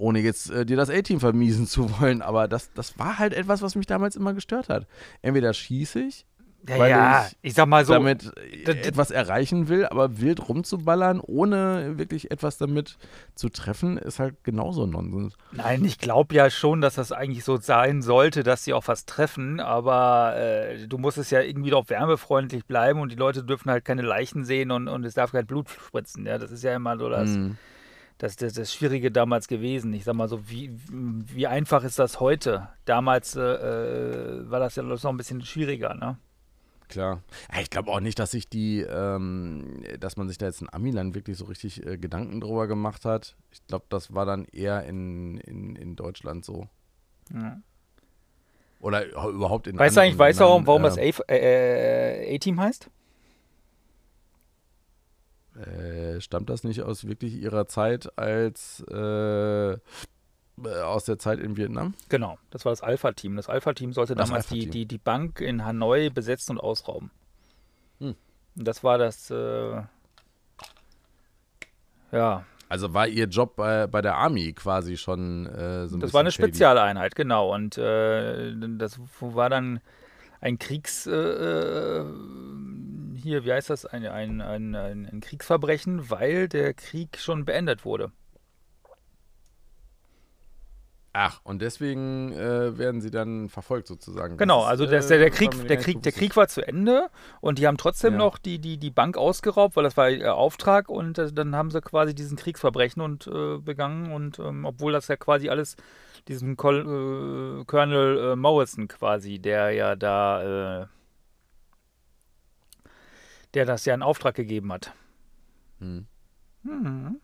ohne 0.00 0.20
jetzt 0.20 0.50
äh, 0.50 0.64
dir 0.64 0.76
das 0.76 0.90
A-Team 0.90 1.20
vermiesen 1.20 1.66
zu 1.66 2.00
wollen, 2.00 2.22
aber 2.22 2.48
das, 2.48 2.72
das 2.72 2.98
war 2.98 3.18
halt 3.18 3.34
etwas, 3.34 3.62
was 3.62 3.74
mich 3.74 3.86
damals 3.86 4.16
immer 4.16 4.34
gestört 4.34 4.68
hat. 4.68 4.86
Entweder 5.22 5.52
schieße 5.52 6.00
ich, 6.00 6.26
ja, 6.68 6.78
weil 6.78 6.90
ja, 6.90 7.26
ich, 7.26 7.36
ich, 7.40 7.54
sag 7.54 7.68
mal 7.68 7.86
so, 7.86 7.94
damit 7.94 8.32
etwas 8.66 9.10
erreichen 9.10 9.68
will, 9.68 9.86
aber 9.86 10.20
wild 10.20 10.46
rumzuballern, 10.46 11.20
ohne 11.20 11.96
wirklich 11.96 12.30
etwas 12.30 12.58
damit 12.58 12.98
zu 13.34 13.48
treffen, 13.48 13.96
ist 13.96 14.18
halt 14.18 14.44
genauso 14.44 14.86
Nonsens. 14.86 15.36
Nein, 15.52 15.84
ich 15.84 15.98
glaube 15.98 16.34
ja 16.34 16.50
schon, 16.50 16.82
dass 16.82 16.96
das 16.96 17.12
eigentlich 17.12 17.44
so 17.44 17.56
sein 17.56 18.02
sollte, 18.02 18.42
dass 18.42 18.64
sie 18.64 18.74
auch 18.74 18.88
was 18.88 19.06
treffen, 19.06 19.58
aber 19.60 20.36
äh, 20.36 20.86
du 20.86 20.98
musst 20.98 21.16
es 21.16 21.30
ja 21.30 21.40
irgendwie 21.40 21.70
doch 21.70 21.88
wärmefreundlich 21.88 22.66
bleiben 22.66 23.00
und 23.00 23.10
die 23.10 23.16
Leute 23.16 23.42
dürfen 23.42 23.70
halt 23.70 23.86
keine 23.86 24.02
Leichen 24.02 24.44
sehen 24.44 24.70
und, 24.70 24.88
und 24.88 25.04
es 25.04 25.14
darf 25.14 25.32
kein 25.32 25.46
Blut 25.46 25.70
spritzen. 25.70 26.26
Ja, 26.26 26.36
das 26.36 26.50
ist 26.50 26.62
ja 26.62 26.74
immer 26.74 26.98
so 26.98 27.08
das. 27.08 27.30
Mm 27.30 27.52
das, 28.20 28.36
das, 28.36 28.52
das 28.52 28.72
Schwierige 28.72 29.10
damals 29.10 29.48
gewesen. 29.48 29.94
Ich 29.94 30.04
sag 30.04 30.14
mal 30.14 30.28
so, 30.28 30.48
wie, 30.50 30.70
wie 30.90 31.46
einfach 31.46 31.84
ist 31.84 31.98
das 31.98 32.20
heute? 32.20 32.68
Damals 32.84 33.34
äh, 33.34 33.40
äh 33.40 34.50
war 34.50 34.60
das 34.60 34.76
ja 34.76 34.82
noch 34.82 35.02
ein 35.02 35.16
bisschen 35.16 35.42
schwieriger, 35.42 35.94
ne? 35.94 36.18
Klar. 36.88 37.22
ich 37.62 37.70
glaube 37.70 37.90
auch 37.90 38.00
nicht, 38.00 38.18
dass 38.18 38.32
sich 38.32 38.48
die, 38.48 38.80
ähm, 38.80 39.84
dass 40.00 40.18
man 40.18 40.28
sich 40.28 40.36
da 40.36 40.46
jetzt 40.46 40.60
in 40.60 40.70
Amiland 40.70 41.14
wirklich 41.14 41.38
so 41.38 41.46
richtig 41.46 41.86
äh, 41.86 41.96
Gedanken 41.96 42.42
drüber 42.42 42.66
gemacht 42.66 43.06
hat. 43.06 43.36
Ich 43.52 43.66
glaube, 43.68 43.86
das 43.88 44.12
war 44.12 44.26
dann 44.26 44.44
eher 44.44 44.84
in, 44.84 45.38
in, 45.38 45.76
in 45.76 45.96
Deutschland 45.96 46.44
so. 46.44 46.68
Ja. 47.32 47.62
Oder 48.80 49.06
überhaupt 49.06 49.66
in 49.66 49.78
Weißt 49.78 49.96
du 49.96 50.02
eigentlich, 50.02 50.18
weißt 50.18 50.40
du, 50.40 50.44
warum, 50.44 50.66
warum 50.66 50.82
das 50.82 50.98
äh, 50.98 52.34
A-Team 52.34 52.60
heißt? 52.60 52.90
Äh, 55.66 56.20
stammt 56.20 56.48
das 56.50 56.64
nicht 56.64 56.82
aus 56.82 57.06
wirklich 57.06 57.34
ihrer 57.34 57.66
Zeit 57.66 58.16
als 58.18 58.80
äh, 58.90 59.76
aus 60.84 61.04
der 61.04 61.18
Zeit 61.18 61.38
in 61.38 61.56
Vietnam? 61.56 61.94
Genau, 62.10 62.38
das 62.50 62.64
war 62.64 62.72
das 62.72 62.82
Alpha-Team. 62.82 63.36
Das 63.36 63.48
Alpha-Team 63.48 63.92
sollte 63.92 64.14
Das 64.14 64.28
damals 64.28 64.46
die, 64.48 64.54
Alpha-Team. 64.60 64.70
die, 64.72 64.86
die 64.86 64.98
Bank 64.98 65.40
in 65.40 65.64
Hanoi 65.64 66.10
besetzen 66.10 66.58
und 66.58 66.60
ausrauben. 66.64 67.10
Hm. 67.98 68.14
Das 68.56 68.84
war 68.84 68.98
das, 68.98 69.30
äh, 69.30 69.82
ja, 72.12 72.44
Also 72.68 72.92
war 72.92 73.06
ihr 73.08 73.26
Job 73.26 73.56
bei, 73.56 73.86
bei 73.86 74.02
der 74.02 74.16
Army 74.16 74.52
quasi 74.52 74.96
schon 74.96 75.46
äh, 75.46 75.86
so 75.88 75.96
ein 75.96 76.00
das 76.00 76.12
war 76.12 76.20
eine 76.20 76.30
shady. 76.30 76.48
Spezialeinheit, 76.48 77.14
genau. 77.14 77.54
Und 77.54 77.78
äh, 77.78 78.52
das 78.78 79.00
war 79.20 79.48
dann 79.48 79.80
ein 80.40 80.58
Kriegs, 80.58 81.06
äh, 81.06 81.12
äh, 81.12 82.04
hier, 83.22 83.44
wie 83.44 83.52
heißt 83.52 83.70
das, 83.70 83.86
ein, 83.86 84.06
ein, 84.06 84.40
ein, 84.40 84.74
ein, 84.74 85.20
Kriegsverbrechen, 85.20 86.10
weil 86.10 86.48
der 86.48 86.74
Krieg 86.74 87.18
schon 87.18 87.44
beendet 87.44 87.84
wurde. 87.84 88.12
Ach, 91.12 91.40
und 91.42 91.60
deswegen 91.60 92.32
äh, 92.32 92.78
werden 92.78 93.00
sie 93.00 93.10
dann 93.10 93.48
verfolgt 93.48 93.88
sozusagen. 93.88 94.36
Genau, 94.36 94.62
also 94.62 94.84
äh, 94.84 94.88
das, 94.88 95.08
der, 95.08 95.18
der, 95.18 95.30
war 95.30 95.36
Krieg, 95.36 95.66
der, 95.66 95.76
Krieg, 95.76 96.02
der. 96.02 96.12
Krieg 96.12 96.36
war 96.36 96.46
zu 96.46 96.66
Ende 96.66 97.08
und 97.40 97.58
die 97.58 97.66
haben 97.66 97.78
trotzdem 97.78 98.12
Ja. 98.12 98.18
noch 98.18 98.38
die, 98.38 98.60
die, 98.60 98.78
die 98.78 98.90
Bank 98.90 99.16
ausgeraubt, 99.16 99.74
weil 99.74 99.82
das 99.82 99.96
war 99.96 100.08
ihr 100.08 100.36
Auftrag 100.36 100.88
und 100.88 101.18
äh, 101.18 101.32
dann 101.32 101.56
haben 101.56 101.72
sie 101.72 101.80
quasi 101.80 102.14
diesen 102.14 102.36
Kriegsverbrechen 102.36 103.02
und 103.02 103.26
äh, 103.26 103.58
begangen 103.58 104.12
und 104.12 104.38
ähm, 104.38 104.64
obwohl 104.64 104.92
das 104.92 105.08
ja 105.08 105.16
quasi 105.16 105.48
alles 105.48 105.76
diesem 106.28 106.56
Col 106.56 107.60
äh, 107.60 107.64
Colonel 107.64 108.32
äh, 108.32 108.36
Morrison 108.36 108.86
quasi, 108.86 109.40
der 109.40 109.72
ja 109.72 109.96
da, 109.96 110.82
äh, 110.82 110.86
der 113.54 113.64
das 113.64 113.84
ja 113.84 113.94
in 113.94 114.02
Auftrag 114.02 114.34
gegeben 114.34 114.72
hat. 114.72 114.94
Hm. 115.78 116.06
Mhm. 116.62 117.20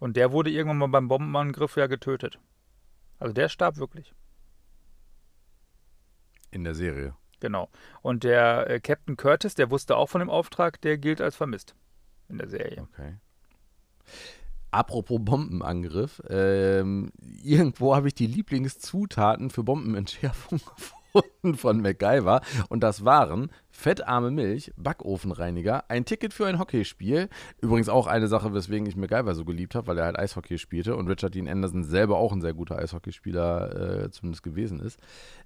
Und 0.00 0.16
der 0.16 0.32
wurde 0.32 0.50
irgendwann 0.50 0.78
mal 0.78 0.88
beim 0.88 1.08
Bombenangriff 1.08 1.76
ja 1.76 1.86
getötet. 1.86 2.38
Also 3.18 3.32
der 3.32 3.48
starb 3.48 3.76
wirklich. 3.76 4.14
In 6.50 6.64
der 6.64 6.74
Serie. 6.74 7.14
Genau. 7.40 7.68
Und 8.02 8.24
der 8.24 8.68
äh, 8.68 8.80
Captain 8.80 9.16
Curtis, 9.16 9.54
der 9.54 9.70
wusste 9.70 9.96
auch 9.96 10.08
von 10.08 10.20
dem 10.20 10.30
Auftrag, 10.30 10.80
der 10.80 10.98
gilt 10.98 11.20
als 11.20 11.36
vermisst 11.36 11.74
in 12.28 12.38
der 12.38 12.48
Serie. 12.48 12.82
Okay. 12.82 13.16
Apropos 14.70 15.20
Bombenangriff, 15.22 16.22
ähm, 16.28 17.12
irgendwo 17.42 17.94
habe 17.94 18.08
ich 18.08 18.14
die 18.14 18.26
Lieblingszutaten 18.26 19.50
für 19.50 19.62
Bombenentschärfung 19.62 20.58
gefunden 20.76 21.01
von 21.56 21.80
MacGyver. 21.80 22.40
Und 22.68 22.82
das 22.82 23.04
waren 23.04 23.50
fettarme 23.70 24.30
Milch, 24.30 24.72
Backofenreiniger, 24.76 25.84
ein 25.88 26.04
Ticket 26.04 26.34
für 26.34 26.46
ein 26.46 26.58
Hockeyspiel, 26.58 27.28
übrigens 27.60 27.88
auch 27.88 28.06
eine 28.06 28.28
Sache, 28.28 28.52
weswegen 28.54 28.86
ich 28.86 28.96
MacGyver 28.96 29.34
so 29.34 29.44
geliebt 29.44 29.74
habe, 29.74 29.86
weil 29.88 29.98
er 29.98 30.04
halt 30.04 30.18
Eishockey 30.18 30.58
spielte. 30.58 30.96
Und 30.96 31.08
Richard 31.08 31.34
Dean 31.34 31.48
Anderson 31.48 31.84
selber 31.84 32.18
auch 32.18 32.32
ein 32.32 32.40
sehr 32.40 32.54
guter 32.54 32.78
Eishockeyspieler 32.78 34.04
äh, 34.04 34.10
zumindest 34.10 34.42
gewesen 34.42 34.80
ist, 34.80 34.98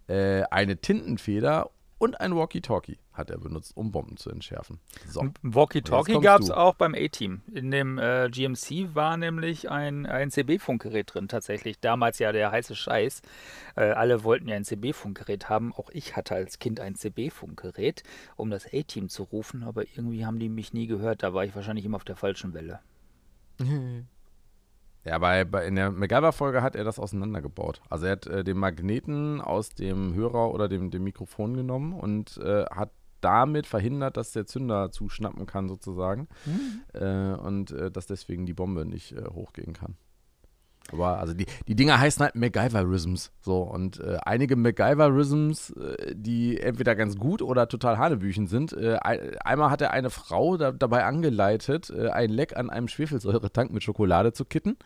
äh, 0.08 0.42
eine 0.50 0.76
Tintenfeder 0.76 1.70
und 1.98 2.20
ein 2.20 2.36
Walkie-Talkie 2.36 2.98
hat 3.12 3.30
er 3.30 3.38
benutzt, 3.38 3.74
um 3.74 3.90
Bomben 3.90 4.18
zu 4.18 4.30
entschärfen. 4.30 4.80
So. 5.08 5.30
Walkie-Talkie 5.42 6.20
gab 6.20 6.42
es 6.42 6.50
auch 6.50 6.74
beim 6.74 6.94
A-Team. 6.94 7.40
In 7.52 7.70
dem 7.70 7.98
äh, 7.98 8.28
GMC 8.30 8.94
war 8.94 9.16
nämlich 9.16 9.70
ein, 9.70 10.04
ein 10.04 10.30
CB-Funkgerät 10.30 11.14
drin, 11.14 11.28
tatsächlich. 11.28 11.80
Damals 11.80 12.18
ja 12.18 12.32
der 12.32 12.50
heiße 12.50 12.76
Scheiß. 12.76 13.22
Äh, 13.76 13.84
alle 13.84 14.24
wollten 14.24 14.48
ja 14.48 14.56
ein 14.56 14.64
CB-Funkgerät 14.64 15.48
haben. 15.48 15.72
Auch 15.72 15.88
ich 15.90 16.16
hatte 16.16 16.34
als 16.34 16.58
Kind 16.58 16.80
ein 16.80 16.96
CB-Funkgerät, 16.96 18.02
um 18.36 18.50
das 18.50 18.66
A-Team 18.66 19.08
zu 19.08 19.22
rufen. 19.22 19.62
Aber 19.62 19.84
irgendwie 19.84 20.26
haben 20.26 20.38
die 20.38 20.50
mich 20.50 20.74
nie 20.74 20.86
gehört. 20.86 21.22
Da 21.22 21.32
war 21.32 21.44
ich 21.44 21.54
wahrscheinlich 21.54 21.86
immer 21.86 21.96
auf 21.96 22.04
der 22.04 22.16
falschen 22.16 22.52
Welle. 22.52 22.80
Ja, 25.06 25.18
bei, 25.18 25.44
bei, 25.44 25.66
in 25.66 25.76
der 25.76 25.92
MacGyver-Folge 25.92 26.62
hat 26.62 26.74
er 26.74 26.82
das 26.82 26.98
auseinandergebaut. 26.98 27.80
Also 27.88 28.06
er 28.06 28.12
hat 28.12 28.26
äh, 28.26 28.42
den 28.42 28.58
Magneten 28.58 29.40
aus 29.40 29.68
dem 29.70 30.14
Hörer 30.14 30.52
oder 30.52 30.68
dem, 30.68 30.90
dem 30.90 31.04
Mikrofon 31.04 31.54
genommen 31.54 31.92
und 31.92 32.38
äh, 32.38 32.64
hat 32.64 32.90
damit 33.20 33.68
verhindert, 33.68 34.16
dass 34.16 34.32
der 34.32 34.46
Zünder 34.46 34.90
zuschnappen 34.90 35.46
kann 35.46 35.68
sozusagen 35.68 36.28
äh, 36.92 37.34
und 37.34 37.70
äh, 37.70 37.90
dass 37.90 38.06
deswegen 38.06 38.46
die 38.46 38.52
Bombe 38.52 38.84
nicht 38.84 39.12
äh, 39.12 39.24
hochgehen 39.32 39.74
kann. 39.74 39.96
Aber 40.92 41.18
also 41.18 41.34
die, 41.34 41.46
die 41.66 41.74
Dinger 41.74 41.98
heißen 41.98 42.22
halt 42.22 42.34
MacGyver-Rhythms. 42.36 43.32
So, 43.40 43.62
und 43.62 44.00
äh, 44.00 44.18
einige 44.24 44.56
MacGyver-Rhythms, 44.56 45.70
äh, 45.70 46.14
die 46.14 46.60
entweder 46.60 46.94
ganz 46.94 47.16
gut 47.16 47.42
oder 47.42 47.68
total 47.68 47.98
Hanebüchen 47.98 48.46
sind. 48.46 48.72
Äh, 48.72 48.96
ein, 49.00 49.36
einmal 49.38 49.70
hat 49.70 49.80
er 49.82 49.90
eine 49.92 50.10
Frau 50.10 50.56
da, 50.56 50.72
dabei 50.72 51.04
angeleitet, 51.04 51.90
äh, 51.90 52.10
ein 52.10 52.30
Leck 52.30 52.56
an 52.56 52.70
einem 52.70 52.88
Schwefelsäuretank 52.88 53.72
mit 53.72 53.82
Schokolade 53.82 54.32
zu 54.32 54.44
kitten. 54.44 54.76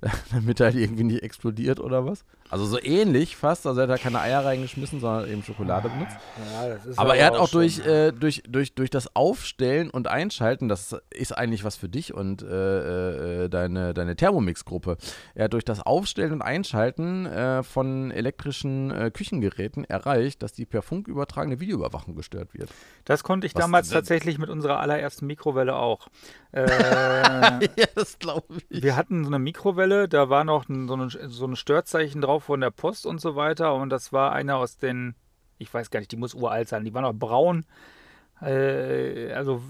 damit 0.32 0.60
er 0.60 0.66
halt 0.66 0.76
irgendwie 0.76 1.04
nicht 1.04 1.22
explodiert 1.22 1.80
oder 1.80 2.06
was. 2.06 2.24
Also 2.50 2.64
so 2.64 2.80
ähnlich 2.82 3.36
fast, 3.36 3.66
also 3.66 3.80
er 3.80 3.84
hat 3.84 3.90
da 3.90 3.98
keine 3.98 4.20
Eier 4.20 4.44
reingeschmissen, 4.44 5.00
sondern 5.00 5.30
eben 5.30 5.42
Schokolade 5.42 5.88
benutzt. 5.90 6.16
Ja, 6.52 6.68
das 6.68 6.86
ist 6.86 6.98
Aber 6.98 7.16
er 7.16 7.26
hat 7.26 7.34
auch 7.36 7.48
schon, 7.48 7.60
durch, 7.60 7.78
äh, 7.86 8.12
durch, 8.12 8.42
durch, 8.48 8.74
durch 8.74 8.90
das 8.90 9.14
Aufstellen 9.14 9.90
und 9.90 10.08
Einschalten, 10.08 10.68
das 10.68 10.96
ist 11.10 11.36
eigentlich 11.36 11.64
was 11.64 11.76
für 11.76 11.88
dich 11.88 12.14
und 12.14 12.42
äh, 12.42 13.44
äh, 13.44 13.48
deine, 13.48 13.92
deine 13.92 14.16
Thermomix-Gruppe. 14.16 14.96
Er 15.34 15.44
hat 15.44 15.52
durch 15.52 15.64
das 15.64 15.84
Aufstellen 15.84 16.32
und 16.32 16.42
Einschalten 16.42 17.26
äh, 17.26 17.62
von 17.62 18.10
elektrischen 18.10 18.90
äh, 18.90 19.10
Küchengeräten 19.10 19.84
erreicht, 19.84 20.42
dass 20.42 20.52
die 20.52 20.64
per 20.64 20.80
Funk 20.82 21.06
übertragene 21.08 21.60
Videoüberwachung 21.60 22.14
gestört 22.14 22.54
wird. 22.54 22.70
Das 23.04 23.22
konnte 23.24 23.46
ich 23.46 23.54
Was- 23.54 23.62
damals 23.62 23.90
tatsächlich 23.90 24.38
mit 24.38 24.48
unserer 24.48 24.80
allerersten 24.80 25.26
Mikrowelle 25.26 25.76
auch. 25.76 26.08
Äh, 26.52 26.66
ja, 27.76 27.86
das 27.94 28.18
glaube 28.18 28.46
ich. 28.70 28.82
Wir 28.82 28.96
hatten 28.96 29.24
so 29.24 29.28
eine 29.28 29.38
Mikrowelle, 29.38 30.08
da 30.08 30.30
war 30.30 30.44
noch 30.44 30.66
ein, 30.68 30.88
so, 30.88 30.96
ein, 30.96 31.10
so 31.10 31.46
ein 31.46 31.56
Störzeichen 31.56 32.22
drauf 32.22 32.37
von 32.40 32.60
der 32.60 32.70
Post 32.70 33.06
und 33.06 33.20
so 33.20 33.36
weiter. 33.36 33.74
Und 33.74 33.90
das 33.90 34.12
war 34.12 34.32
einer 34.32 34.56
aus 34.56 34.76
den, 34.78 35.14
ich 35.58 35.72
weiß 35.72 35.90
gar 35.90 36.00
nicht, 36.00 36.12
die 36.12 36.16
muss 36.16 36.34
uralt 36.34 36.68
sein, 36.68 36.84
die 36.84 36.94
war 36.94 37.02
noch 37.02 37.14
braun. 37.14 37.64
Äh, 38.40 39.32
also, 39.32 39.62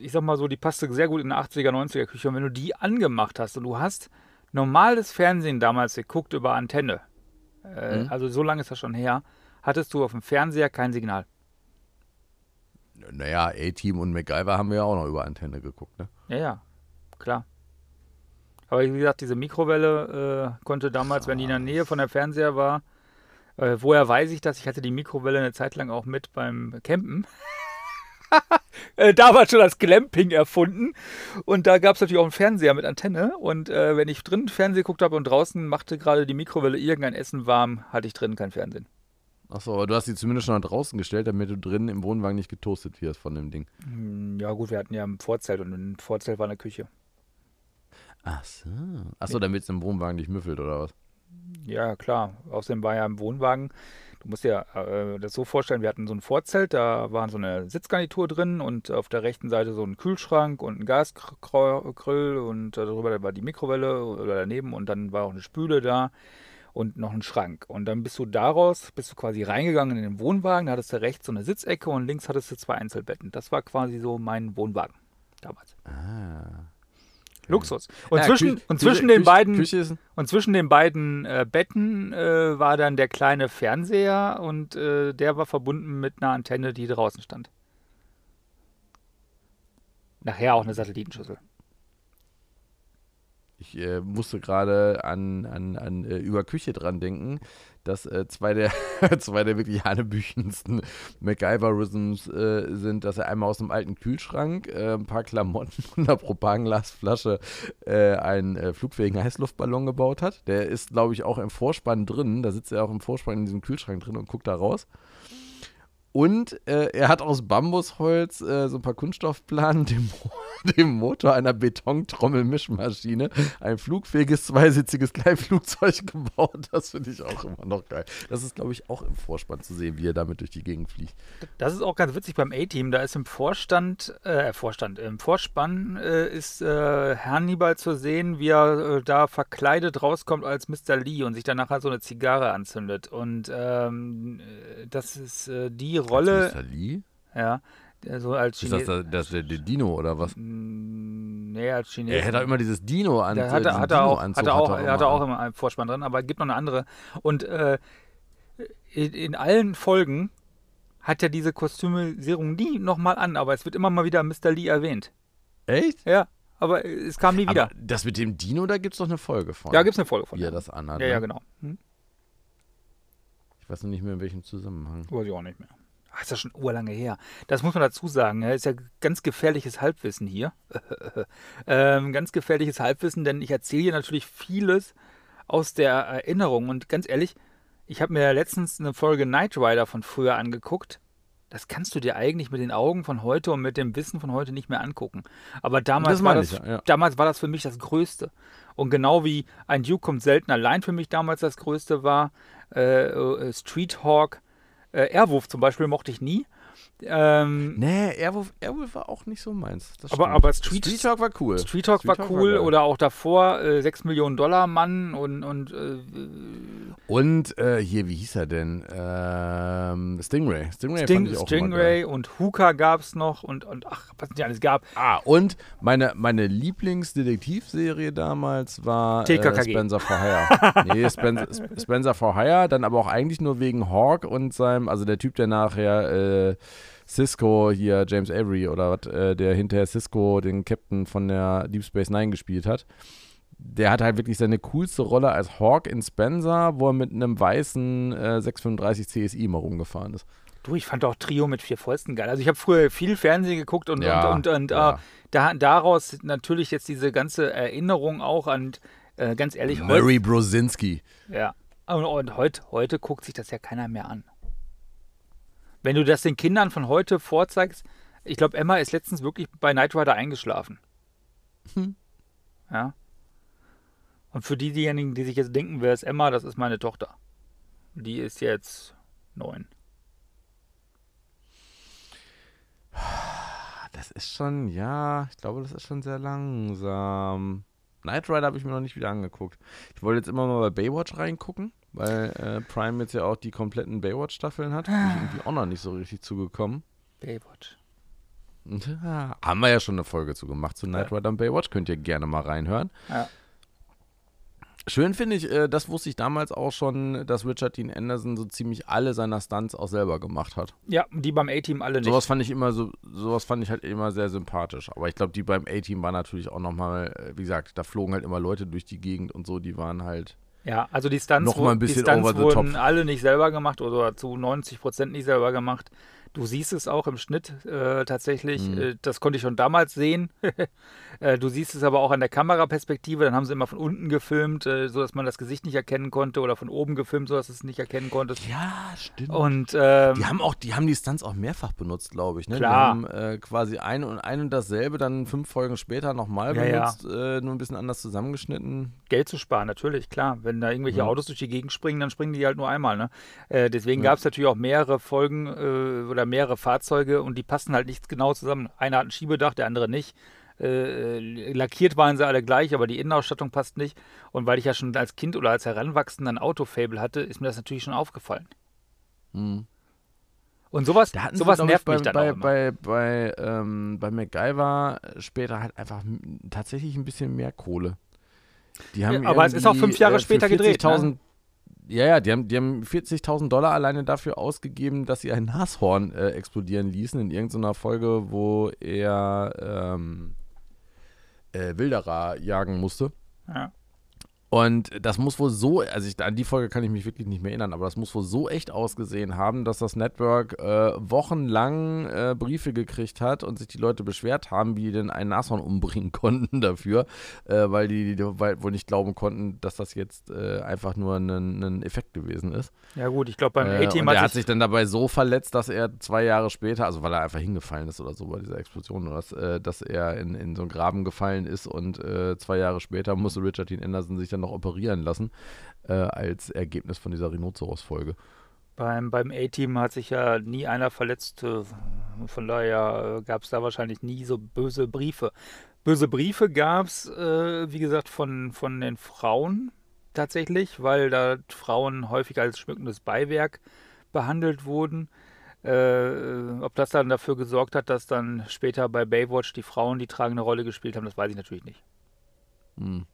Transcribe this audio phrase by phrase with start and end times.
[0.00, 2.28] ich sag mal so, die passte sehr gut in eine 80er, 90er Küche.
[2.28, 4.10] Und wenn du die angemacht hast und du hast
[4.52, 7.00] normales Fernsehen damals geguckt über Antenne,
[7.64, 8.08] äh, Mhm.
[8.10, 9.22] also so lange ist das schon her,
[9.62, 11.26] hattest du auf dem Fernseher kein Signal.
[13.10, 16.08] Naja, A-Team und MacGyver haben wir ja auch noch über Antenne geguckt, ne?
[16.28, 16.62] Ja, ja,
[17.18, 17.44] klar.
[18.68, 22.08] Aber wie gesagt, diese Mikrowelle äh, konnte damals, wenn die in der Nähe von der
[22.08, 22.82] Fernseher war,
[23.56, 24.58] äh, woher weiß ich das?
[24.58, 27.26] Ich hatte die Mikrowelle eine Zeit lang auch mit beim Campen.
[28.96, 30.92] äh, da war schon das Glamping erfunden.
[31.44, 33.36] Und da gab es natürlich auch einen Fernseher mit Antenne.
[33.38, 37.14] Und äh, wenn ich drin Fernsehen geguckt habe und draußen machte gerade die Mikrowelle irgendein
[37.14, 38.86] Essen warm, hatte ich drin kein Fernsehen.
[39.48, 42.34] Achso, aber du hast sie zumindest schon nach draußen gestellt, damit du drinnen im Wohnwagen
[42.34, 43.66] nicht getoastet wirst von dem Ding.
[43.84, 46.88] Hm, Ja gut, wir hatten ja ein Vorzelt und ein Vorzelt war eine Küche.
[48.26, 48.68] Ach so.
[49.20, 50.94] Achso, damit es im Wohnwagen nicht müffelt oder was?
[51.64, 52.32] Ja, klar.
[52.50, 53.70] Außerdem war ja im Wohnwagen,
[54.20, 57.36] du musst dir äh, das so vorstellen, wir hatten so ein Vorzelt, da war so
[57.36, 62.72] eine Sitzgarnitur drin und auf der rechten Seite so ein Kühlschrank und ein Gasgrill und
[62.76, 66.10] darüber war die Mikrowelle oder daneben und dann war auch eine Spüle da
[66.72, 67.64] und noch ein Schrank.
[67.68, 71.00] Und dann bist du daraus, bist du quasi reingegangen in den Wohnwagen, da hattest du
[71.00, 73.30] rechts so eine Sitzecke und links hattest du zwei Einzelbetten.
[73.30, 74.96] Das war quasi so mein Wohnwagen
[75.40, 75.76] damals.
[75.84, 76.72] Ah.
[77.48, 77.88] Luxus.
[78.10, 81.24] Und Ja, zwischen, Kü- und Küche- zwischen den Küche- beiden Küche und zwischen den beiden
[81.24, 86.32] äh, Betten äh, war dann der kleine Fernseher und äh, der war verbunden mit einer
[86.32, 87.50] Antenne, die draußen stand.
[90.20, 91.38] Nachher auch eine Satellitenschüssel.
[93.58, 97.40] Ich äh, musste gerade an, an, an äh, über Küche dran denken,
[97.86, 98.70] dass äh, zwei, der,
[99.18, 100.82] zwei der wirklich hanebüchensten
[101.20, 106.08] MacGyver-Rhythms äh, sind, dass er einmal aus einem alten Kühlschrank äh, ein paar Klamotten und
[106.08, 107.40] einer Propanglasflasche
[107.84, 110.46] äh, einen äh, flugfähigen Heißluftballon gebaut hat.
[110.46, 112.42] Der ist, glaube ich, auch im Vorspann drin.
[112.42, 114.86] Da sitzt er auch im Vorspann in diesem Kühlschrank drin und guckt da raus.
[116.16, 120.08] Und äh, er hat aus Bambusholz äh, so ein paar Kunststoffplanen dem,
[120.64, 123.28] dem Motor einer Betontrommelmischmaschine
[123.60, 126.68] ein flugfähiges zweisitziges Kleinflugzeug gebaut.
[126.72, 128.06] Das finde ich auch immer noch geil.
[128.30, 130.90] Das ist, glaube ich, auch im Vorspann zu sehen, wie er damit durch die Gegend
[130.90, 131.14] fliegt.
[131.58, 132.92] Das ist auch ganz witzig beim A-Team.
[132.92, 138.48] Da ist im Vorstand, äh, Vorstand, im Vorspann äh, ist äh, Hannibal zu sehen, wie
[138.48, 140.96] er äh, da verkleidet rauskommt als Mr.
[140.96, 143.08] Lee und sich dann nachher so eine Zigarre anzündet.
[143.08, 146.44] Und ähm, äh, das ist äh, die Rolle.
[146.44, 146.62] Als Mr.
[146.62, 147.00] Lee?
[147.34, 147.60] Ja.
[148.18, 150.34] So als Ist das, Chine der, das der, der Dino oder was?
[150.36, 152.18] Mm, Nee, als Chinesen.
[152.18, 153.36] Er hätte immer dieses Dino an.
[153.36, 155.40] Der hatte, diesen hat er auch, Dino-Anzug hat er auch, hat er hatte auch immer
[155.40, 156.84] einen Vorspann drin, aber es gibt noch eine andere.
[157.22, 157.78] Und äh,
[158.92, 160.30] in, in allen Folgen
[161.00, 164.50] hat er diese Kostümisierung nie nochmal an, aber es wird immer mal wieder Mr.
[164.52, 165.12] Lee erwähnt.
[165.64, 166.04] Echt?
[166.04, 166.28] Ja,
[166.58, 167.64] aber es kam nie wieder.
[167.64, 169.72] Aber das mit dem Dino, da gibt es doch eine Folge von.
[169.72, 170.38] ja, gibt es eine Folge von.
[170.38, 171.00] Wie er das anhat.
[171.00, 171.12] ja, ne?
[171.12, 171.40] ja, genau.
[171.62, 171.78] Hm?
[173.60, 175.06] Ich weiß noch nicht mehr, in welchem Zusammenhang.
[175.10, 175.70] Weiß ich auch nicht mehr.
[176.16, 177.18] Ach, ist ja schon urlange her.
[177.46, 178.42] Das muss man dazu sagen.
[178.42, 180.52] Ist ja ganz gefährliches Halbwissen hier.
[181.66, 184.94] ähm, ganz gefährliches Halbwissen, denn ich erzähle hier natürlich vieles
[185.46, 186.70] aus der Erinnerung.
[186.70, 187.34] Und ganz ehrlich,
[187.86, 191.00] ich habe mir letztens eine Folge Knight Rider von früher angeguckt.
[191.50, 194.32] Das kannst du dir eigentlich mit den Augen von heute und mit dem Wissen von
[194.32, 195.22] heute nicht mehr angucken.
[195.62, 196.82] Aber damals, Das war, das, ich, ja, ja.
[196.86, 198.32] damals war das für mich das Größte.
[198.74, 202.32] Und genau wie ein Duke kommt selten allein für mich damals das Größte war,
[202.74, 204.40] äh, äh, Street Hawk,
[204.96, 205.08] äh,
[205.48, 206.46] zum Beispiel mochte ich nie.
[207.02, 209.92] Ähm, Nee, Airwolf, Airwolf war auch nicht so meins.
[210.00, 211.58] Das Aber- aber Street- Street Talk war cool.
[211.58, 212.60] Street Talk Street war Talk cool geil.
[212.60, 215.98] oder auch davor äh, 6 Millionen Dollar Mann und, und äh,
[217.06, 218.82] Und äh, hier, wie hieß er denn?
[218.92, 220.70] Ähm, Stingray.
[220.72, 224.10] Stingray Sting, fand ich auch immer Stingray und Hooker gab es noch und, und ach,
[224.18, 224.82] was es nicht alles gab.
[224.94, 229.70] Ah, und meine, meine Lieblingsdetektivserie damals war äh, TKKG.
[229.70, 230.84] Spencer for Hire.
[230.94, 231.46] nee, Spencer,
[231.78, 235.34] Spencer for Hire, dann aber auch eigentlich nur wegen Hawk und seinem, also der Typ,
[235.34, 236.56] der nachher äh,
[237.06, 241.84] Cisco hier, James Avery oder was, äh, der hinterher Cisco, den Captain von der Deep
[241.84, 242.86] Space Nine gespielt hat.
[243.58, 247.38] Der hat halt wirklich seine coolste Rolle als Hawk in Spencer, wo er mit einem
[247.38, 250.26] weißen äh, 635 CSI immer rumgefahren ist.
[250.62, 252.28] Du, ich fand auch Trio mit vier Fäusten geil.
[252.28, 254.94] Also ich habe früher viel Fernsehen geguckt und, Ja, und, und, und ja.
[254.94, 254.96] äh,
[255.30, 258.72] da, daraus natürlich jetzt diese ganze Erinnerung auch an,
[259.16, 261.02] äh, ganz ehrlich, Murray Brosinski.
[261.28, 261.54] Ja.
[261.86, 264.24] Und, und heute, heute guckt sich das ja keiner mehr an.
[265.86, 267.84] Wenn du das den Kindern von heute vorzeigst,
[268.24, 270.80] ich glaube, Emma ist letztens wirklich bei Knight Rider eingeschlafen.
[272.72, 272.94] Ja.
[274.32, 277.14] Und für die, diejenigen, die sich jetzt denken, wer ist Emma, das ist meine Tochter.
[277.94, 278.96] Die ist jetzt
[279.36, 279.68] neun.
[283.92, 287.62] Das ist schon, ja, ich glaube, das ist schon sehr langsam.
[288.02, 289.56] Knight Rider habe ich mir noch nicht wieder angeguckt.
[289.94, 293.50] Ich wollte jetzt immer mal bei Baywatch reingucken, weil äh, Prime jetzt ja auch die
[293.50, 294.86] kompletten Baywatch-Staffeln hat.
[294.86, 296.82] Bin ich irgendwie auch noch nicht so richtig zugekommen.
[297.20, 297.76] Baywatch.
[298.64, 301.70] Ja, haben wir ja schon eine Folge zu gemacht zu Knight Rider und Baywatch.
[301.70, 302.90] Könnt ihr gerne mal reinhören.
[303.08, 303.28] Ja.
[304.88, 308.44] Schön finde ich, äh, das wusste ich damals auch schon, dass Richard Dean Anderson so
[308.44, 310.74] ziemlich alle seiner Stunts auch selber gemacht hat.
[310.86, 312.08] Ja, die beim A-Team alle nicht.
[312.08, 314.90] Sowas fand ich immer so, sowas fand ich halt immer sehr sympathisch.
[314.94, 318.22] Aber ich glaube, die beim A-Team waren natürlich auch nochmal, wie gesagt, da flogen halt
[318.22, 320.36] immer Leute durch die Gegend und so, die waren halt.
[320.66, 323.80] Ja, also die Stunts, Noch mal ein die bisschen Stunts wurden alle nicht selber gemacht
[323.80, 325.92] oder zu 90 Prozent nicht selber gemacht.
[326.36, 328.60] Du siehst es auch im Schnitt äh, tatsächlich.
[328.68, 328.78] Mhm.
[328.78, 330.28] Äh, das konnte ich schon damals sehen.
[331.20, 333.24] äh, du siehst es aber auch an der Kameraperspektive.
[333.24, 336.40] Dann haben sie immer von unten gefilmt, äh, sodass man das Gesicht nicht erkennen konnte
[336.40, 338.46] oder von oben gefilmt, sodass es nicht erkennen konntest.
[338.46, 339.30] Ja, stimmt.
[339.30, 342.50] Und ähm, die haben auch, die haben die Stunts auch mehrfach benutzt, glaube ich.
[342.50, 342.58] Ne?
[342.58, 342.94] Klar.
[342.94, 346.64] Die haben äh, quasi ein und ein und dasselbe dann fünf Folgen später nochmal Ja,
[346.64, 346.80] ja.
[346.80, 348.92] benutzt, Äh, nur ein bisschen anders zusammengeschnitten.
[349.08, 350.36] Geld zu sparen, natürlich, klar.
[350.42, 351.04] Wenn da irgendwelche Ja.
[351.06, 352.98] Autos durch die Gegend springen, dann springen die halt nur einmal.
[352.98, 353.08] Ne?
[353.48, 354.10] Äh, deswegen Ja.
[354.10, 358.08] gab es natürlich auch mehrere Folgen äh, oder mehrere Fahrzeuge und die passen halt nicht
[358.08, 358.68] genau zusammen.
[358.76, 360.16] Einer hat ein Schiebedach, der andere nicht.
[360.58, 363.96] Äh, lackiert waren sie alle gleich, aber die Innenausstattung passt nicht.
[364.32, 367.48] Und weil ich ja schon als Kind oder als Heranwachsender ein Autofable hatte, ist mir
[367.48, 368.48] das natürlich schon aufgefallen.
[369.32, 369.66] Hm.
[370.70, 375.60] Und sowas, sowas nervt bei, mich dann bei, auch bei, bei, ähm, bei MacGyver später
[375.62, 376.02] halt einfach
[376.50, 377.96] tatsächlich ein bisschen mehr Kohle.
[378.94, 381.18] Die haben Ja, aber es ist auch fünf Jahre äh, später gedreht, ne?
[381.86, 385.44] 40.000 Ja, ja, die haben, die haben 40.000 Dollar alleine dafür ausgegeben, dass sie ein
[385.44, 390.34] Nashorn äh, explodieren ließen in irgendeiner Folge, wo er ähm,
[391.52, 393.12] äh, Wilderer jagen musste.
[393.48, 393.72] Ja.
[394.56, 397.42] Und das muss wohl so, also ich, an die Folge kann ich mich wirklich nicht
[397.42, 402.06] mehr erinnern, aber das muss wohl so echt ausgesehen haben, dass das Network äh, wochenlang
[402.06, 405.60] äh, Briefe gekriegt hat und sich die Leute beschwert haben, wie die denn ein Nashorn
[405.60, 407.04] umbringen konnten dafür,
[407.44, 411.16] äh, weil die, die weil wohl nicht glauben konnten, dass das jetzt äh, einfach nur
[411.16, 412.72] ein, Effekt gewesen ist.
[412.94, 415.54] Ja gut, ich glaube beim Äh, A-Team er hat hat sich dann dabei so verletzt,
[415.54, 418.58] dass er zwei Jahre später, also weil er einfach hingefallen ist oder so bei dieser
[418.58, 422.38] Explosion, oder dass, äh, dass er in, in so einen Graben gefallen ist und äh,
[422.38, 425.30] zwei Jahre später musste Richard Dean Anderson sich dann noch operieren lassen,
[425.88, 428.14] äh, als Ergebnis von dieser Rhinoceros-Folge.
[428.76, 431.42] Beim, beim A-Team hat sich ja nie einer verletzt.
[431.42, 431.62] äh,
[432.26, 435.32] Von daher gab es da wahrscheinlich nie so böse Briefe.
[435.82, 439.72] Böse Briefe gab es, äh, wie gesagt, von, von den Frauen
[440.14, 443.60] tatsächlich, weil da Frauen häufig als schmückendes Beiwerk
[444.12, 445.08] behandelt wurden.
[445.62, 450.06] Äh, ob das dann dafür gesorgt hat, dass dann später bei Baywatch die Frauen die
[450.06, 451.82] tragende Rolle gespielt haben, das weiß ich natürlich nicht.
[452.78, 453.06] Hm.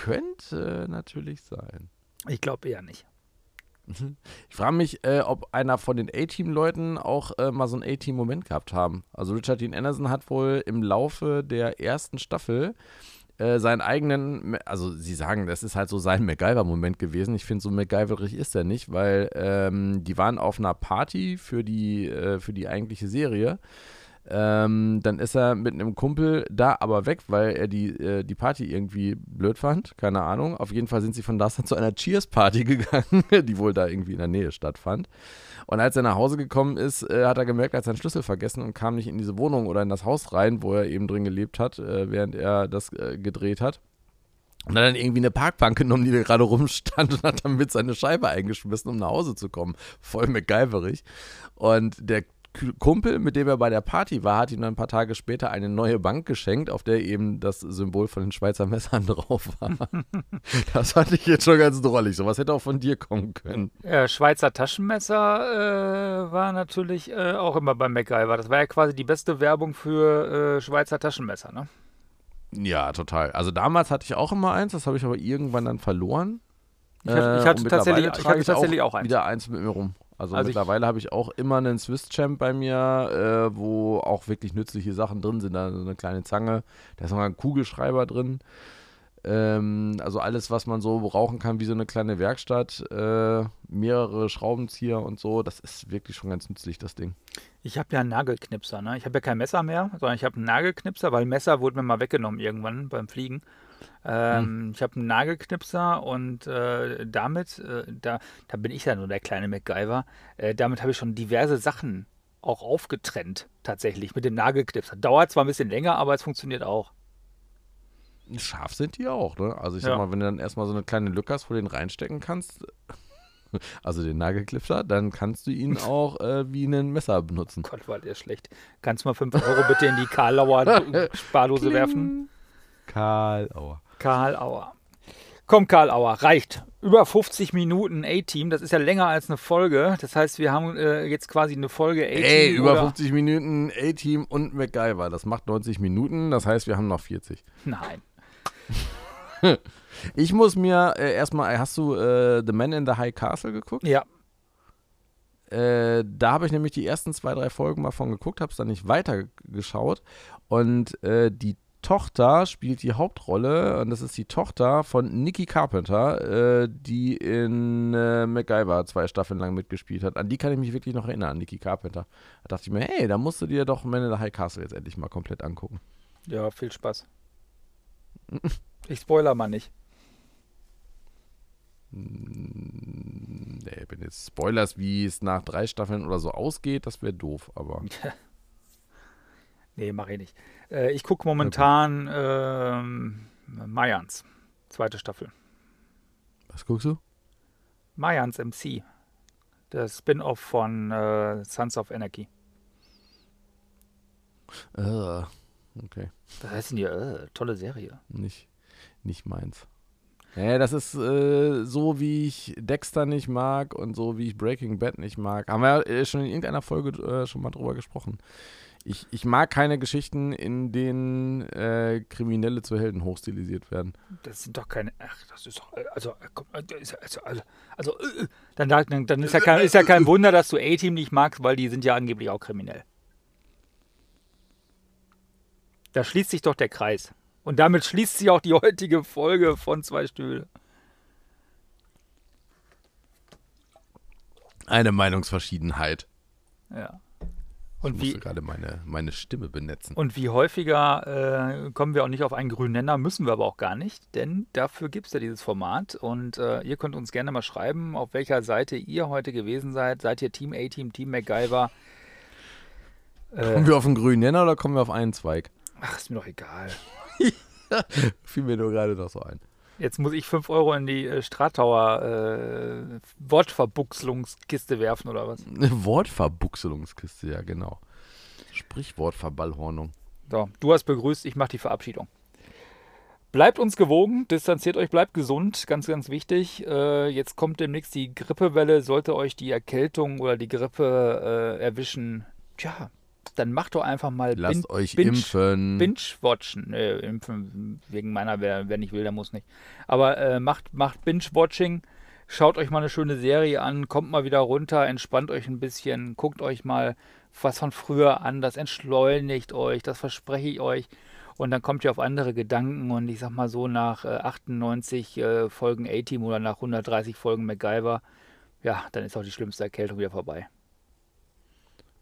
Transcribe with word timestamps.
Könnte 0.00 0.86
natürlich 0.88 1.42
sein. 1.42 1.90
Ich 2.28 2.40
glaube 2.40 2.68
eher 2.68 2.82
nicht. 2.82 3.06
Ich 4.48 4.56
frage 4.56 4.76
mich, 4.76 5.04
äh, 5.04 5.20
ob 5.20 5.48
einer 5.52 5.76
von 5.76 5.96
den 5.96 6.08
A-Team-Leuten 6.14 6.96
auch 6.96 7.32
äh, 7.38 7.50
mal 7.50 7.66
so 7.66 7.76
einen 7.76 7.90
A-Team-Moment 7.90 8.44
gehabt 8.44 8.72
haben. 8.72 9.04
Also 9.12 9.34
Richard 9.34 9.60
Dean 9.60 9.74
Anderson 9.74 10.10
hat 10.10 10.30
wohl 10.30 10.62
im 10.64 10.82
Laufe 10.82 11.42
der 11.44 11.80
ersten 11.80 12.18
Staffel 12.18 12.74
äh, 13.38 13.58
seinen 13.58 13.80
eigenen, 13.80 14.56
also 14.64 14.90
sie 14.90 15.14
sagen, 15.14 15.46
das 15.46 15.62
ist 15.62 15.74
halt 15.74 15.88
so 15.88 15.98
sein 15.98 16.24
MacGyver-Moment 16.24 16.98
gewesen. 16.98 17.34
Ich 17.34 17.44
finde, 17.44 17.62
so 17.62 17.70
MacGyverig 17.70 18.34
ist 18.34 18.54
er 18.54 18.64
nicht, 18.64 18.92
weil 18.92 19.30
ähm, 19.34 20.04
die 20.04 20.16
waren 20.18 20.38
auf 20.38 20.58
einer 20.58 20.74
Party 20.74 21.36
für 21.36 21.64
die, 21.64 22.08
äh, 22.08 22.38
für 22.38 22.52
die 22.52 22.68
eigentliche 22.68 23.08
Serie. 23.08 23.58
Ähm, 24.28 25.00
dann 25.02 25.18
ist 25.18 25.34
er 25.34 25.54
mit 25.54 25.74
einem 25.74 25.94
Kumpel 25.94 26.44
da 26.50 26.76
aber 26.80 27.06
weg, 27.06 27.22
weil 27.28 27.56
er 27.56 27.68
die, 27.68 27.88
äh, 27.88 28.22
die 28.22 28.34
Party 28.34 28.64
irgendwie 28.64 29.16
blöd 29.16 29.58
fand. 29.58 29.96
Keine 29.96 30.22
Ahnung. 30.22 30.56
Auf 30.56 30.72
jeden 30.72 30.86
Fall 30.86 31.00
sind 31.00 31.14
sie 31.14 31.22
von 31.22 31.38
da 31.38 31.48
zu 31.64 31.74
einer 31.74 31.94
Cheers-Party 31.94 32.64
gegangen, 32.64 33.24
die 33.44 33.58
wohl 33.58 33.72
da 33.72 33.86
irgendwie 33.86 34.12
in 34.12 34.18
der 34.18 34.28
Nähe 34.28 34.52
stattfand. 34.52 35.08
Und 35.66 35.80
als 35.80 35.96
er 35.96 36.02
nach 36.02 36.16
Hause 36.16 36.36
gekommen 36.36 36.76
ist, 36.76 37.02
äh, 37.02 37.24
hat 37.24 37.38
er 37.38 37.46
gemerkt, 37.46 37.74
er 37.74 37.78
hat 37.78 37.84
seinen 37.84 37.96
Schlüssel 37.96 38.22
vergessen 38.22 38.62
und 38.62 38.74
kam 38.74 38.96
nicht 38.96 39.08
in 39.08 39.18
diese 39.18 39.38
Wohnung 39.38 39.66
oder 39.66 39.82
in 39.82 39.88
das 39.88 40.04
Haus 40.04 40.32
rein, 40.32 40.62
wo 40.62 40.74
er 40.74 40.86
eben 40.86 41.08
drin 41.08 41.24
gelebt 41.24 41.58
hat, 41.58 41.78
äh, 41.78 42.10
während 42.10 42.34
er 42.34 42.68
das 42.68 42.92
äh, 42.92 43.18
gedreht 43.18 43.60
hat. 43.60 43.80
Und 44.66 44.76
hat 44.76 44.84
dann 44.84 44.94
irgendwie 44.94 45.20
eine 45.20 45.30
Parkbank 45.30 45.78
genommen, 45.78 46.04
die 46.04 46.12
da 46.12 46.22
gerade 46.22 46.44
rumstand 46.44 47.14
und 47.14 47.22
hat 47.22 47.44
damit 47.44 47.70
seine 47.70 47.94
Scheibe 47.94 48.28
eingeschmissen, 48.28 48.90
um 48.90 48.96
nach 48.96 49.08
Hause 49.08 49.34
zu 49.34 49.48
kommen. 49.48 49.74
Voll 50.00 50.26
MacGyverig. 50.26 51.02
Und 51.54 51.96
der 51.98 52.24
Kumpel, 52.80 53.20
mit 53.20 53.36
dem 53.36 53.46
er 53.46 53.56
bei 53.58 53.70
der 53.70 53.80
Party 53.80 54.24
war, 54.24 54.38
hat 54.38 54.50
ihm 54.50 54.60
dann 54.60 54.72
ein 54.72 54.76
paar 54.76 54.88
Tage 54.88 55.14
später 55.14 55.50
eine 55.52 55.68
neue 55.68 56.00
Bank 56.00 56.26
geschenkt, 56.26 56.68
auf 56.68 56.82
der 56.82 57.00
eben 57.00 57.38
das 57.38 57.60
Symbol 57.60 58.08
von 58.08 58.24
den 58.24 58.32
Schweizer 58.32 58.66
Messern 58.66 59.06
drauf 59.06 59.48
war. 59.60 59.70
das 60.74 60.92
fand 60.92 61.12
ich 61.12 61.26
jetzt 61.26 61.44
schon 61.44 61.58
ganz 61.58 61.80
drollig. 61.80 62.16
Sowas 62.16 62.38
hätte 62.38 62.52
auch 62.52 62.58
von 62.62 62.80
dir 62.80 62.96
kommen 62.96 63.34
können. 63.34 63.70
Ja, 63.84 64.08
Schweizer 64.08 64.52
Taschenmesser 64.52 66.26
äh, 66.26 66.32
war 66.32 66.52
natürlich 66.52 67.10
äh, 67.10 67.32
auch 67.34 67.54
immer 67.56 67.74
beim 67.76 67.92
MacGyver. 67.92 68.36
Das 68.36 68.50
war 68.50 68.58
ja 68.58 68.66
quasi 68.66 68.94
die 68.94 69.04
beste 69.04 69.38
Werbung 69.38 69.72
für 69.74 70.56
äh, 70.56 70.60
Schweizer 70.60 70.98
Taschenmesser, 70.98 71.52
ne? 71.52 71.68
Ja, 72.52 72.90
total. 72.92 73.30
Also 73.30 73.52
damals 73.52 73.92
hatte 73.92 74.04
ich 74.04 74.14
auch 74.16 74.32
immer 74.32 74.52
eins, 74.52 74.72
das 74.72 74.88
habe 74.88 74.96
ich 74.96 75.04
aber 75.04 75.16
irgendwann 75.16 75.66
dann 75.66 75.78
verloren. 75.78 76.40
Ich 77.04 77.12
hatte- 77.12 77.36
ich 77.38 77.44
Äh, 77.44 77.48
hatte 77.48 77.64
tatsächlich- 77.64 78.06
ich 78.06 78.12
trage 78.12 78.38
hatte 78.40 78.44
tatsächlich 78.44 78.82
auch 78.82 78.94
eins. 78.94 79.04
Wieder 79.04 79.24
eins 79.24 79.48
mit 79.48 79.60
mir 79.60 79.68
rum. 79.68 79.94
Also, 80.20 80.36
Also 80.36 80.48
mittlerweile 80.48 80.86
habe 80.86 80.98
ich 80.98 81.12
auch 81.12 81.30
immer 81.30 81.56
einen 81.56 81.78
Swiss 81.78 82.10
Champ 82.10 82.38
bei 82.38 82.52
mir, 82.52 83.50
äh, 83.50 83.56
wo 83.56 84.00
auch 84.00 84.28
wirklich 84.28 84.52
nützliche 84.52 84.92
Sachen 84.92 85.22
drin 85.22 85.40
sind. 85.40 85.54
Da 85.54 85.72
so 85.72 85.80
eine 85.80 85.96
kleine 85.96 86.24
Zange, 86.24 86.62
da 86.96 87.06
ist 87.06 87.10
noch 87.10 87.20
ein 87.20 87.38
Kugelschreiber 87.38 88.04
drin. 88.04 88.40
Ähm, 89.24 89.96
also 90.00 90.20
alles, 90.20 90.50
was 90.50 90.66
man 90.66 90.82
so 90.82 91.00
brauchen 91.00 91.38
kann, 91.38 91.58
wie 91.58 91.64
so 91.64 91.72
eine 91.72 91.86
kleine 91.86 92.18
Werkstatt. 92.18 92.84
Äh, 92.90 93.44
mehrere 93.68 94.28
Schraubenzieher 94.28 95.00
und 95.00 95.18
so. 95.18 95.42
Das 95.42 95.58
ist 95.58 95.90
wirklich 95.90 96.16
schon 96.16 96.28
ganz 96.28 96.50
nützlich, 96.50 96.76
das 96.76 96.94
Ding. 96.94 97.14
Ich 97.62 97.78
habe 97.78 97.88
ja 97.92 98.00
einen 98.00 98.10
Nagelknipser, 98.10 98.82
ne? 98.82 98.98
Ich 98.98 99.06
habe 99.06 99.16
ja 99.16 99.20
kein 99.22 99.38
Messer 99.38 99.62
mehr, 99.62 99.88
sondern 99.98 100.16
ich 100.16 100.24
habe 100.24 100.36
einen 100.36 100.44
Nagelknipser, 100.44 101.12
weil 101.12 101.24
Messer 101.24 101.60
wurde 101.60 101.76
mir 101.76 101.82
mal 101.82 102.00
weggenommen 102.00 102.40
irgendwann 102.40 102.90
beim 102.90 103.08
Fliegen. 103.08 103.40
Ähm, 104.04 104.72
Ich 104.74 104.82
habe 104.82 104.96
einen 104.96 105.06
Nagelknipser 105.06 106.02
und 106.02 106.46
äh, 106.46 107.06
damit, 107.06 107.58
äh, 107.58 107.84
da, 107.88 108.18
da 108.48 108.56
bin 108.56 108.72
ich 108.72 108.84
ja 108.84 108.94
nur 108.94 109.08
der 109.08 109.20
kleine 109.20 109.48
MacGyver, 109.48 110.04
äh, 110.36 110.54
damit 110.54 110.80
habe 110.80 110.90
ich 110.92 110.96
schon 110.96 111.14
diverse 111.14 111.58
Sachen 111.58 112.06
auch 112.42 112.62
aufgetrennt, 112.62 113.48
tatsächlich, 113.62 114.14
mit 114.14 114.24
dem 114.24 114.34
Nagelknipser. 114.34 114.96
Dauert 114.96 115.30
zwar 115.30 115.44
ein 115.44 115.48
bisschen 115.48 115.68
länger, 115.68 115.96
aber 115.96 116.14
es 116.14 116.22
funktioniert 116.22 116.62
auch. 116.62 116.92
Scharf 118.38 118.74
sind 118.74 118.96
die 118.98 119.08
auch, 119.08 119.36
ne? 119.38 119.56
Also 119.58 119.76
ich 119.76 119.82
Ja. 119.82 119.90
sag 119.90 119.98
mal, 119.98 120.12
wenn 120.12 120.20
du 120.20 120.26
dann 120.26 120.38
erstmal 120.38 120.66
so 120.66 120.72
eine 120.72 120.82
kleine 120.84 121.10
Lücke 121.10 121.32
hast, 121.34 121.50
wo 121.50 121.54
du 121.54 121.60
den 121.60 121.66
reinstecken 121.66 122.20
kannst, 122.20 122.64
also 123.82 124.02
den 124.04 124.18
Nagelklipser, 124.18 124.84
dann 124.84 125.10
kannst 125.10 125.46
du 125.46 125.50
ihn 125.50 125.76
auch 125.78 126.20
äh, 126.20 126.50
wie 126.52 126.64
ein 126.66 126.90
Messer 126.92 127.20
benutzen. 127.22 127.62
Gott, 127.64 127.88
war 127.88 127.98
der 127.98 128.14
schlecht. 128.14 128.48
Kannst 128.82 129.04
du 129.04 129.08
mal 129.08 129.14
5 129.14 129.34
Euro 129.34 129.64
bitte 129.68 129.86
in 129.86 129.96
die 129.96 130.06
Karlauer 130.06 130.64
Spardose 131.14 131.72
werfen? 131.72 132.28
Karl 132.92 133.48
Auer. 133.54 133.80
Karl 133.98 134.36
Auer. 134.36 134.72
Komm, 135.46 135.66
Karl 135.66 135.90
Auer, 135.90 136.14
reicht. 136.22 136.64
Über 136.80 137.04
50 137.04 137.52
Minuten 137.52 138.04
A-Team, 138.04 138.50
das 138.50 138.62
ist 138.62 138.72
ja 138.72 138.78
länger 138.78 139.06
als 139.06 139.28
eine 139.28 139.36
Folge. 139.36 139.96
Das 140.00 140.16
heißt, 140.16 140.38
wir 140.38 140.52
haben 140.52 140.76
äh, 140.76 141.04
jetzt 141.04 141.28
quasi 141.28 141.54
eine 141.54 141.68
Folge 141.68 142.04
A-Team. 142.06 142.22
Ey, 142.24 142.50
über 142.54 142.72
oder- 142.72 142.82
50 142.82 143.12
Minuten 143.12 143.70
A-Team 143.78 144.24
und 144.28 144.54
MacGyver. 144.54 145.10
Das 145.10 145.26
macht 145.26 145.46
90 145.46 145.78
Minuten, 145.78 146.30
das 146.30 146.46
heißt, 146.46 146.66
wir 146.66 146.76
haben 146.76 146.86
noch 146.88 147.00
40. 147.00 147.44
Nein. 147.64 148.02
Ich 150.14 150.32
muss 150.32 150.56
mir 150.56 150.94
äh, 150.96 151.12
erstmal, 151.12 151.58
hast 151.58 151.76
du 151.76 151.94
äh, 151.94 152.42
The 152.46 152.52
Man 152.52 152.72
in 152.72 152.86
the 152.86 152.92
High 152.92 153.14
Castle 153.14 153.52
geguckt? 153.52 153.86
Ja, 153.86 154.04
Äh, 155.50 156.04
da 156.06 156.32
habe 156.32 156.46
ich 156.46 156.52
nämlich 156.52 156.72
die 156.72 156.86
ersten 156.86 157.12
zwei, 157.12 157.34
drei 157.34 157.50
Folgen 157.50 157.82
mal 157.82 157.90
von 157.90 158.10
geguckt, 158.10 158.40
habe 158.40 158.50
es 158.50 158.56
dann 158.56 158.68
nicht 158.68 158.86
weitergeschaut. 158.88 160.00
Und 160.48 161.02
äh, 161.02 161.30
die 161.32 161.56
Tochter 161.82 162.46
spielt 162.46 162.82
die 162.82 162.92
Hauptrolle 162.92 163.80
und 163.80 163.90
das 163.90 164.02
ist 164.02 164.16
die 164.16 164.24
Tochter 164.24 164.84
von 164.84 165.22
Nikki 165.22 165.46
Carpenter, 165.46 166.62
äh, 166.62 166.68
die 166.70 167.16
in 167.16 167.94
äh, 167.94 168.26
MacGyver 168.26 168.84
zwei 168.86 169.08
Staffeln 169.08 169.40
lang 169.40 169.54
mitgespielt 169.54 170.04
hat. 170.04 170.16
An 170.16 170.28
die 170.28 170.38
kann 170.38 170.52
ich 170.52 170.58
mich 170.58 170.72
wirklich 170.72 170.94
noch 170.94 171.06
erinnern, 171.08 171.30
an 171.30 171.38
Nikki 171.38 171.58
Carpenter. 171.58 172.06
Da 172.44 172.48
dachte 172.48 172.64
ich 172.64 172.70
mir, 172.70 172.80
hey, 172.80 173.08
da 173.08 173.18
musst 173.18 173.40
du 173.42 173.46
dir 173.46 173.64
doch 173.64 173.84
Man 173.84 174.04
in 174.04 174.10
the 174.10 174.18
High 174.18 174.32
Castle 174.32 174.62
jetzt 174.62 174.72
endlich 174.74 174.96
mal 174.96 175.08
komplett 175.08 175.42
angucken. 175.42 175.80
ja, 176.26 176.50
viel 176.50 176.72
Spaß. 176.72 177.06
Ich 178.88 179.00
spoiler 179.00 179.34
mal 179.34 179.46
nicht. 179.46 179.70
Nee, 181.92 183.84
wenn 183.88 184.00
jetzt 184.00 184.26
Spoilers, 184.26 184.78
wie 184.78 185.04
es 185.04 185.22
nach 185.22 185.42
drei 185.42 185.66
Staffeln 185.66 186.06
oder 186.06 186.18
so 186.18 186.30
ausgeht, 186.30 186.86
das 186.86 187.02
wäre 187.02 187.12
doof, 187.12 187.50
aber 187.54 187.82
Nee, 189.80 189.92
mache 189.92 190.12
ich 190.12 190.18
nicht. 190.18 190.36
Äh, 190.70 190.92
ich 190.92 191.02
gucke 191.02 191.26
momentan 191.26 192.06
ähm, 192.12 193.28
Mayans, 193.46 194.26
zweite 194.68 194.98
Staffel. 194.98 195.32
was 196.48 196.66
guckst 196.66 196.84
du? 196.84 196.98
Mayans 197.96 198.36
MC. 198.36 198.82
Das 199.70 199.96
Spin-off 199.96 200.38
von 200.38 200.90
äh, 200.90 201.42
Sons 201.46 201.78
of 201.78 201.90
Anarchy. 201.92 202.28
Äh, 204.76 205.22
okay. 205.82 206.10
Was 206.42 206.50
heißt 206.50 206.70
denn 206.72 206.76
hier? 206.76 206.92
Äh, 206.92 207.28
tolle 207.32 207.56
Serie. 207.56 208.00
nicht, 208.08 208.48
nicht 209.02 209.24
meins. 209.24 209.66
Ja, 210.36 210.58
das 210.58 210.74
ist 210.74 210.94
äh, 210.94 211.64
so, 211.64 211.98
wie 211.98 212.26
ich 212.26 212.54
Dexter 212.58 213.06
nicht 213.06 213.28
mag 213.28 213.74
und 213.74 213.96
so, 213.96 214.18
wie 214.18 214.28
ich 214.28 214.36
Breaking 214.36 214.78
Bad 214.78 214.98
nicht 214.98 215.16
mag. 215.16 215.48
Haben 215.48 215.62
wir 215.62 215.86
äh, 215.86 216.04
schon 216.04 216.20
in 216.20 216.26
irgendeiner 216.26 216.60
Folge 216.60 216.90
äh, 217.02 217.26
schon 217.26 217.40
mal 217.40 217.50
drüber 217.50 217.72
gesprochen. 217.72 218.18
Ich, 218.82 219.06
ich 219.10 219.26
mag 219.26 219.50
keine 219.50 219.78
Geschichten, 219.78 220.32
in 220.32 220.72
denen 220.72 221.42
äh, 221.50 222.02
Kriminelle 222.08 222.62
zu 222.62 222.78
Helden 222.78 223.04
hochstilisiert 223.04 223.70
werden. 223.70 223.92
Das 224.22 224.42
sind 224.42 224.56
doch 224.56 224.68
keine. 224.68 224.90
Ach, 224.98 225.16
das 225.28 225.46
ist 225.46 225.58
doch. 225.58 225.72
Also, 225.92 226.10
äh, 226.12 226.28
komm, 226.32 226.46
äh, 226.54 226.62
ist- 226.80 226.94
also, 227.02 227.20
also, 227.22 227.42
also 227.76 227.98
äh, 227.98 228.22
äh, 228.22 228.28
dann, 228.54 228.70
dann, 228.70 229.06
dann 229.06 229.22
ist, 229.22 229.34
ja 229.34 229.40
kein, 229.40 229.60
ist 229.60 229.74
ja 229.74 229.82
kein 229.82 230.06
Wunder, 230.06 230.32
dass 230.32 230.48
du 230.48 230.56
A-Team 230.56 230.94
nicht 230.94 231.12
magst, 231.12 231.42
weil 231.42 231.56
die 231.56 231.68
sind 231.68 231.84
ja 231.84 231.94
angeblich 231.94 232.30
auch 232.30 232.38
kriminell. 232.40 232.84
Da 235.92 236.02
schließt 236.02 236.30
sich 236.30 236.40
doch 236.40 236.54
der 236.54 236.68
Kreis. 236.70 237.12
Und 237.44 237.58
damit 237.58 237.84
schließt 237.84 238.16
sich 238.18 238.30
auch 238.30 238.40
die 238.40 238.54
heutige 238.54 239.04
Folge 239.04 239.56
von 239.58 239.82
Zwei 239.82 240.06
Stühle. 240.06 240.46
Eine 244.66 244.92
Meinungsverschiedenheit. 244.92 246.06
Ja. 246.70 247.00
Und 247.82 247.94
ich 247.94 248.00
musste 248.00 248.16
wie, 248.16 248.20
gerade 248.20 248.42
meine, 248.42 248.82
meine 248.84 249.10
Stimme 249.12 249.48
benetzen. 249.48 249.94
und 249.96 250.14
wie 250.14 250.28
häufiger 250.28 251.64
äh, 251.66 251.70
kommen 251.70 251.94
wir 251.94 252.04
auch 252.04 252.08
nicht 252.08 252.22
auf 252.22 252.32
einen 252.34 252.50
grünen 252.50 252.72
Nenner, 252.72 252.98
müssen 252.98 253.24
wir 253.26 253.32
aber 253.32 253.46
auch 253.46 253.56
gar 253.56 253.74
nicht, 253.74 254.14
denn 254.14 254.46
dafür 254.52 254.90
gibt 254.90 255.06
es 255.06 255.12
ja 255.14 255.20
dieses 255.20 255.40
Format. 255.40 255.94
Und 255.94 256.36
äh, 256.36 256.60
ihr 256.62 256.76
könnt 256.76 256.94
uns 256.94 257.10
gerne 257.10 257.32
mal 257.32 257.42
schreiben, 257.42 257.96
auf 257.96 258.12
welcher 258.12 258.42
Seite 258.42 258.76
ihr 258.76 259.08
heute 259.08 259.32
gewesen 259.32 259.72
seid. 259.72 260.02
Seid 260.02 260.20
ihr 260.20 260.30
Team 260.30 260.52
A-Team, 260.52 260.92
Team 260.92 261.10
MacGyver? 261.10 261.70
Äh, 263.32 263.54
Kommen 263.54 263.66
wir 263.66 263.76
auf 263.76 263.86
einen 263.86 263.94
grünen 263.94 264.20
Nenner 264.20 264.42
oder 264.42 264.56
kommen 264.56 264.74
wir 264.74 264.82
auf 264.82 264.90
einen 264.90 265.12
Zweig? 265.12 265.50
ach, 265.80 265.96
ist 265.96 266.10
mir 266.10 266.16
doch 266.16 266.26
egal. 266.26 266.68
Fiel 268.22 268.42
mir 268.42 268.56
nur 268.56 268.70
gerade 268.70 268.94
noch 268.94 269.08
so 269.08 269.20
ein. 269.20 269.40
Jetzt 269.80 269.98
muss 269.98 270.12
ich 270.12 270.26
5 270.26 270.50
Euro 270.50 270.74
in 270.74 270.86
die 270.86 271.06
äh, 271.06 271.22
Stratauer 271.22 272.02
äh, 272.02 273.00
Wortverbuchselungskiste 273.18 274.78
werfen 274.78 275.08
oder 275.08 275.26
was? 275.26 275.40
Eine 275.46 275.84
Wortverbuchselungskiste, 275.86 277.28
ja, 277.28 277.40
genau. 277.40 277.80
Sprichwortverballhornung. 278.52 279.92
So, 280.30 280.50
du 280.60 280.72
hast 280.74 280.84
begrüßt, 280.84 281.24
ich 281.24 281.34
mache 281.34 281.52
die 281.52 281.58
Verabschiedung. 281.58 282.08
Bleibt 283.32 283.58
uns 283.58 283.76
gewogen, 283.76 284.28
distanziert 284.28 284.76
euch, 284.76 284.90
bleibt 284.90 285.14
gesund, 285.14 285.66
ganz, 285.66 285.86
ganz 285.86 286.10
wichtig. 286.10 286.66
Äh, 286.66 287.08
jetzt 287.08 287.36
kommt 287.36 287.58
demnächst 287.60 287.94
die 287.94 288.14
Grippewelle. 288.14 288.82
Sollte 288.82 289.16
euch 289.16 289.34
die 289.34 289.50
Erkältung 289.50 290.20
oder 290.20 290.36
die 290.36 290.48
Grippe 290.48 291.58
äh, 291.58 291.62
erwischen, 291.62 292.26
tja, 292.58 292.90
dann 293.34 293.52
macht 293.52 293.74
doch 293.74 293.82
einfach 293.82 294.10
mal 294.10 294.34
Lasst 294.36 294.66
Bin- 294.68 294.76
euch 294.76 294.94
Binge- 294.96 295.08
impfen. 295.10 295.78
Binge-Watchen. 295.78 296.72
Äh, 296.72 296.98
impfen 296.98 297.80
wegen 297.88 298.12
meiner, 298.12 298.40
wer, 298.40 298.68
wer 298.68 298.78
nicht 298.78 298.92
will, 298.92 299.02
der 299.02 299.12
muss 299.12 299.32
nicht. 299.32 299.46
Aber 299.86 300.16
äh, 300.18 300.40
macht, 300.40 300.72
macht 300.74 301.04
Binge-Watching. 301.04 301.82
Schaut 302.26 302.58
euch 302.58 302.70
mal 302.70 302.78
eine 302.78 302.88
schöne 302.88 303.16
Serie 303.18 303.60
an, 303.60 303.88
kommt 303.88 304.10
mal 304.10 304.22
wieder 304.24 304.38
runter, 304.38 304.86
entspannt 304.86 305.32
euch 305.32 305.48
ein 305.48 305.58
bisschen, 305.58 306.14
guckt 306.14 306.40
euch 306.42 306.64
mal 306.64 306.94
was 307.42 307.58
von 307.58 307.72
früher 307.72 308.20
an, 308.20 308.40
das 308.40 308.56
entschleunigt 308.56 309.52
euch, 309.52 309.82
das 309.82 309.98
verspreche 309.98 310.48
ich 310.48 310.60
euch. 310.60 310.88
Und 311.38 311.50
dann 311.50 311.60
kommt 311.62 311.82
ihr 311.84 311.90
auf 311.90 311.98
andere 311.98 312.32
Gedanken 312.34 312.90
und 312.92 313.08
ich 313.08 313.18
sag 313.18 313.30
mal 313.30 313.48
so 313.48 313.66
nach 313.66 314.04
äh, 314.04 314.08
98 314.08 315.16
äh, 315.18 315.48
Folgen 315.50 315.88
A-Team 315.88 316.22
oder 316.22 316.38
nach 316.38 316.56
130 316.56 317.16
Folgen 317.16 317.46
MacGyver, 317.46 318.00
ja, 318.62 318.84
dann 318.92 319.04
ist 319.04 319.16
auch 319.16 319.24
die 319.24 319.30
schlimmste 319.32 319.64
Erkältung 319.64 319.98
wieder 319.98 320.10
vorbei. 320.10 320.48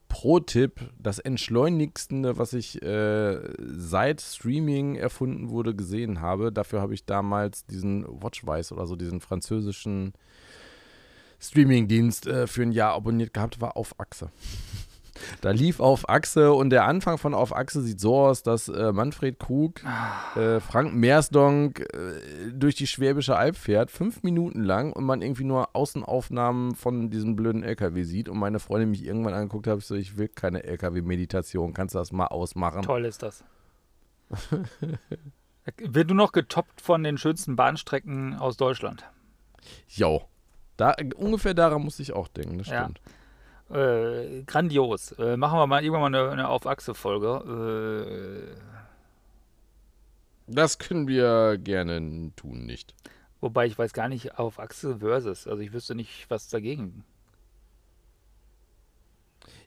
Pro-Tipp: 0.08 0.80
Das 0.98 1.18
entschleunigste, 1.18 2.38
was 2.38 2.52
ich 2.52 2.82
äh, 2.82 3.40
seit 3.58 4.20
Streaming 4.20 4.96
erfunden 4.96 5.50
wurde, 5.50 5.74
gesehen 5.74 6.20
habe. 6.20 6.52
Dafür 6.52 6.80
habe 6.80 6.94
ich 6.94 7.04
damals 7.04 7.66
diesen 7.66 8.04
Watchwise 8.08 8.74
oder 8.74 8.86
so, 8.86 8.96
diesen 8.96 9.20
französischen 9.20 10.12
Streaming-Dienst 11.40 12.26
äh, 12.26 12.46
für 12.46 12.62
ein 12.62 12.72
Jahr 12.72 12.94
abonniert 12.94 13.32
gehabt, 13.32 13.60
war 13.60 13.76
auf 13.76 13.98
Achse. 14.00 14.30
Da 15.40 15.50
lief 15.50 15.80
auf 15.80 16.08
Achse 16.08 16.52
und 16.52 16.70
der 16.70 16.84
Anfang 16.84 17.18
von 17.18 17.34
auf 17.34 17.54
Achse 17.54 17.82
sieht 17.82 18.00
so 18.00 18.16
aus, 18.16 18.42
dass 18.42 18.68
äh, 18.68 18.92
Manfred 18.92 19.38
Krug 19.38 19.82
äh, 20.36 20.60
Frank 20.60 20.94
Meersdonk 20.94 21.80
äh, 21.80 22.50
durch 22.52 22.74
die 22.74 22.86
Schwäbische 22.86 23.36
Alb 23.36 23.56
fährt, 23.56 23.90
fünf 23.90 24.22
Minuten 24.22 24.62
lang 24.62 24.92
und 24.92 25.04
man 25.04 25.22
irgendwie 25.22 25.44
nur 25.44 25.74
Außenaufnahmen 25.74 26.74
von 26.74 27.10
diesem 27.10 27.36
blöden 27.36 27.62
LKW 27.62 28.02
sieht 28.04 28.28
und 28.28 28.38
meine 28.38 28.58
Freundin 28.58 28.90
mich 28.90 29.04
irgendwann 29.04 29.34
angeguckt 29.34 29.66
hat, 29.66 29.78
ich 29.78 29.86
so, 29.86 29.94
ich 29.94 30.16
will 30.16 30.28
keine 30.28 30.64
LKW-Meditation, 30.64 31.72
kannst 31.74 31.94
du 31.94 31.98
das 31.98 32.12
mal 32.12 32.26
ausmachen? 32.26 32.82
Toll 32.82 33.04
ist 33.04 33.22
das. 33.22 33.44
Wird 35.78 36.08
nur 36.08 36.16
noch 36.16 36.32
getoppt 36.32 36.80
von 36.80 37.02
den 37.02 37.18
schönsten 37.18 37.56
Bahnstrecken 37.56 38.34
aus 38.34 38.56
Deutschland. 38.56 39.04
Jo. 39.88 40.22
Da, 40.76 40.94
ungefähr 41.16 41.54
daran 41.54 41.82
muss 41.82 41.98
ich 41.98 42.12
auch 42.12 42.28
denken, 42.28 42.58
das 42.58 42.68
Ja. 42.68 42.88
Äh, 43.70 44.42
grandios. 44.44 45.12
Äh, 45.12 45.36
machen 45.36 45.58
wir 45.58 45.66
mal 45.66 45.82
irgendwann 45.84 46.12
mal 46.12 46.20
eine, 46.20 46.30
eine 46.32 46.48
Auf-Achse-Folge. 46.48 48.54
Äh, 48.56 48.60
Das 50.46 50.78
können 50.78 51.06
wir 51.08 51.58
gerne 51.58 52.32
tun, 52.36 52.66
nicht? 52.66 52.94
wobei 53.40 53.66
ich 53.66 53.78
weiß 53.78 53.92
gar 53.92 54.08
nicht, 54.08 54.38
auf 54.38 54.58
Achse 54.58 54.98
versus. 54.98 55.46
Also 55.46 55.62
ich 55.62 55.72
wüsste 55.72 55.94
nicht, 55.94 56.26
was 56.28 56.48
dagegen. 56.48 57.04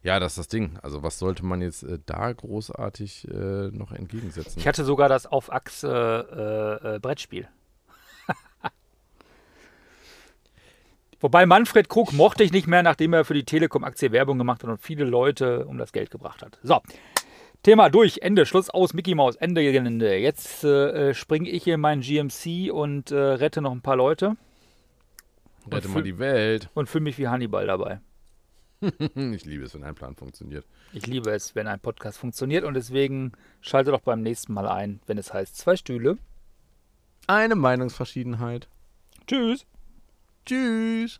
Ja, 0.03 0.19
das 0.19 0.33
ist 0.33 0.37
das 0.39 0.47
Ding. 0.47 0.77
Also 0.81 1.03
was 1.03 1.19
sollte 1.19 1.45
man 1.45 1.61
jetzt 1.61 1.83
äh, 1.83 1.99
da 2.05 2.33
großartig 2.33 3.27
äh, 3.29 3.69
noch 3.71 3.91
entgegensetzen? 3.91 4.59
Ich 4.59 4.67
hatte 4.67 4.83
sogar 4.83 5.09
das 5.09 5.27
auf 5.27 5.51
Achse 5.51 6.89
äh, 6.95 6.99
Brettspiel. 6.99 7.47
Wobei 11.21 11.45
Manfred 11.45 11.87
Krug 11.87 12.13
mochte 12.13 12.43
ich 12.43 12.51
nicht 12.51 12.67
mehr, 12.67 12.83
nachdem 12.83 13.13
er 13.13 13.25
für 13.25 13.33
die 13.33 13.45
Telekom-Aktie 13.45 14.11
Werbung 14.11 14.37
gemacht 14.37 14.63
hat 14.63 14.69
und 14.69 14.81
viele 14.81 15.05
Leute 15.05 15.65
um 15.65 15.77
das 15.77 15.91
Geld 15.91 16.11
gebracht 16.11 16.41
hat. 16.41 16.59
So, 16.63 16.81
Thema 17.63 17.89
durch, 17.89 18.19
Ende, 18.23 18.47
Schluss 18.47 18.71
aus, 18.71 18.93
Mickey 18.93 19.13
Mouse, 19.13 19.35
Ende 19.35 19.61
Gelände. 19.63 20.17
Jetzt 20.17 20.63
äh, 20.63 21.13
springe 21.13 21.47
ich 21.49 21.67
in 21.67 21.79
meinen 21.79 22.01
GMC 22.01 22.71
und 22.71 23.11
äh, 23.11 23.15
rette 23.15 23.61
noch 23.61 23.71
ein 23.71 23.81
paar 23.81 23.95
Leute 23.95 24.35
Rette 25.71 25.89
mal 25.89 26.01
die 26.01 26.17
Welt. 26.17 26.69
und 26.73 26.89
fühle 26.89 27.03
mich 27.03 27.19
wie 27.19 27.27
Hannibal 27.27 27.67
dabei. 27.67 27.99
ich 28.81 29.45
liebe 29.45 29.65
es, 29.65 29.75
wenn 29.75 29.83
ein 29.83 29.93
Plan 29.93 30.15
funktioniert. 30.15 30.65
Ich 30.91 31.05
liebe 31.05 31.29
es, 31.29 31.53
wenn 31.53 31.67
ein 31.67 31.79
Podcast 31.79 32.17
funktioniert 32.17 32.63
und 32.63 32.73
deswegen 32.73 33.33
schalte 33.61 33.91
doch 33.91 34.01
beim 34.01 34.21
nächsten 34.21 34.53
Mal 34.53 34.67
ein, 34.67 34.99
wenn 35.05 35.19
es 35.19 35.31
heißt 35.31 35.55
zwei 35.55 35.75
Stühle. 35.75 36.17
Eine 37.27 37.53
Meinungsverschiedenheit. 37.55 38.67
Tschüss. 39.27 39.67
Tschüss. 40.45 41.19